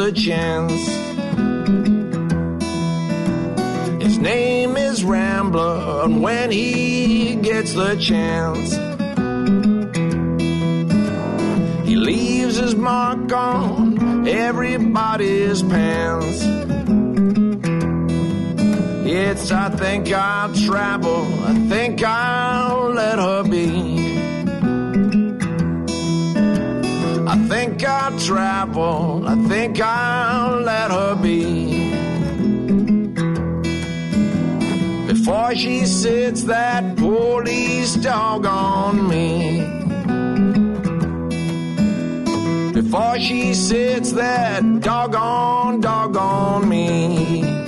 The 0.01 0.11
chance, 0.13 0.81
his 4.01 4.17
name 4.17 4.75
is 4.75 5.03
Rambler, 5.03 6.01
and 6.03 6.23
when 6.23 6.49
he 6.49 7.35
gets 7.35 7.73
the 7.73 7.95
chance, 7.97 8.71
he 11.87 11.95
leaves 11.95 12.55
his 12.55 12.73
mark 12.73 13.31
on 13.31 14.27
everybody's 14.27 15.61
pants. 15.61 16.41
It's, 19.05 19.51
I 19.51 19.69
think 19.69 20.11
I'll 20.11 20.51
travel, 20.55 21.25
I 21.43 21.53
think 21.69 22.01
I'll 22.03 22.89
let 22.89 23.19
her 23.19 23.43
be. 23.43 24.00
I'll 27.83 28.17
travel, 28.19 29.27
I 29.27 29.35
think 29.47 29.79
I'll 29.81 30.61
let 30.61 30.91
her 30.91 31.15
be. 31.15 31.91
Before 35.07 35.55
she 35.55 35.85
sits 35.85 36.43
that 36.43 36.97
police 36.97 37.95
dog 37.95 38.45
on 38.45 39.07
me. 39.07 39.61
Before 42.73 43.19
she 43.19 43.53
sits 43.53 44.11
that 44.13 44.81
doggone 44.81 45.81
dog 45.81 46.17
on 46.17 46.67
me. 46.67 47.60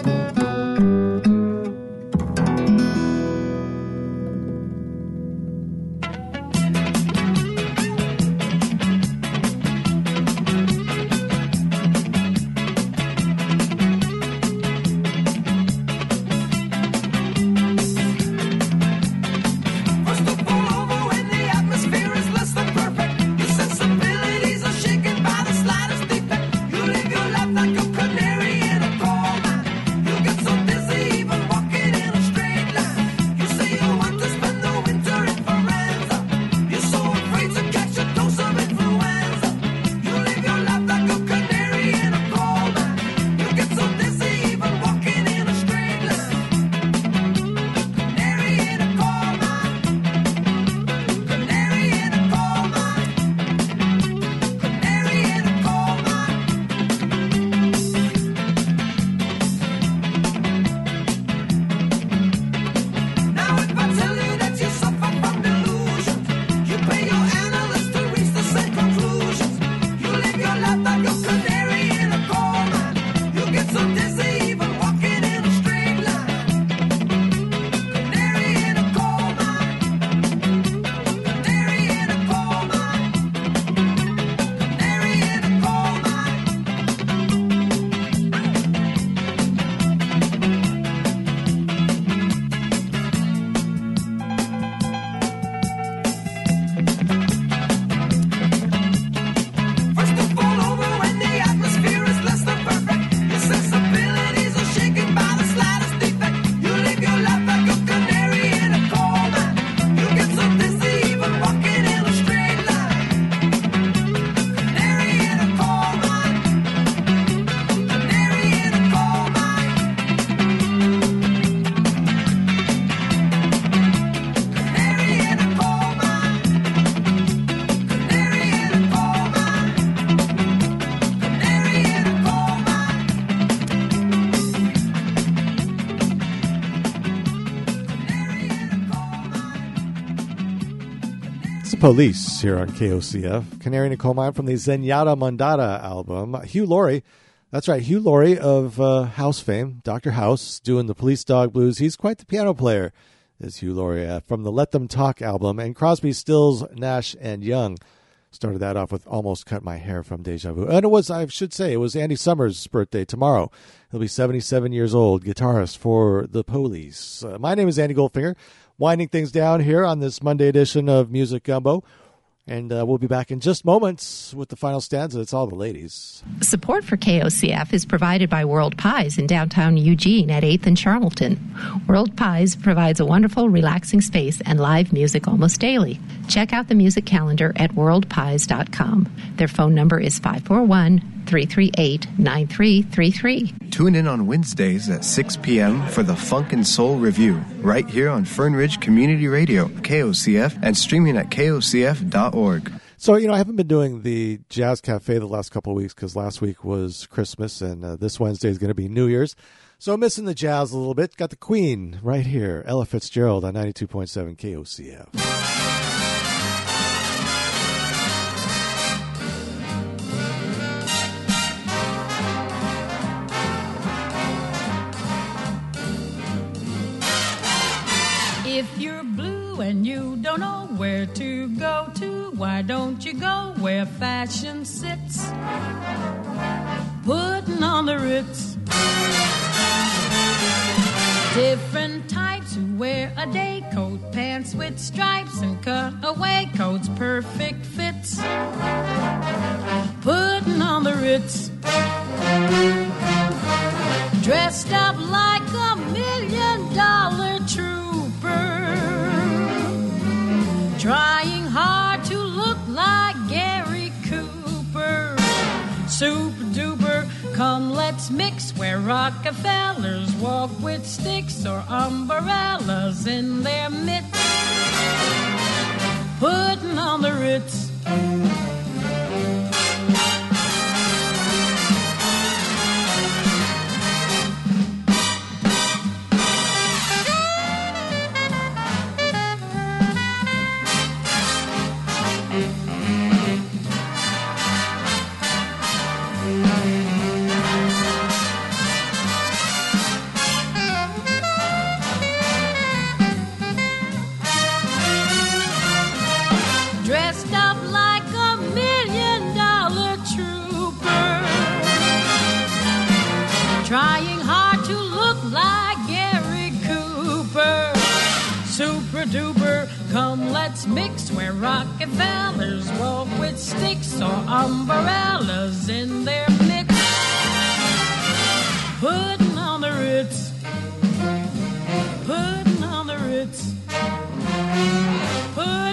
Police 141.83 142.39
here 142.39 142.57
on 142.57 142.69
KOCF. 142.69 143.59
Canary 143.59 143.87
in 143.87 143.97
Coal 143.97 144.13
Mine 144.13 144.31
from 144.31 144.45
the 144.45 144.53
Zenyatta 144.53 145.17
Mondatta 145.17 145.83
album. 145.83 146.41
Hugh 146.45 146.65
Laurie, 146.65 147.03
that's 147.51 147.67
right, 147.67 147.81
Hugh 147.81 147.99
Laurie 147.99 148.39
of 148.39 148.79
uh, 148.79 149.03
House 149.03 149.41
fame, 149.41 149.81
Dr. 149.83 150.11
House, 150.11 150.61
doing 150.61 150.87
the 150.87 150.95
Police 150.95 151.25
Dog 151.25 151.51
Blues. 151.51 151.79
He's 151.79 151.97
quite 151.97 152.19
the 152.19 152.25
piano 152.25 152.53
player, 152.53 152.93
is 153.37 153.57
Hugh 153.57 153.73
Laurie, 153.73 154.07
uh, 154.07 154.21
from 154.21 154.43
the 154.43 154.51
Let 154.51 154.71
Them 154.71 154.87
Talk 154.87 155.21
album. 155.21 155.59
And 155.59 155.75
Crosby, 155.75 156.13
Stills, 156.13 156.63
Nash, 156.73 157.17
and 157.19 157.43
Young 157.43 157.77
started 158.31 158.59
that 158.59 158.77
off 158.77 158.91
with 158.91 159.05
Almost 159.05 159.45
Cut 159.45 159.61
My 159.61 159.75
Hair 159.75 160.03
from 160.03 160.23
Deja 160.23 160.53
Vu. 160.53 160.65
And 160.65 160.85
it 160.85 160.89
was, 160.89 161.11
I 161.11 161.27
should 161.27 161.53
say, 161.53 161.73
it 161.73 161.77
was 161.77 161.97
Andy 161.97 162.15
Summers' 162.15 162.65
birthday 162.65 163.03
tomorrow. 163.03 163.51
He'll 163.91 163.99
be 163.99 164.07
77 164.07 164.71
years 164.71 164.95
old, 164.95 165.25
guitarist 165.25 165.77
for 165.77 166.27
the 166.29 166.45
Police. 166.45 167.25
Uh, 167.25 167.37
my 167.39 167.55
name 167.55 167.67
is 167.67 167.77
Andy 167.77 167.93
Goldfinger 167.93 168.35
winding 168.83 169.07
things 169.07 169.31
down 169.31 169.61
here 169.61 169.85
on 169.85 170.01
this 170.01 170.21
Monday 170.21 170.49
edition 170.49 170.89
of 170.89 171.09
Music 171.09 171.45
Gumbo. 171.45 171.85
And 172.45 172.73
uh, 172.73 172.83
we'll 172.85 172.97
be 172.97 173.07
back 173.07 173.31
in 173.31 173.39
just 173.39 173.63
moments 173.63 174.33
with 174.33 174.49
the 174.49 174.57
final 174.57 174.81
stanza. 174.81 175.21
It's 175.21 175.33
all 175.33 175.47
the 175.47 175.55
ladies. 175.55 176.21
Support 176.41 176.83
for 176.83 176.97
KOCF 176.97 177.71
is 177.71 177.85
provided 177.85 178.29
by 178.29 178.43
World 178.43 178.77
Pies 178.77 179.17
in 179.17 179.25
downtown 179.25 179.77
Eugene 179.77 180.29
at 180.29 180.43
8th 180.43 180.65
and 180.65 180.75
Charlton. 180.75 181.39
World 181.87 182.17
Pies 182.17 182.57
provides 182.57 182.99
a 182.99 183.05
wonderful, 183.05 183.47
relaxing 183.47 184.01
space 184.01 184.41
and 184.41 184.59
live 184.59 184.91
music 184.91 185.29
almost 185.29 185.61
daily. 185.61 185.97
Check 186.27 186.51
out 186.51 186.67
the 186.67 186.75
music 186.75 187.05
calendar 187.05 187.53
at 187.55 187.71
worldpies.com. 187.71 189.09
Their 189.37 189.47
phone 189.47 189.73
number 189.73 189.97
is 189.97 190.19
541 190.19 191.12
338 191.33 192.19
9333. 192.19 193.53
Tune 193.71 193.95
in 193.95 194.05
on 194.05 194.27
Wednesdays 194.27 194.87
at 194.87 195.03
6 195.03 195.37
p.m. 195.37 195.83
for 195.87 196.03
the 196.03 196.15
Funk 196.15 196.53
and 196.53 196.65
Soul 196.65 196.97
Review, 196.97 197.43
right 197.57 197.89
here 197.89 198.07
on 198.07 198.23
Fern 198.23 198.55
Ridge 198.55 198.79
Community 198.79 199.27
Radio, 199.27 199.67
KOCF, 199.67 200.59
and 200.61 200.77
streaming 200.77 201.17
at 201.17 201.31
kocf.org. 201.31 202.71
So, 202.97 203.15
you 203.15 203.27
know, 203.27 203.33
I 203.33 203.37
haven't 203.37 203.55
been 203.55 203.67
doing 203.67 204.03
the 204.03 204.41
Jazz 204.49 204.79
Cafe 204.79 205.17
the 205.17 205.25
last 205.25 205.49
couple 205.51 205.73
of 205.73 205.77
weeks 205.77 205.95
because 205.95 206.15
last 206.15 206.39
week 206.39 206.63
was 206.63 207.07
Christmas 207.07 207.61
and 207.61 207.83
uh, 207.83 207.95
this 207.95 208.19
Wednesday 208.19 208.49
is 208.49 208.59
going 208.59 208.69
to 208.69 208.75
be 208.75 208.87
New 208.87 209.07
Year's. 209.07 209.35
So 209.79 209.91
I'm 209.91 210.01
missing 210.01 210.25
the 210.25 210.35
jazz 210.35 210.71
a 210.71 210.77
little 210.77 210.93
bit. 210.93 211.17
Got 211.17 211.31
the 211.31 211.35
Queen 211.35 211.99
right 212.03 212.27
here, 212.27 212.63
Ella 212.67 212.85
Fitzgerald 212.85 213.43
on 213.43 213.55
92.7 213.55 214.37
KOCF. 214.37 215.82
And 229.73 229.87
you 229.87 230.15
don't 230.17 230.39
know 230.39 230.67
where 230.77 231.07
to 231.07 231.49
go 231.57 231.89
to, 231.95 232.29
why 232.35 232.61
don't 232.61 233.03
you 233.03 233.13
go 233.15 233.55
where 233.57 233.87
fashion 233.87 234.63
sits? 234.65 235.15
Putting 237.03 237.63
on 237.63 237.87
the 237.87 237.97
Ritz. 237.97 238.55
Different 241.33 242.07
types 242.07 242.53
who 242.55 242.75
wear 242.77 243.11
a 243.17 243.25
day 243.25 243.65
coat, 243.73 243.99
pants 244.11 244.53
with 244.53 244.77
stripes, 244.77 245.41
and 245.41 245.55
cutaway 245.63 246.51
coats, 246.55 246.87
perfect 246.89 247.65
fits. 247.65 248.17
Putting 250.01 250.61
on 250.61 250.83
the 250.83 250.95
Ritz. 251.01 251.49
Dressed 254.21 254.71
up 254.71 254.95
like 254.99 255.47
a 255.67 255.75
million 255.97 256.75
dollar 256.75 257.32
Trying 260.83 261.45
hard 261.45 262.03
to 262.07 262.17
look 262.17 262.57
like 262.67 263.15
Gary 263.29 263.93
Cooper. 264.03 265.15
Super 265.87 266.43
duper, 266.51 267.09
come 267.33 267.71
let's 267.71 268.11
mix 268.11 268.51
where 268.57 268.79
Rockefellers 268.79 270.13
walk 270.15 270.51
with 270.59 270.85
sticks 270.85 271.45
or 271.45 271.63
umbrellas 271.69 273.07
in 273.07 273.43
their 273.43 273.69
mitts. 273.69 274.19
Putting 276.19 276.77
on 276.77 277.01
the 277.01 277.13
Ritz. 277.13 277.71
Come 319.93 320.31
let's 320.31 320.65
mix 320.65 321.11
where 321.11 321.33
Rockefellers 321.33 322.67
walk 322.79 323.07
with 323.19 323.37
sticks 323.37 324.01
or 324.01 324.17
umbrellas 324.27 325.69
in 325.69 326.03
their 326.03 326.25
mix. 326.47 326.73
Putting 328.79 329.37
on 329.37 329.61
the 329.61 329.71
Ritz, 329.71 330.31
putting 332.07 332.63
on 332.63 332.87
the 332.87 332.97
Ritz. 333.07 333.53
Putting 335.35 335.72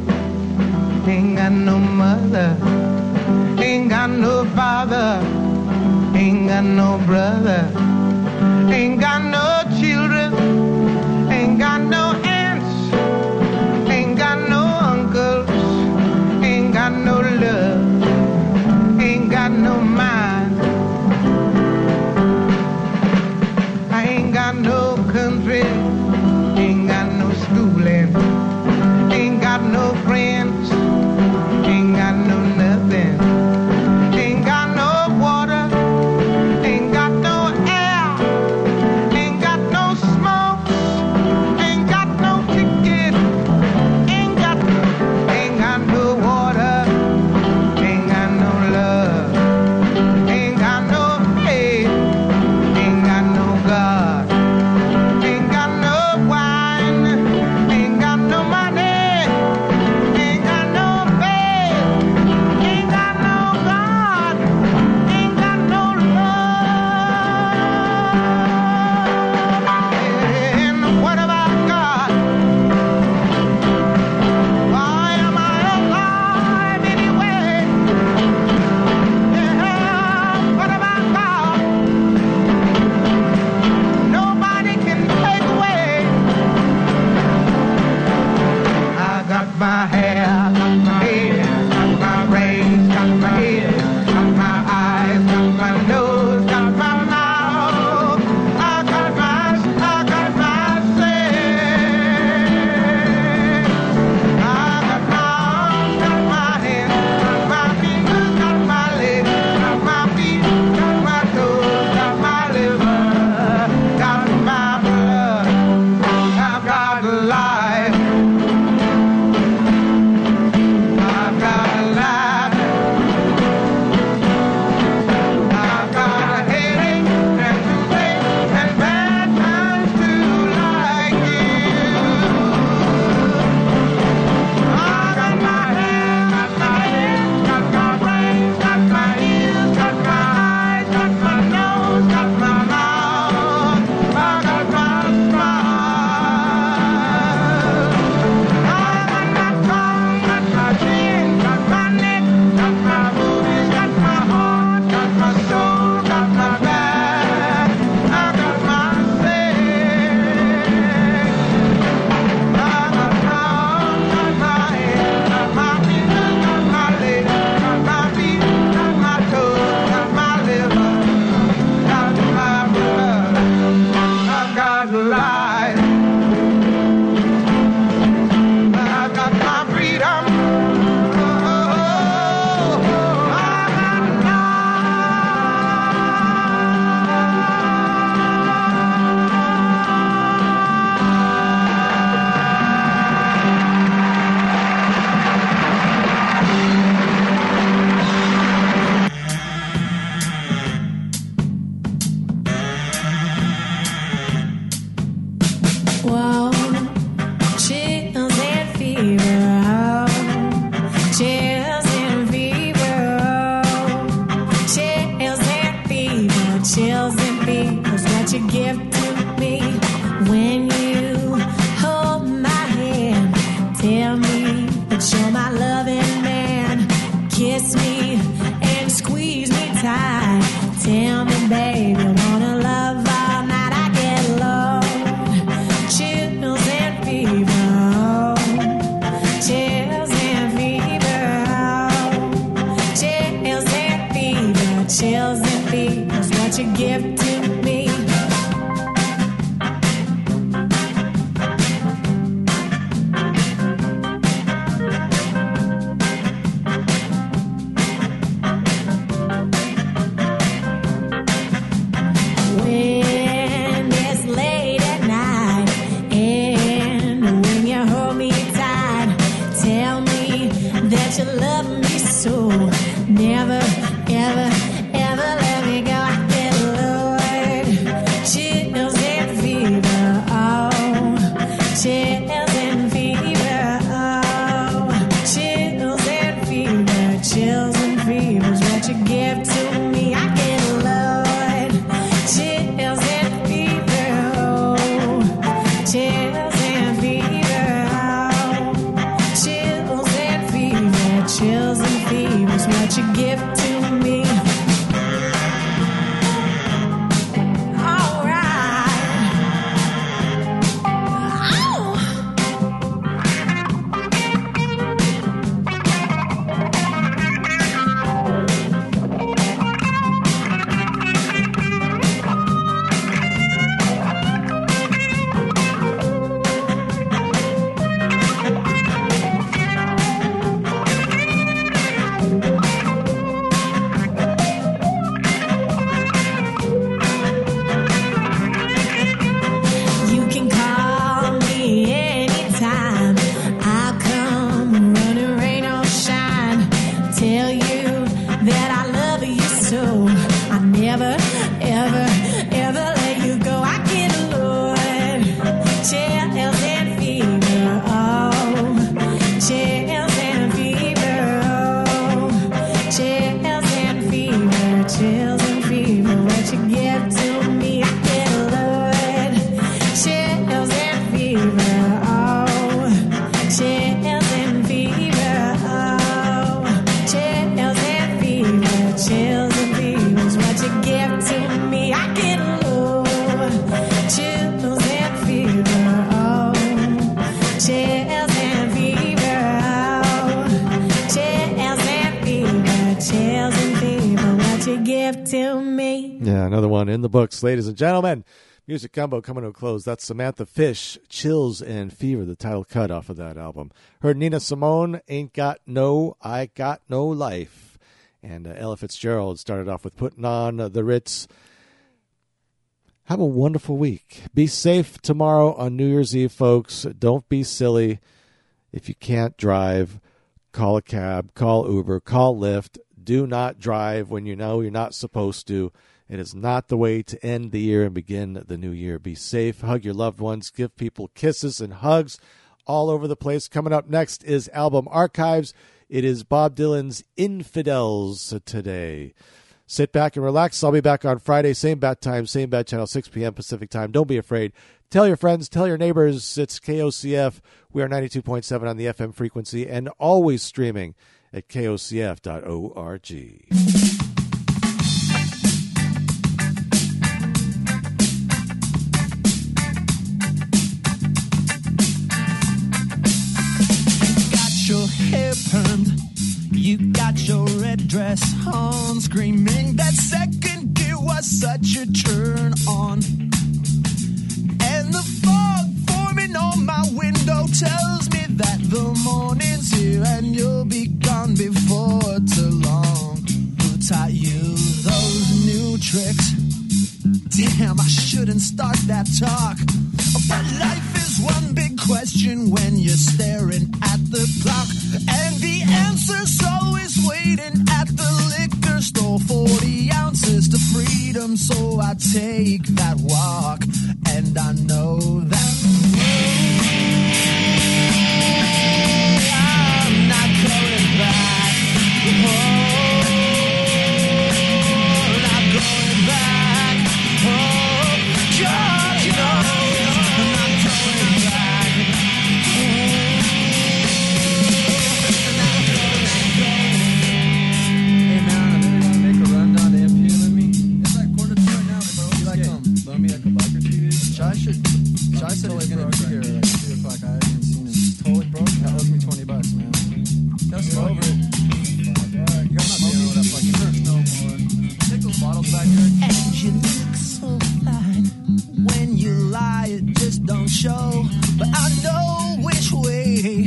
Ain't 1.11 1.35
got 1.35 1.51
no 1.51 1.77
mother, 1.77 2.55
ain't 3.61 3.89
got 3.89 4.09
no 4.09 4.45
father, 4.55 5.19
ain't 6.15 6.47
got 6.47 6.63
no 6.63 6.99
brother, 7.05 7.67
ain't 8.71 9.01
got 9.01 9.21
no 9.21 9.45
children, 9.77 10.31
ain't 11.29 11.59
got 11.59 11.81
no 11.81 12.30
one 396.81 396.89
in 396.89 397.01
the 397.01 397.09
books, 397.09 397.43
ladies 397.43 397.67
and 397.67 397.77
gentlemen. 397.77 398.25
Music 398.65 398.91
Gumbo 398.91 399.21
coming 399.21 399.43
to 399.43 399.49
a 399.49 399.53
close. 399.53 399.83
That's 399.85 400.03
Samantha 400.03 400.47
Fish, 400.47 400.97
Chills 401.07 401.61
and 401.61 401.93
Fever, 401.93 402.25
the 402.25 402.35
title 402.35 402.63
cut 402.63 402.89
off 402.89 403.07
of 403.07 403.17
that 403.17 403.37
album. 403.37 403.69
Heard 404.01 404.17
Nina 404.17 404.39
Simone, 404.39 404.99
Ain't 405.07 405.31
Got 405.31 405.59
No, 405.67 406.17
I 406.23 406.47
Got 406.47 406.81
No 406.89 407.05
Life. 407.05 407.77
And 408.23 408.47
uh, 408.47 408.53
Ella 408.57 408.77
Fitzgerald 408.77 409.37
started 409.37 409.69
off 409.69 409.83
with 409.83 409.95
Putting 409.95 410.25
On 410.25 410.57
the 410.57 410.83
Ritz. 410.83 411.27
Have 413.03 413.19
a 413.19 413.25
wonderful 413.25 413.77
week. 413.77 414.23
Be 414.33 414.47
safe 414.47 414.99
tomorrow 415.01 415.53
on 415.53 415.75
New 415.75 415.87
Year's 415.87 416.15
Eve, 416.15 416.31
folks. 416.31 416.87
Don't 416.97 417.29
be 417.29 417.43
silly. 417.43 417.99
If 418.73 418.89
you 418.89 418.95
can't 418.95 419.37
drive, 419.37 419.99
call 420.51 420.77
a 420.77 420.81
cab, 420.81 421.35
call 421.35 421.71
Uber, 421.71 421.99
call 421.99 422.35
Lyft. 422.35 422.79
Do 423.03 423.27
not 423.27 423.59
drive 423.59 424.09
when 424.09 424.25
you 424.25 424.35
know 424.35 424.61
you're 424.61 424.71
not 424.71 424.95
supposed 424.95 425.47
to. 425.49 425.71
It 426.11 426.19
is 426.19 426.35
not 426.35 426.67
the 426.67 426.75
way 426.75 427.01
to 427.03 427.25
end 427.25 427.53
the 427.53 427.61
year 427.61 427.85
and 427.85 427.93
begin 427.93 428.43
the 428.45 428.57
new 428.57 428.71
year. 428.71 428.99
Be 428.99 429.15
safe, 429.15 429.61
hug 429.61 429.85
your 429.85 429.93
loved 429.93 430.19
ones, 430.19 430.49
give 430.49 430.75
people 430.75 431.09
kisses 431.15 431.61
and 431.61 431.75
hugs 431.75 432.19
all 432.67 432.89
over 432.89 433.07
the 433.07 433.15
place. 433.15 433.47
Coming 433.47 433.71
up 433.71 433.89
next 433.89 434.21
is 434.25 434.49
Album 434.49 434.89
Archives. 434.91 435.53
It 435.87 436.03
is 436.03 436.25
Bob 436.25 436.57
Dylan's 436.57 437.05
Infidels 437.15 438.33
today. 438.43 439.13
Sit 439.65 439.93
back 439.93 440.17
and 440.17 440.25
relax. 440.25 440.61
I'll 440.61 440.73
be 440.73 440.81
back 440.81 441.05
on 441.05 441.19
Friday, 441.19 441.53
same 441.53 441.79
bat 441.79 442.01
time, 442.01 442.25
same 442.25 442.49
bat 442.49 442.67
channel, 442.67 442.87
6 442.87 443.07
p.m. 443.07 443.33
Pacific 443.33 443.69
time. 443.69 443.93
Don't 443.93 444.09
be 444.09 444.17
afraid. 444.17 444.51
Tell 444.89 445.07
your 445.07 445.15
friends, 445.15 445.47
tell 445.47 445.65
your 445.65 445.77
neighbors. 445.77 446.37
It's 446.37 446.59
KOCF. 446.59 447.39
We 447.71 447.81
are 447.81 447.87
92.7 447.87 448.67
on 448.67 448.75
the 448.75 448.87
FM 448.87 449.15
frequency 449.15 449.65
and 449.65 449.87
always 449.97 450.43
streaming 450.43 450.93
at 451.31 451.47
kocf.org. 451.47 452.21
hair 465.11 465.33
permed. 465.51 465.91
You 466.51 466.77
got 466.93 467.27
your 467.27 467.45
red 467.61 467.87
dress 467.87 468.21
on, 468.47 469.01
screaming 469.01 469.75
that 469.75 469.93
second 469.93 470.73
gear 470.73 470.97
was 470.97 471.25
such 471.25 471.75
a 471.75 471.85
turn 471.91 472.53
on. 472.67 472.99
And 474.71 474.85
the 474.97 475.05
fog 475.23 475.65
forming 475.89 476.35
on 476.35 476.65
my 476.65 476.83
window 476.93 477.41
tells 477.63 478.09
me 478.15 478.23
that 478.41 478.59
the 478.69 478.85
morning's 479.03 479.71
here 479.71 480.03
and 480.05 480.27
you'll 480.27 480.65
be 480.65 480.87
gone 480.87 481.35
before 481.35 482.19
too 482.35 482.53
long. 482.69 483.17
Who 483.61 483.69
taught 483.87 484.13
you 484.13 484.41
those 484.87 485.45
new 485.45 485.77
tricks? 485.77 486.50
Damn, 487.37 487.79
I 487.79 487.87
shouldn't 487.87 488.41
start 488.41 488.75
that 488.87 489.07
talk. 489.17 489.57
But 490.27 490.43
life 490.59 490.95
is 490.97 491.19
one 491.23 491.53
big 491.53 491.79
question 491.79 492.51
when 492.51 492.75
you're 492.77 492.97
staring 492.97 493.73
at 493.81 493.99
the 494.11 494.27
clock. 494.43 494.67
And 495.07 495.37
the 495.37 495.63
answer's 495.87 496.41
always 496.45 496.97
waiting 497.07 497.65
at 497.71 497.87
the 497.87 498.11
liquor 498.37 498.81
store. 498.81 499.19
40 499.19 499.91
ounces 499.93 500.49
to 500.49 500.57
freedom, 500.73 501.37
so 501.37 501.79
I 501.79 501.93
take 501.93 502.67
that 502.75 502.97
walk. 502.99 503.63
And 504.13 504.37
I 504.37 504.51
know 504.67 505.21
that. 505.21 505.51
And 545.63 546.41
you 546.41 546.51
look 546.53 546.95
so 546.95 547.37
fine. 547.63 548.05
When 548.65 548.97
you 548.97 549.11
lie, 549.11 549.67
it 549.69 549.85
just 549.97 550.25
don't 550.25 550.47
show. 550.47 551.05
But 551.37 551.49
I 551.53 551.69
know 551.83 552.43
which 552.43 552.71
way. 552.71 553.45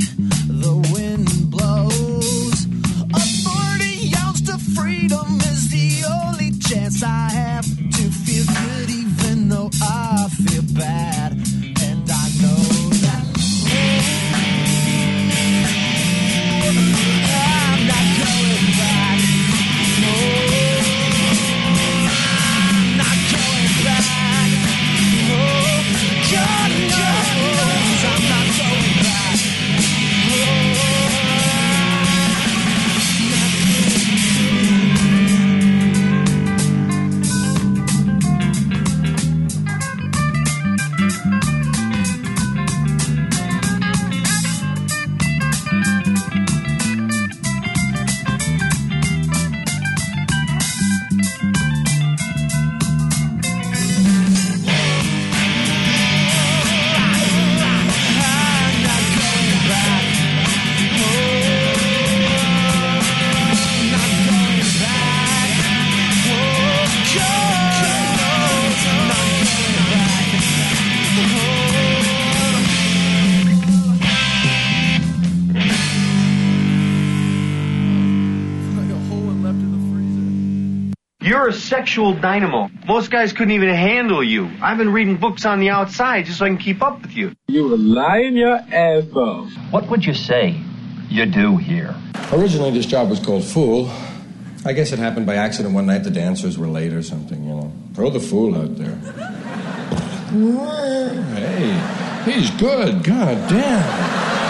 Sexual 81.75 82.15
dynamo. 82.15 82.71
Most 82.87 83.11
guys 83.11 83.33
couldn't 83.33 83.51
even 83.51 83.69
handle 83.69 84.23
you. 84.23 84.49
I've 84.63 84.79
been 84.79 84.93
reading 84.93 85.17
books 85.17 85.45
on 85.45 85.59
the 85.59 85.71
outside 85.71 86.27
just 86.27 86.39
so 86.39 86.45
I 86.45 86.49
can 86.49 86.59
keep 86.59 86.81
up 86.81 87.03
with 87.03 87.17
you. 87.17 87.35
You 87.49 87.67
were 87.69 87.77
lying 87.77 88.37
your 88.37 88.55
ass 88.55 89.13
off. 89.13 89.51
What 89.73 89.91
would 89.91 90.05
you 90.05 90.15
say 90.15 90.55
you 91.09 91.27
do 91.27 91.57
here? 91.57 91.93
Originally, 92.33 92.71
this 92.71 92.87
job 92.87 93.11
was 93.11 93.19
called 93.19 93.43
Fool. 93.43 93.91
I 94.65 94.73
guess 94.73 94.93
it 94.93 95.01
happened 95.01 95.27
by 95.27 95.35
accident 95.35 95.75
one 95.75 95.87
night. 95.87 96.05
The 96.05 96.13
dancers 96.13 96.57
were 96.57 96.69
late 96.69 96.93
or 96.93 97.03
something, 97.03 97.43
you 97.43 97.55
know. 97.57 97.73
Throw 97.95 98.09
the 98.09 98.21
fool 98.21 98.57
out 98.57 98.77
there. 98.77 98.97
Hey, 100.35 102.33
he's 102.33 102.51
good. 102.53 103.05
God 103.05 103.49
damn. 103.49 104.44